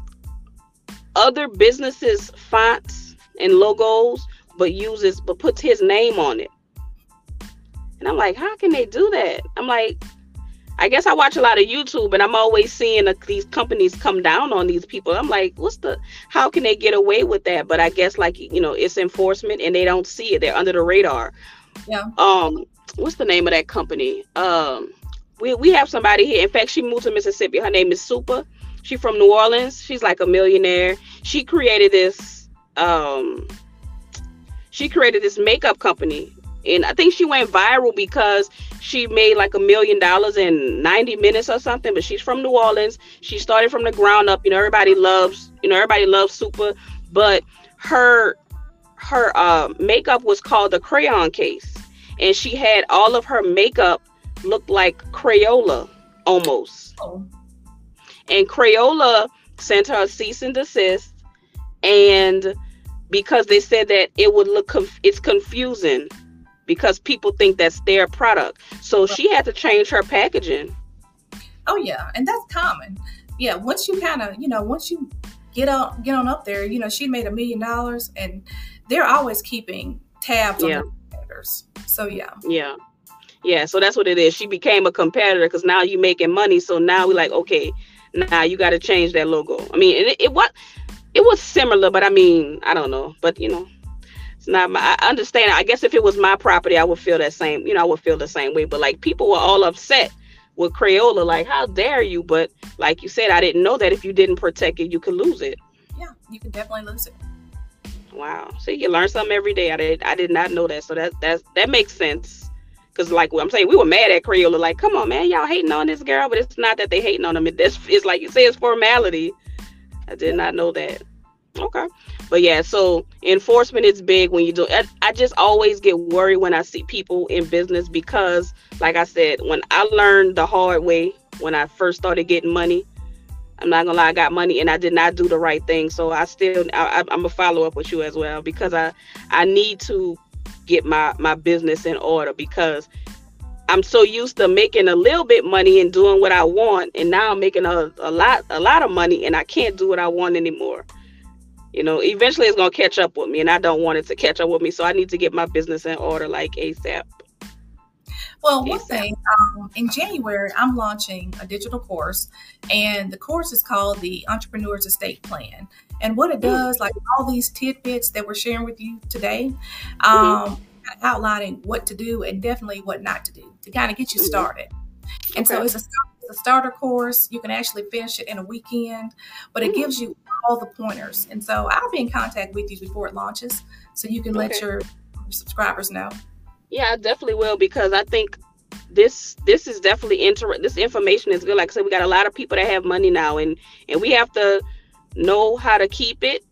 other 1.15 1.47
businesses' 1.47 2.31
fonts 2.49 3.15
and 3.39 3.53
logos, 3.53 4.25
but 4.57 4.73
uses 4.73 5.21
but 5.21 5.39
puts 5.39 5.61
his 5.61 5.81
name 5.81 6.19
on 6.19 6.39
it. 6.39 6.49
And 7.99 8.07
I'm 8.07 8.17
like, 8.17 8.37
how 8.37 8.55
can 8.57 8.71
they 8.71 8.85
do 8.85 9.09
that? 9.11 9.41
I'm 9.57 9.67
like, 9.67 10.01
I 10.77 10.87
guess 10.87 11.05
I 11.05 11.13
watch 11.13 11.35
a 11.35 11.41
lot 11.41 11.59
of 11.59 11.65
YouTube 11.65 12.13
and 12.13 12.23
I'm 12.23 12.35
always 12.35 12.71
seeing 12.71 13.05
these 13.27 13.43
companies 13.45 13.95
come 13.95 14.21
down 14.21 14.53
on 14.53 14.67
these 14.67 14.85
people. 14.85 15.13
I'm 15.13 15.27
like, 15.27 15.53
what's 15.57 15.77
the, 15.77 15.99
how 16.29 16.49
can 16.49 16.63
they 16.63 16.75
get 16.75 16.93
away 16.93 17.25
with 17.25 17.43
that? 17.43 17.67
But 17.67 17.81
I 17.81 17.89
guess 17.89 18.17
like, 18.17 18.39
you 18.39 18.61
know, 18.61 18.71
it's 18.71 18.97
enforcement 18.97 19.61
and 19.61 19.75
they 19.75 19.83
don't 19.83 20.07
see 20.07 20.35
it. 20.35 20.39
They're 20.39 20.55
under 20.55 20.71
the 20.71 20.81
radar. 20.81 21.33
Yeah. 21.85 22.05
Um, 22.17 22.63
what's 22.97 23.15
the 23.15 23.25
name 23.25 23.47
of 23.47 23.51
that 23.51 23.67
company? 23.67 24.23
Um, 24.35 24.91
we, 25.39 25.53
we 25.55 25.69
have 25.71 25.89
somebody 25.89 26.25
here. 26.25 26.43
In 26.43 26.49
fact, 26.49 26.69
she 26.69 26.81
moved 26.81 27.03
to 27.03 27.11
Mississippi. 27.11 27.59
Her 27.59 27.69
name 27.69 27.91
is 27.91 28.01
Super. 28.01 28.43
She's 28.81 28.99
from 28.99 29.17
New 29.17 29.33
Orleans. 29.33 29.81
She's 29.81 30.03
like 30.03 30.19
a 30.19 30.25
millionaire. 30.25 30.95
She 31.23 31.43
created 31.43 31.91
this, 31.91 32.49
um, 32.77 33.47
she 34.71 34.89
created 34.89 35.21
this 35.21 35.37
makeup 35.37 35.79
company 35.79 36.33
and 36.65 36.85
I 36.85 36.93
think 36.93 37.13
she 37.13 37.25
went 37.25 37.49
viral 37.49 37.95
because 37.95 38.49
she 38.81 39.07
made 39.07 39.37
like 39.37 39.53
a 39.53 39.59
million 39.59 39.99
dollars 39.99 40.37
in 40.37 40.81
90 40.81 41.17
minutes 41.17 41.49
or 41.49 41.59
something. 41.59 41.93
But 41.93 42.03
she's 42.03 42.21
from 42.21 42.41
New 42.41 42.51
Orleans. 42.51 42.97
She 43.21 43.39
started 43.39 43.71
from 43.71 43.83
the 43.83 43.91
ground 43.91 44.29
up. 44.29 44.41
You 44.43 44.51
know, 44.51 44.57
everybody 44.57 44.95
loves, 44.95 45.51
you 45.63 45.69
know, 45.69 45.75
everybody 45.75 46.05
loves 46.05 46.33
Super, 46.33 46.73
but 47.11 47.43
her 47.77 48.35
her 48.95 49.35
uh, 49.35 49.73
makeup 49.79 50.23
was 50.23 50.41
called 50.41 50.71
the 50.71 50.79
crayon 50.79 51.31
case, 51.31 51.68
and 52.19 52.35
she 52.35 52.55
had 52.55 52.85
all 52.89 53.15
of 53.15 53.25
her 53.25 53.41
makeup 53.41 54.01
look 54.43 54.67
like 54.69 55.03
Crayola 55.11 55.89
almost. 56.25 56.95
Oh. 56.99 57.25
And 58.29 58.47
Crayola 58.47 59.27
sent 59.57 59.87
her 59.87 60.03
a 60.03 60.07
cease 60.07 60.41
and 60.41 60.53
desist, 60.53 61.13
and 61.83 62.53
because 63.09 63.47
they 63.47 63.59
said 63.59 63.87
that 63.87 64.09
it 64.17 64.33
would 64.33 64.47
look 64.47 64.67
conf- 64.67 64.99
it's 65.03 65.19
confusing 65.19 66.07
because 66.65 66.99
people 66.99 67.31
think 67.31 67.57
that's 67.57 67.79
their 67.81 68.07
product. 68.07 68.61
So 68.81 69.07
she 69.07 69.29
had 69.29 69.45
to 69.45 69.53
change 69.53 69.89
her 69.89 70.03
packaging. 70.03 70.75
Oh 71.65 71.77
yeah, 71.77 72.11
and 72.15 72.27
that's 72.27 72.45
common. 72.51 72.97
Yeah, 73.39 73.55
once 73.55 73.87
you 73.87 73.99
kind 73.99 74.21
of, 74.21 74.35
you 74.37 74.47
know, 74.47 74.61
once 74.61 74.91
you 74.91 75.09
get 75.53 75.69
on 75.69 76.01
get 76.03 76.15
on 76.15 76.27
up 76.27 76.45
there, 76.45 76.65
you 76.65 76.79
know, 76.79 76.89
she 76.89 77.07
made 77.07 77.25
a 77.25 77.31
million 77.31 77.59
dollars 77.59 78.11
and 78.15 78.43
they're 78.89 79.05
always 79.05 79.41
keeping 79.41 79.99
tabs 80.21 80.63
yeah. 80.63 80.79
on 80.79 80.93
competitors. 81.29 81.65
So 81.85 82.07
yeah. 82.07 82.33
Yeah. 82.43 82.75
Yeah, 83.43 83.65
so 83.65 83.79
that's 83.79 83.95
what 83.95 84.07
it 84.07 84.17
is. 84.17 84.33
She 84.33 84.47
became 84.47 84.85
a 84.85 84.91
competitor 84.91 85.45
because 85.45 85.63
now 85.63 85.81
you're 85.81 85.99
making 85.99 86.31
money. 86.31 86.59
So 86.59 86.77
now 86.77 87.07
we're 87.07 87.13
like, 87.13 87.31
okay, 87.31 87.71
now 88.13 88.43
you 88.43 88.57
got 88.57 88.71
to 88.71 88.79
change 88.79 89.13
that 89.13 89.29
logo. 89.29 89.65
I 89.73 89.77
mean, 89.77 89.95
it, 89.95 90.17
it 90.19 90.33
what 90.33 90.51
it 91.13 91.21
was 91.21 91.39
similar, 91.39 91.89
but 91.89 92.03
I 92.03 92.09
mean, 92.09 92.59
I 92.63 92.73
don't 92.73 92.91
know. 92.91 93.15
But 93.21 93.39
you 93.39 93.47
know, 93.47 93.65
it's 94.35 94.47
not 94.47 94.69
my 94.71 94.97
I 94.99 95.07
understand. 95.07 95.53
I 95.53 95.63
guess 95.63 95.83
if 95.83 95.93
it 95.93 96.03
was 96.03 96.17
my 96.17 96.35
property, 96.35 96.77
I 96.77 96.83
would 96.83 96.99
feel 96.99 97.17
that 97.17 97.31
same, 97.31 97.65
you 97.65 97.73
know, 97.73 97.81
I 97.81 97.85
would 97.85 98.01
feel 98.01 98.17
the 98.17 98.27
same 98.27 98.53
way. 98.53 98.65
But 98.65 98.81
like 98.81 98.99
people 98.99 99.29
were 99.29 99.37
all 99.37 99.63
upset 99.63 100.11
with 100.57 100.73
Crayola, 100.73 101.25
like, 101.25 101.47
how 101.47 101.65
dare 101.65 102.01
you? 102.01 102.21
But 102.21 102.51
like 102.77 103.01
you 103.01 103.07
said, 103.07 103.29
I 103.29 103.39
didn't 103.39 103.63
know 103.63 103.77
that 103.77 103.93
if 103.93 104.03
you 104.03 104.11
didn't 104.11 104.35
protect 104.35 104.81
it, 104.81 104.91
you 104.91 104.99
could 104.99 105.13
lose 105.13 105.41
it. 105.41 105.57
Yeah, 105.97 106.07
you 106.29 106.41
can 106.41 106.51
definitely 106.51 106.91
lose 106.91 107.07
it. 107.07 107.13
Wow. 108.19 108.49
See, 108.59 108.73
you 108.73 108.89
learn 108.89 109.07
something 109.07 109.31
every 109.31 109.53
day. 109.53 109.71
I 109.71 109.77
did 109.77 110.03
I 110.03 110.13
did 110.13 110.29
not 110.29 110.51
know 110.51 110.67
that. 110.67 110.83
So 110.83 110.93
that 110.93 111.13
that 111.21 111.41
that 111.55 111.69
makes 111.69 111.93
sense. 111.93 112.49
Cause 112.95 113.13
like 113.13 113.31
I'm 113.33 113.49
saying, 113.49 113.69
we 113.69 113.77
were 113.77 113.85
mad 113.85 114.11
at 114.11 114.23
Crayola, 114.23 114.59
like, 114.59 114.77
come 114.77 114.93
on, 114.97 115.07
man, 115.07 115.31
y'all 115.31 115.45
hating 115.45 115.71
on 115.71 115.87
this 115.87 116.03
girl, 116.03 116.27
but 116.27 116.37
it's 116.37 116.57
not 116.57 116.75
that 116.77 116.89
they 116.89 116.99
hating 116.99 117.23
on 117.23 117.35
them. 117.35 117.47
It's, 117.47 117.79
it's 117.87 118.03
like 118.03 118.19
you 118.19 118.29
say, 118.29 118.43
it's 118.45 118.57
formality. 118.57 119.31
I 120.09 120.15
did 120.15 120.35
not 120.35 120.53
know 120.53 120.73
that. 120.73 121.01
Okay. 121.57 121.87
But 122.29 122.41
yeah, 122.41 122.61
so 122.61 123.05
enforcement 123.23 123.85
is 123.85 124.01
big 124.01 124.31
when 124.31 124.45
you 124.45 124.51
do. 124.51 124.67
I 125.01 125.13
just 125.13 125.33
always 125.37 125.79
get 125.79 125.97
worried 125.97 126.37
when 126.37 126.53
I 126.53 126.61
see 126.61 126.83
people 126.83 127.25
in 127.27 127.45
business 127.45 127.87
because, 127.87 128.53
like 128.81 128.97
I 128.97 129.05
said, 129.05 129.39
when 129.43 129.61
I 129.71 129.83
learned 129.93 130.35
the 130.35 130.45
hard 130.45 130.83
way 130.83 131.13
when 131.39 131.55
I 131.55 131.67
first 131.67 131.97
started 131.99 132.25
getting 132.25 132.51
money, 132.51 132.85
I'm 133.61 133.69
not 133.69 133.85
gonna 133.85 133.97
lie, 133.97 134.07
I 134.07 134.13
got 134.13 134.31
money 134.31 134.59
and 134.59 134.69
I 134.69 134.77
did 134.77 134.93
not 134.93 135.15
do 135.15 135.27
the 135.27 135.39
right 135.39 135.65
thing. 135.65 135.89
So 135.89 136.11
I 136.11 136.25
still, 136.25 136.65
I, 136.73 136.99
am 136.99 137.05
gonna 137.07 137.29
follow 137.29 137.63
up 137.63 137.75
with 137.75 137.91
you 137.91 138.01
as 138.03 138.15
well 138.15 138.41
because 138.41 138.73
I, 138.73 138.93
I 139.31 139.45
need 139.45 139.79
to 139.81 140.17
get 140.65 140.85
my 140.85 141.13
my 141.17 141.35
business 141.35 141.85
in 141.85 141.97
order 141.97 142.33
because 142.33 142.87
I'm 143.67 143.83
so 143.83 144.01
used 144.01 144.37
to 144.37 144.47
making 144.47 144.87
a 144.87 144.95
little 144.95 145.25
bit 145.25 145.45
money 145.45 145.79
and 145.79 145.93
doing 145.93 146.21
what 146.21 146.31
I 146.31 146.43
want, 146.43 146.91
and 146.95 147.11
now 147.11 147.31
I'm 147.31 147.39
making 147.39 147.65
a, 147.65 147.91
a 147.99 148.11
lot 148.11 148.45
a 148.49 148.59
lot 148.59 148.83
of 148.83 148.91
money 148.91 149.25
and 149.25 149.35
I 149.35 149.43
can't 149.43 149.77
do 149.77 149.87
what 149.87 149.99
I 149.99 150.07
want 150.07 150.35
anymore 150.35 150.85
you 151.73 151.83
know, 151.83 152.01
eventually 152.01 152.47
it's 152.47 152.55
gonna 152.55 152.71
catch 152.71 152.97
up 152.97 153.15
with 153.15 153.29
me, 153.29 153.39
and 153.39 153.49
I 153.49 153.59
don't 153.59 153.81
want 153.81 153.99
it 153.99 154.07
to 154.07 154.15
catch 154.15 154.39
up 154.39 154.49
with 154.49 154.61
me. 154.61 154.71
So 154.71 154.83
I 154.83 154.93
need 154.93 155.09
to 155.09 155.17
get 155.17 155.33
my 155.33 155.45
business 155.45 155.85
in 155.85 155.97
order 155.97 156.27
like 156.27 156.51
ASAP. 156.53 157.03
Well, 158.41 158.63
one 158.65 158.79
thing 158.79 159.15
um, 159.57 159.69
in 159.75 159.89
January, 159.89 160.49
I'm 160.57 160.75
launching 160.75 161.33
a 161.41 161.47
digital 161.47 161.79
course, 161.79 162.29
and 162.71 163.11
the 163.11 163.17
course 163.17 163.51
is 163.51 163.61
called 163.61 163.99
the 163.99 164.25
Entrepreneur's 164.29 164.85
Estate 164.85 165.21
Plan. 165.23 165.67
And 166.01 166.15
what 166.15 166.31
it 166.31 166.39
does, 166.39 166.79
like 166.79 166.93
all 167.17 167.29
these 167.29 167.49
tidbits 167.49 168.11
that 168.11 168.25
we're 168.25 168.35
sharing 168.35 168.63
with 168.63 168.79
you 168.79 169.01
today, 169.09 169.53
mm-hmm. 169.99 170.51
um, 170.51 170.61
outlining 171.01 171.61
what 171.63 171.85
to 171.87 171.95
do 171.95 172.23
and 172.23 172.41
definitely 172.41 172.79
what 172.79 173.03
not 173.03 173.25
to 173.25 173.33
do 173.33 173.53
to 173.61 173.71
kind 173.71 173.91
of 173.91 173.97
get 173.97 174.13
you 174.13 174.21
mm-hmm. 174.21 174.27
started. 174.27 174.67
And 175.35 175.45
okay. 175.45 175.55
so 175.55 175.63
it's 175.63 175.75
a, 175.75 175.79
it's 176.21 176.29
a 176.29 176.33
starter 176.35 176.71
course. 176.71 177.27
You 177.31 177.41
can 177.41 177.51
actually 177.51 177.83
finish 177.91 178.19
it 178.19 178.27
in 178.27 178.37
a 178.37 178.43
weekend, 178.43 179.13
but 179.53 179.63
it 179.63 179.71
mm-hmm. 179.71 179.81
gives 179.81 179.99
you 179.99 180.15
all 180.47 180.57
the 180.57 180.67
pointers. 180.67 181.27
And 181.29 181.43
so 181.43 181.67
I'll 181.69 181.91
be 181.91 181.99
in 181.99 182.09
contact 182.09 182.53
with 182.53 182.71
you 182.71 182.79
before 182.79 183.07
it 183.07 183.13
launches 183.13 183.63
so 183.93 184.07
you 184.07 184.23
can 184.23 184.35
okay. 184.37 184.47
let 184.47 184.61
your 184.61 184.81
subscribers 185.29 185.91
know. 185.91 186.09
Yeah, 186.69 186.91
I 186.91 186.97
definitely 186.97 187.35
will 187.35 187.57
because 187.57 187.93
I 187.93 188.03
think 188.03 188.37
this 188.91 189.35
this 189.45 189.67
is 189.67 189.79
definitely 189.79 190.27
inter 190.27 190.57
this 190.57 190.77
information 190.77 191.31
is 191.31 191.43
good. 191.43 191.57
Like 191.57 191.71
I 191.71 191.73
said, 191.73 191.85
we 191.85 191.91
got 191.91 192.01
a 192.01 192.07
lot 192.07 192.25
of 192.25 192.33
people 192.33 192.57
that 192.57 192.67
have 192.67 192.85
money 192.85 193.09
now 193.09 193.37
and 193.37 193.57
and 193.87 194.01
we 194.01 194.11
have 194.11 194.31
to 194.33 194.61
know 195.15 195.57
how 195.57 195.77
to 195.77 195.87
keep 195.87 196.23
it. 196.23 196.45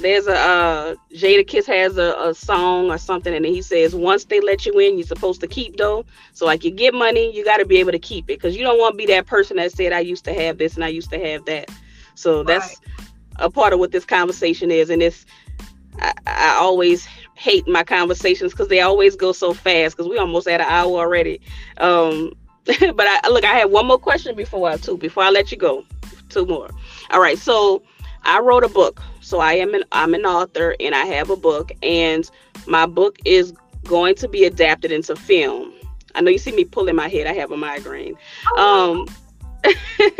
There's 0.00 0.28
a 0.28 0.36
uh, 0.36 0.94
Jadakiss 1.12 1.66
has 1.66 1.98
a, 1.98 2.14
a 2.20 2.32
song 2.32 2.90
or 2.90 2.98
something, 2.98 3.34
and 3.34 3.44
he 3.44 3.62
says 3.62 3.96
once 3.96 4.24
they 4.24 4.40
let 4.40 4.64
you 4.64 4.78
in, 4.78 4.96
you're 4.96 5.06
supposed 5.06 5.40
to 5.40 5.48
keep 5.48 5.76
though. 5.76 6.04
So 6.34 6.46
like 6.46 6.62
you 6.62 6.70
get 6.70 6.94
money, 6.94 7.34
you 7.34 7.44
got 7.44 7.56
to 7.56 7.66
be 7.66 7.78
able 7.78 7.92
to 7.92 7.98
keep 7.98 8.24
it 8.26 8.38
because 8.38 8.56
you 8.56 8.62
don't 8.62 8.78
want 8.78 8.92
to 8.94 8.96
be 8.96 9.06
that 9.06 9.26
person 9.26 9.56
that 9.56 9.72
said 9.72 9.92
I 9.92 10.00
used 10.00 10.24
to 10.26 10.34
have 10.34 10.58
this 10.58 10.76
and 10.76 10.84
I 10.84 10.88
used 10.88 11.10
to 11.10 11.18
have 11.18 11.44
that. 11.46 11.68
So 12.14 12.44
that's 12.44 12.80
right. 12.98 13.06
a 13.36 13.50
part 13.50 13.72
of 13.72 13.80
what 13.80 13.90
this 13.90 14.04
conversation 14.04 14.70
is. 14.70 14.90
And 14.90 15.02
it's, 15.02 15.26
I, 16.00 16.12
I 16.26 16.56
always 16.60 17.08
hate 17.38 17.68
my 17.68 17.84
conversations 17.84 18.52
because 18.52 18.66
they 18.68 18.80
always 18.80 19.14
go 19.14 19.30
so 19.30 19.54
fast 19.54 19.96
because 19.96 20.10
we 20.10 20.18
almost 20.18 20.48
at 20.48 20.60
an 20.60 20.66
hour 20.68 20.98
already. 20.98 21.40
Um, 21.78 22.32
but 22.66 22.76
I 22.78 23.28
look, 23.28 23.44
I 23.44 23.54
have 23.58 23.70
one 23.70 23.86
more 23.86 23.98
question 23.98 24.34
before 24.34 24.68
I 24.68 24.76
too 24.76 24.96
before 24.96 25.22
I 25.22 25.30
let 25.30 25.52
you 25.52 25.56
go. 25.56 25.84
Two 26.28 26.44
more. 26.44 26.68
All 27.10 27.20
right. 27.20 27.38
So 27.38 27.82
I 28.24 28.40
wrote 28.40 28.64
a 28.64 28.68
book. 28.68 29.00
So 29.20 29.38
I 29.38 29.54
am 29.54 29.72
an 29.74 29.84
I'm 29.92 30.14
an 30.14 30.26
author 30.26 30.74
and 30.80 30.94
I 30.94 31.04
have 31.06 31.30
a 31.30 31.36
book 31.36 31.70
and 31.82 32.28
my 32.66 32.86
book 32.86 33.18
is 33.24 33.54
going 33.84 34.16
to 34.16 34.28
be 34.28 34.44
adapted 34.44 34.90
into 34.90 35.14
film. 35.14 35.72
I 36.14 36.20
know 36.20 36.30
you 36.30 36.38
see 36.38 36.52
me 36.52 36.64
pulling 36.64 36.96
my 36.96 37.08
head. 37.08 37.28
I 37.28 37.34
have 37.34 37.52
a 37.52 37.56
migraine. 37.56 38.16
Oh. 38.56 39.06
Um, 39.64 39.72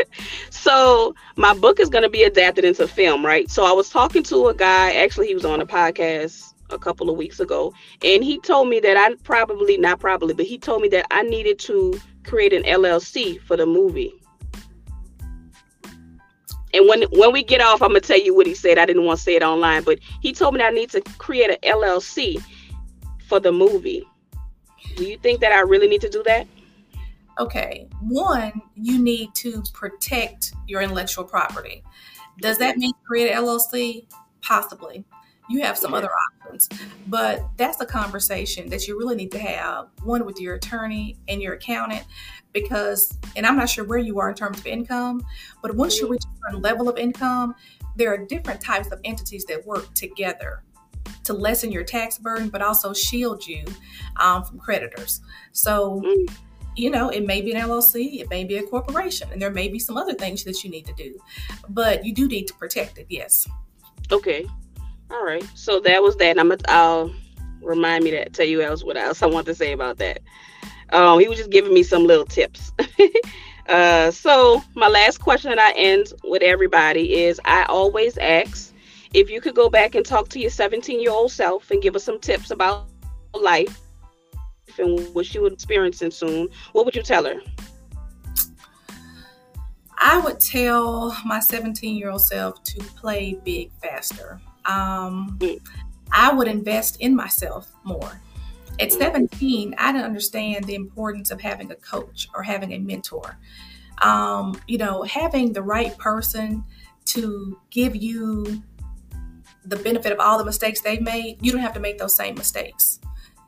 so 0.49 1.13
my 1.35 1.53
book 1.53 1.79
is 1.79 1.89
going 1.89 2.03
to 2.03 2.09
be 2.09 2.23
adapted 2.23 2.65
into 2.65 2.87
film, 2.87 3.25
right? 3.25 3.49
So 3.49 3.65
I 3.65 3.71
was 3.71 3.89
talking 3.89 4.23
to 4.23 4.47
a 4.47 4.53
guy, 4.53 4.93
actually 4.93 5.27
he 5.27 5.33
was 5.33 5.45
on 5.45 5.61
a 5.61 5.65
podcast 5.65 6.48
a 6.69 6.79
couple 6.79 7.09
of 7.09 7.17
weeks 7.17 7.39
ago, 7.39 7.73
and 8.03 8.23
he 8.23 8.39
told 8.39 8.69
me 8.69 8.79
that 8.79 8.97
I 8.97 9.15
probably 9.23 9.77
not 9.77 9.99
probably, 9.99 10.33
but 10.33 10.45
he 10.45 10.57
told 10.57 10.81
me 10.81 10.89
that 10.89 11.05
I 11.11 11.23
needed 11.23 11.59
to 11.59 11.99
create 12.23 12.53
an 12.53 12.63
LLC 12.63 13.41
for 13.41 13.57
the 13.57 13.65
movie. 13.65 14.13
And 16.73 16.87
when 16.87 17.03
when 17.11 17.31
we 17.31 17.43
get 17.43 17.61
off, 17.61 17.81
I'm 17.81 17.89
gonna 17.89 18.01
tell 18.01 18.19
you 18.19 18.35
what 18.35 18.45
he 18.45 18.53
said. 18.53 18.77
I 18.77 18.85
didn't 18.85 19.05
want 19.05 19.17
to 19.17 19.23
say 19.23 19.35
it 19.35 19.43
online, 19.43 19.83
but 19.83 19.99
he 20.21 20.33
told 20.33 20.53
me 20.53 20.61
I 20.61 20.69
need 20.69 20.91
to 20.91 21.01
create 21.17 21.49
an 21.49 21.57
LLC 21.63 22.41
for 23.27 23.39
the 23.39 23.51
movie. 23.51 24.03
Do 24.95 25.05
you 25.05 25.17
think 25.17 25.39
that 25.39 25.51
I 25.51 25.61
really 25.61 25.87
need 25.87 26.01
to 26.01 26.09
do 26.09 26.21
that? 26.23 26.47
Okay, 27.39 27.87
one, 28.01 28.61
you 28.75 29.01
need 29.01 29.33
to 29.35 29.63
protect 29.73 30.53
your 30.67 30.81
intellectual 30.81 31.23
property. 31.23 31.83
Does 32.41 32.57
that 32.57 32.77
mean 32.77 32.91
create 33.05 33.31
an 33.31 33.43
LLC? 33.43 34.05
Possibly. 34.41 35.05
You 35.49 35.61
have 35.61 35.77
some 35.77 35.93
other 35.93 36.09
options, 36.43 36.69
but 37.07 37.43
that's 37.57 37.81
a 37.81 37.85
conversation 37.85 38.69
that 38.69 38.87
you 38.87 38.97
really 38.97 39.15
need 39.15 39.31
to 39.31 39.39
have 39.39 39.87
one 40.03 40.25
with 40.25 40.39
your 40.39 40.55
attorney 40.55 41.17
and 41.27 41.41
your 41.41 41.53
accountant 41.53 42.05
because, 42.53 43.17
and 43.35 43.45
I'm 43.45 43.57
not 43.57 43.69
sure 43.69 43.83
where 43.83 43.99
you 43.99 44.19
are 44.19 44.29
in 44.29 44.35
terms 44.35 44.59
of 44.59 44.67
income, 44.67 45.25
but 45.61 45.75
once 45.75 45.97
you 45.97 46.03
mm-hmm. 46.03 46.13
reach 46.13 46.23
a 46.23 46.37
certain 46.45 46.61
level 46.61 46.87
of 46.87 46.97
income, 46.97 47.55
there 47.95 48.13
are 48.13 48.17
different 48.17 48.61
types 48.61 48.91
of 48.91 48.99
entities 49.03 49.45
that 49.45 49.65
work 49.65 49.93
together 49.93 50.63
to 51.23 51.33
lessen 51.33 51.71
your 51.71 51.83
tax 51.83 52.17
burden, 52.17 52.49
but 52.49 52.61
also 52.61 52.93
shield 52.93 53.45
you 53.45 53.65
um, 54.17 54.43
from 54.43 54.59
creditors. 54.59 55.21
So, 55.51 56.01
mm. 56.03 56.35
you 56.75 56.89
know, 56.89 57.09
it 57.09 57.25
may 57.25 57.41
be 57.41 57.51
an 57.53 57.61
LLC, 57.61 58.21
it 58.21 58.29
may 58.29 58.43
be 58.43 58.57
a 58.57 58.63
corporation, 58.63 59.29
and 59.31 59.41
there 59.41 59.51
may 59.51 59.67
be 59.67 59.79
some 59.79 59.97
other 59.97 60.13
things 60.13 60.43
that 60.45 60.63
you 60.63 60.69
need 60.69 60.85
to 60.85 60.93
do, 60.93 61.19
but 61.69 62.05
you 62.05 62.13
do 62.13 62.27
need 62.27 62.47
to 62.47 62.53
protect 62.55 62.97
it. 62.97 63.07
Yes. 63.09 63.47
Okay. 64.11 64.47
All 65.11 65.23
right. 65.23 65.45
So 65.55 65.79
that 65.81 66.01
was 66.01 66.15
that. 66.17 66.39
I'm 66.39 66.49
gonna. 66.49 66.61
I'll 66.67 67.13
remind 67.61 68.03
me 68.03 68.11
to 68.11 68.29
tell 68.29 68.45
you 68.45 68.61
else 68.61 68.83
what 68.83 68.97
else 68.97 69.21
I 69.21 69.25
want 69.25 69.45
to 69.47 69.55
say 69.55 69.71
about 69.71 69.97
that. 69.97 70.21
Um, 70.91 71.19
he 71.19 71.27
was 71.27 71.37
just 71.37 71.49
giving 71.49 71.73
me 71.73 71.83
some 71.83 72.05
little 72.05 72.25
tips. 72.25 72.71
uh, 73.69 74.11
so 74.11 74.63
my 74.75 74.87
last 74.87 75.19
question 75.19 75.49
that 75.49 75.59
I 75.59 75.71
end 75.77 76.13
with 76.23 76.41
everybody 76.41 77.15
is: 77.15 77.39
I 77.45 77.63
always 77.63 78.17
ask 78.17 78.73
if 79.13 79.29
you 79.29 79.41
could 79.41 79.55
go 79.55 79.69
back 79.69 79.95
and 79.95 80.05
talk 80.05 80.29
to 80.29 80.39
your 80.39 80.51
17 80.51 81.01
year 81.01 81.11
old 81.11 81.31
self 81.31 81.71
and 81.71 81.81
give 81.81 81.95
us 81.95 82.03
some 82.03 82.19
tips 82.19 82.51
about 82.51 82.85
life 83.33 83.79
and 84.77 85.13
what 85.13 85.25
she 85.25 85.39
was 85.39 85.53
experiencing 85.53 86.11
soon, 86.11 86.47
what 86.73 86.85
would 86.85 86.95
you 86.95 87.03
tell 87.03 87.25
her? 87.25 87.41
I 90.01 90.19
would 90.19 90.39
tell 90.39 91.15
my 91.25 91.39
17 91.39 91.97
year 91.97 92.09
old 92.09 92.21
self 92.21 92.63
to 92.63 92.79
play 92.79 93.39
big 93.43 93.71
faster. 93.81 94.39
Um, 94.65 95.37
mm. 95.39 95.59
I 96.11 96.33
would 96.33 96.47
invest 96.47 96.99
in 96.99 97.15
myself 97.15 97.71
more. 97.83 98.21
At 98.79 98.89
mm. 98.89 98.97
17, 98.97 99.75
I 99.77 99.91
didn't 99.91 100.05
understand 100.05 100.65
the 100.65 100.75
importance 100.75 101.31
of 101.31 101.41
having 101.41 101.71
a 101.71 101.75
coach 101.75 102.27
or 102.33 102.43
having 102.43 102.71
a 102.73 102.79
mentor. 102.79 103.37
Um, 104.01 104.59
you 104.67 104.77
know, 104.77 105.03
having 105.03 105.51
the 105.51 105.61
right 105.61 105.97
person 105.97 106.63
to 107.07 107.59
give 107.69 107.95
you 107.95 108.63
the 109.65 109.75
benefit 109.75 110.11
of 110.11 110.19
all 110.19 110.37
the 110.37 110.45
mistakes 110.45 110.81
they've 110.81 111.01
made, 111.01 111.37
you 111.41 111.51
don't 111.51 111.61
have 111.61 111.73
to 111.73 111.79
make 111.79 111.97
those 111.97 112.15
same 112.15 112.35
mistakes. 112.35 112.99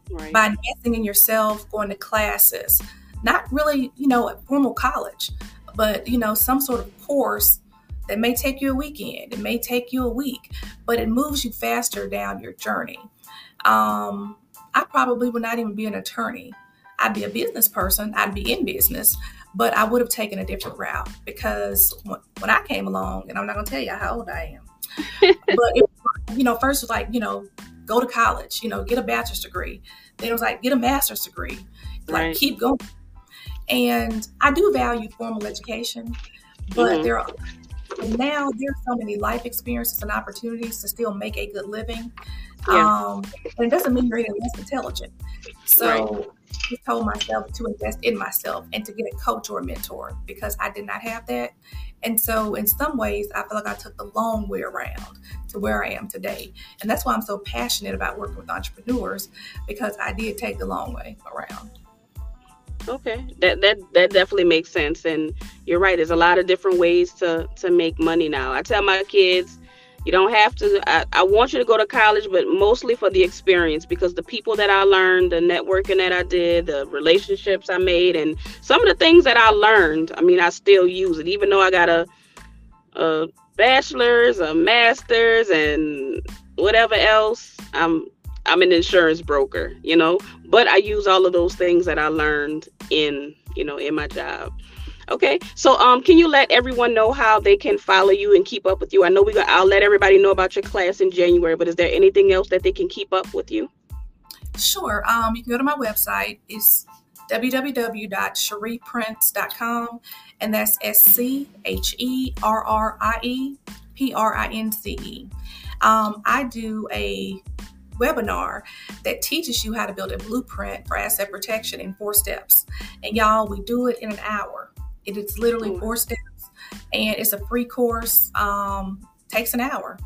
Right. 0.09 0.33
By 0.33 0.47
investing 0.47 0.95
in 0.95 1.03
yourself, 1.05 1.69
going 1.71 1.89
to 1.89 1.95
classes, 1.95 2.81
not 3.23 3.51
really, 3.51 3.91
you 3.95 4.07
know, 4.07 4.29
at 4.29 4.43
formal 4.43 4.73
college, 4.73 5.31
but 5.75 6.07
you 6.07 6.17
know, 6.17 6.33
some 6.33 6.59
sort 6.59 6.81
of 6.81 7.07
course 7.07 7.60
that 8.11 8.19
may 8.19 8.35
take 8.35 8.59
you 8.59 8.71
a 8.71 8.75
weekend, 8.75 9.31
it 9.31 9.39
may 9.39 9.57
take 9.57 9.93
you 9.93 10.05
a 10.05 10.09
week, 10.09 10.51
but 10.85 10.99
it 10.99 11.07
moves 11.07 11.45
you 11.45 11.51
faster 11.53 12.09
down 12.09 12.41
your 12.41 12.51
journey. 12.51 12.99
Um, 13.63 14.35
I 14.73 14.83
probably 14.83 15.29
would 15.29 15.41
not 15.41 15.59
even 15.59 15.75
be 15.75 15.85
an 15.85 15.95
attorney. 15.95 16.51
I'd 16.99 17.13
be 17.13 17.23
a 17.23 17.29
business 17.29 17.69
person, 17.69 18.13
I'd 18.13 18.35
be 18.35 18.51
in 18.51 18.65
business, 18.65 19.15
but 19.55 19.73
I 19.77 19.85
would 19.85 20.01
have 20.01 20.09
taken 20.09 20.39
a 20.39 20.45
different 20.45 20.77
route 20.77 21.07
because 21.25 21.97
when 22.03 22.49
I 22.49 22.61
came 22.63 22.85
along, 22.85 23.29
and 23.29 23.37
I'm 23.37 23.47
not 23.47 23.53
going 23.53 23.65
to 23.65 23.71
tell 23.71 23.81
you 23.81 23.91
how 23.91 24.17
old 24.17 24.27
I 24.27 24.57
am, 24.57 24.65
but 25.47 25.71
it, 25.75 25.89
you 26.33 26.43
know, 26.43 26.57
first 26.57 26.83
was 26.83 26.89
like, 26.89 27.07
you 27.11 27.21
know, 27.21 27.47
go 27.85 28.01
to 28.01 28.07
college, 28.07 28.59
you 28.61 28.67
know, 28.67 28.83
get 28.83 28.97
a 28.97 29.03
bachelor's 29.03 29.39
degree. 29.39 29.81
Then 30.17 30.27
it 30.27 30.33
was 30.33 30.41
like, 30.41 30.61
get 30.61 30.73
a 30.73 30.75
master's 30.75 31.21
degree. 31.21 31.59
Like, 32.09 32.23
right. 32.23 32.35
keep 32.35 32.59
going. 32.59 32.77
And 33.69 34.27
I 34.41 34.51
do 34.51 34.69
value 34.73 35.09
formal 35.11 35.45
education, 35.45 36.13
but 36.75 36.91
mm-hmm. 36.91 37.03
there 37.03 37.17
are 37.17 37.29
now 38.09 38.49
there's 38.57 38.75
so 38.87 38.95
many 38.95 39.17
life 39.17 39.45
experiences 39.45 40.01
and 40.01 40.11
opportunities 40.11 40.81
to 40.81 40.87
still 40.87 41.13
make 41.13 41.37
a 41.37 41.47
good 41.47 41.67
living. 41.67 42.11
Yeah. 42.67 43.05
Um, 43.05 43.23
and 43.57 43.67
it 43.67 43.69
doesn't 43.69 43.93
mean 43.93 44.07
you're 44.07 44.19
any 44.19 44.29
less 44.39 44.57
intelligent. 44.57 45.11
So 45.65 45.87
right. 45.87 46.27
I 46.71 46.75
told 46.85 47.05
myself 47.05 47.51
to 47.53 47.65
invest 47.65 47.99
in 48.03 48.17
myself 48.17 48.65
and 48.73 48.85
to 48.85 48.91
get 48.91 49.07
a 49.11 49.15
coach 49.17 49.49
or 49.49 49.59
a 49.59 49.63
mentor 49.63 50.17
because 50.25 50.55
I 50.59 50.69
did 50.69 50.85
not 50.85 51.01
have 51.01 51.25
that. 51.27 51.51
And 52.03 52.19
so, 52.19 52.55
in 52.55 52.65
some 52.65 52.97
ways, 52.97 53.27
I 53.35 53.43
feel 53.43 53.55
like 53.55 53.67
I 53.67 53.75
took 53.75 53.95
the 53.95 54.05
long 54.15 54.47
way 54.47 54.61
around 54.61 55.19
to 55.49 55.59
where 55.59 55.85
I 55.85 55.89
am 55.89 56.07
today. 56.07 56.51
And 56.81 56.89
that's 56.89 57.05
why 57.05 57.13
I'm 57.13 57.21
so 57.21 57.37
passionate 57.37 57.93
about 57.93 58.17
working 58.17 58.37
with 58.37 58.49
entrepreneurs 58.49 59.29
because 59.67 59.95
I 60.01 60.11
did 60.13 60.37
take 60.37 60.57
the 60.57 60.65
long 60.65 60.93
way 60.93 61.17
around. 61.31 61.69
Okay, 62.87 63.25
that 63.39 63.61
that 63.61 63.77
that 63.93 64.11
definitely 64.11 64.45
makes 64.45 64.71
sense, 64.71 65.05
and 65.05 65.33
you're 65.65 65.79
right. 65.79 65.97
There's 65.97 66.11
a 66.11 66.15
lot 66.15 66.37
of 66.37 66.47
different 66.47 66.79
ways 66.79 67.13
to 67.13 67.47
to 67.57 67.71
make 67.71 67.99
money 67.99 68.27
now. 68.27 68.51
I 68.51 68.61
tell 68.61 68.81
my 68.81 69.03
kids, 69.07 69.57
you 70.05 70.11
don't 70.11 70.33
have 70.33 70.55
to. 70.55 70.81
I, 70.87 71.05
I 71.13 71.23
want 71.23 71.53
you 71.53 71.59
to 71.59 71.65
go 71.65 71.77
to 71.77 71.85
college, 71.85 72.27
but 72.31 72.45
mostly 72.47 72.95
for 72.95 73.09
the 73.09 73.23
experience 73.23 73.85
because 73.85 74.15
the 74.15 74.23
people 74.23 74.55
that 74.55 74.69
I 74.69 74.83
learned, 74.83 75.31
the 75.31 75.37
networking 75.37 75.97
that 75.97 76.11
I 76.11 76.23
did, 76.23 76.65
the 76.65 76.87
relationships 76.87 77.69
I 77.69 77.77
made, 77.77 78.15
and 78.15 78.35
some 78.61 78.81
of 78.81 78.87
the 78.87 78.95
things 78.95 79.23
that 79.25 79.37
I 79.37 79.49
learned. 79.49 80.11
I 80.17 80.21
mean, 80.21 80.39
I 80.39 80.49
still 80.49 80.87
use 80.87 81.19
it, 81.19 81.27
even 81.27 81.49
though 81.49 81.61
I 81.61 81.69
got 81.69 81.89
a 81.89 82.07
a 82.93 83.27
bachelor's, 83.57 84.39
a 84.39 84.55
master's, 84.55 85.49
and 85.49 86.25
whatever 86.55 86.95
else. 86.95 87.55
I'm 87.73 88.07
I'm 88.45 88.61
an 88.61 88.71
insurance 88.71 89.21
broker, 89.21 89.73
you 89.83 89.95
know, 89.95 90.19
but 90.45 90.67
I 90.67 90.77
use 90.77 91.07
all 91.07 91.25
of 91.25 91.33
those 91.33 91.55
things 91.55 91.85
that 91.85 91.99
I 91.99 92.07
learned 92.07 92.69
in, 92.89 93.35
you 93.55 93.63
know, 93.63 93.77
in 93.77 93.95
my 93.95 94.07
job. 94.07 94.51
Okay. 95.09 95.39
So 95.55 95.77
um 95.79 96.01
can 96.01 96.17
you 96.17 96.27
let 96.27 96.51
everyone 96.51 96.93
know 96.93 97.11
how 97.11 97.39
they 97.39 97.57
can 97.57 97.77
follow 97.77 98.11
you 98.11 98.35
and 98.35 98.45
keep 98.45 98.65
up 98.65 98.79
with 98.79 98.93
you? 98.93 99.03
I 99.03 99.09
know 99.09 99.21
we 99.21 99.33
got 99.33 99.49
I'll 99.49 99.67
let 99.67 99.83
everybody 99.83 100.17
know 100.17 100.31
about 100.31 100.55
your 100.55 100.63
class 100.63 101.01
in 101.01 101.11
January, 101.11 101.55
but 101.55 101.67
is 101.67 101.75
there 101.75 101.91
anything 101.91 102.31
else 102.31 102.49
that 102.49 102.63
they 102.63 102.71
can 102.71 102.87
keep 102.87 103.13
up 103.13 103.31
with 103.33 103.51
you? 103.51 103.69
Sure. 104.57 105.03
Um 105.09 105.35
you 105.35 105.43
can 105.43 105.51
go 105.51 105.57
to 105.57 105.63
my 105.63 105.75
website. 105.75 106.39
It's 106.47 106.85
www.scherrieprince.com 107.29 109.99
and 110.41 110.53
that's 110.53 110.77
S 110.81 111.03
C 111.03 111.47
H 111.65 111.95
E 111.97 112.33
R 112.43 112.63
R 112.65 112.97
I 113.01 113.19
E 113.21 113.57
P 113.95 114.13
R 114.13 114.35
I 114.35 114.47
N 114.47 114.71
C 114.71 114.97
E. 115.01 115.29
Um, 115.81 116.21
I 116.25 116.43
do 116.43 116.87
a 116.91 117.41
webinar 118.01 118.61
that 119.03 119.21
teaches 119.21 119.63
you 119.63 119.73
how 119.73 119.85
to 119.85 119.93
build 119.93 120.11
a 120.11 120.17
blueprint 120.17 120.87
for 120.87 120.97
asset 120.97 121.31
protection 121.31 121.79
in 121.79 121.93
four 121.93 122.13
steps. 122.13 122.65
And 123.03 123.15
y'all, 123.15 123.47
we 123.47 123.61
do 123.61 123.87
it 123.87 123.99
in 123.99 124.11
an 124.11 124.19
hour. 124.19 124.71
It 125.05 125.17
is 125.17 125.37
literally 125.37 125.77
four 125.79 125.95
steps, 125.95 126.49
and 126.93 127.15
it's 127.17 127.33
a 127.33 127.39
free 127.47 127.65
course. 127.65 128.31
Um, 128.35 129.07
takes 129.29 129.53
an 129.53 129.61
hour, 129.61 129.97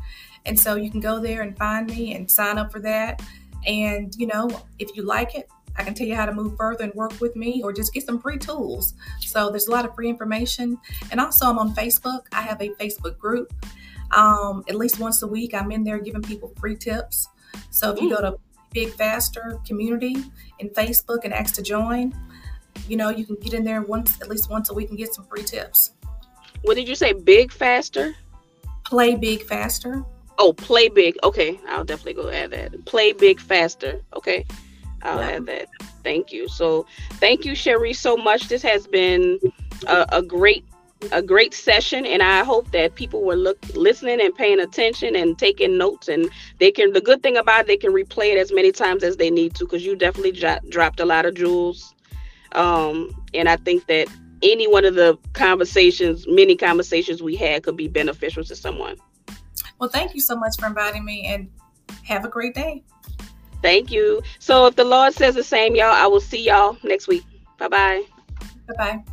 and 0.46 0.58
so 0.58 0.76
you 0.76 0.90
can 0.90 1.00
go 1.00 1.20
there 1.20 1.42
and 1.42 1.56
find 1.56 1.88
me 1.88 2.14
and 2.14 2.30
sign 2.30 2.58
up 2.58 2.72
for 2.72 2.80
that. 2.80 3.20
And 3.66 4.14
you 4.16 4.26
know, 4.26 4.48
if 4.78 4.96
you 4.96 5.02
like 5.02 5.34
it, 5.34 5.48
I 5.78 5.82
can 5.82 5.94
tell 5.94 6.06
you 6.06 6.14
how 6.14 6.26
to 6.26 6.32
move 6.32 6.56
further 6.56 6.84
and 6.84 6.94
work 6.94 7.20
with 7.20 7.36
me 7.36 7.60
or 7.62 7.72
just 7.72 7.92
get 7.92 8.06
some 8.06 8.20
free 8.20 8.38
tools. 8.38 8.94
So 9.20 9.50
there's 9.50 9.66
a 9.66 9.70
lot 9.70 9.84
of 9.84 9.94
free 9.94 10.08
information. 10.08 10.78
And 11.10 11.20
also, 11.20 11.46
I'm 11.46 11.58
on 11.58 11.74
Facebook. 11.74 12.22
I 12.32 12.42
have 12.42 12.60
a 12.62 12.70
Facebook 12.70 13.18
group. 13.18 13.52
Um, 14.12 14.64
at 14.68 14.76
least 14.76 14.98
once 14.98 15.22
a 15.22 15.26
week, 15.26 15.52
I'm 15.54 15.70
in 15.72 15.84
there 15.84 15.98
giving 15.98 16.22
people 16.22 16.52
free 16.58 16.76
tips. 16.76 17.28
So 17.70 17.92
if 17.92 18.00
you 18.00 18.10
go 18.10 18.16
hmm. 18.16 18.22
to 18.22 18.38
Big 18.72 18.90
Faster 18.94 19.58
Community 19.66 20.16
in 20.58 20.68
Facebook 20.70 21.24
and 21.24 21.32
ask 21.32 21.54
to 21.54 21.62
join, 21.62 22.14
you 22.88 22.96
know, 22.96 23.08
you 23.08 23.24
can 23.24 23.36
get 23.36 23.54
in 23.54 23.64
there 23.64 23.82
once, 23.82 24.20
at 24.20 24.28
least 24.28 24.50
once 24.50 24.70
a 24.70 24.74
week 24.74 24.90
and 24.90 24.98
get 24.98 25.14
some 25.14 25.24
free 25.26 25.42
tips. 25.42 25.92
What 26.62 26.74
did 26.74 26.88
you 26.88 26.94
say? 26.94 27.12
Big 27.12 27.52
Faster? 27.52 28.14
Play 28.84 29.14
Big 29.14 29.42
Faster. 29.42 30.04
Oh, 30.38 30.52
Play 30.52 30.88
Big. 30.88 31.16
Okay. 31.24 31.58
I'll 31.68 31.84
definitely 31.84 32.22
go 32.22 32.28
add 32.28 32.50
that. 32.50 32.84
Play 32.84 33.12
Big 33.12 33.40
Faster. 33.40 34.00
Okay. 34.14 34.44
I'll 35.02 35.20
yeah. 35.20 35.36
add 35.36 35.46
that. 35.46 35.68
Thank 36.02 36.32
you. 36.32 36.48
So, 36.48 36.86
thank 37.14 37.44
you, 37.44 37.54
Scherrie, 37.54 37.92
so 37.92 38.16
much. 38.16 38.48
This 38.48 38.62
has 38.62 38.86
been 38.86 39.38
a, 39.86 40.06
a 40.10 40.22
great 40.22 40.64
a 41.12 41.22
great 41.22 41.52
session 41.52 42.06
and 42.06 42.22
i 42.22 42.42
hope 42.42 42.70
that 42.72 42.94
people 42.94 43.22
were 43.22 43.36
look 43.36 43.58
listening 43.74 44.20
and 44.20 44.34
paying 44.34 44.58
attention 44.58 45.14
and 45.14 45.38
taking 45.38 45.76
notes 45.76 46.08
and 46.08 46.30
they 46.58 46.70
can 46.70 46.92
the 46.92 47.00
good 47.00 47.22
thing 47.22 47.36
about 47.36 47.60
it 47.60 47.66
they 47.66 47.76
can 47.76 47.92
replay 47.92 48.32
it 48.32 48.38
as 48.38 48.50
many 48.50 48.72
times 48.72 49.02
as 49.02 49.16
they 49.16 49.30
need 49.30 49.54
to 49.54 49.64
because 49.64 49.84
you 49.84 49.94
definitely 49.94 50.32
jo- 50.32 50.58
dropped 50.70 51.00
a 51.00 51.04
lot 51.04 51.26
of 51.26 51.34
jewels. 51.34 51.94
Um, 52.52 53.10
and 53.34 53.48
i 53.48 53.56
think 53.56 53.86
that 53.86 54.08
any 54.42 54.66
one 54.66 54.84
of 54.84 54.94
the 54.94 55.18
conversations 55.34 56.26
many 56.28 56.56
conversations 56.56 57.22
we 57.22 57.36
had 57.36 57.62
could 57.62 57.76
be 57.76 57.88
beneficial 57.88 58.44
to 58.44 58.56
someone. 58.56 58.96
Well 59.78 59.90
thank 59.90 60.14
you 60.14 60.20
so 60.20 60.36
much 60.36 60.56
for 60.58 60.66
inviting 60.66 61.04
me 61.04 61.26
and 61.26 61.50
have 62.04 62.24
a 62.24 62.28
great 62.28 62.54
day. 62.54 62.82
Thank 63.62 63.90
you. 63.90 64.22
So 64.38 64.66
if 64.66 64.76
the 64.76 64.84
lord 64.84 65.12
says 65.12 65.34
the 65.34 65.44
same 65.44 65.76
y'all 65.76 65.92
i 65.92 66.06
will 66.06 66.20
see 66.20 66.42
y'all 66.42 66.78
next 66.82 67.06
week. 67.06 67.24
Bye 67.58 67.68
bye 67.68 68.02
bye 68.66 68.74
bye 68.78 69.04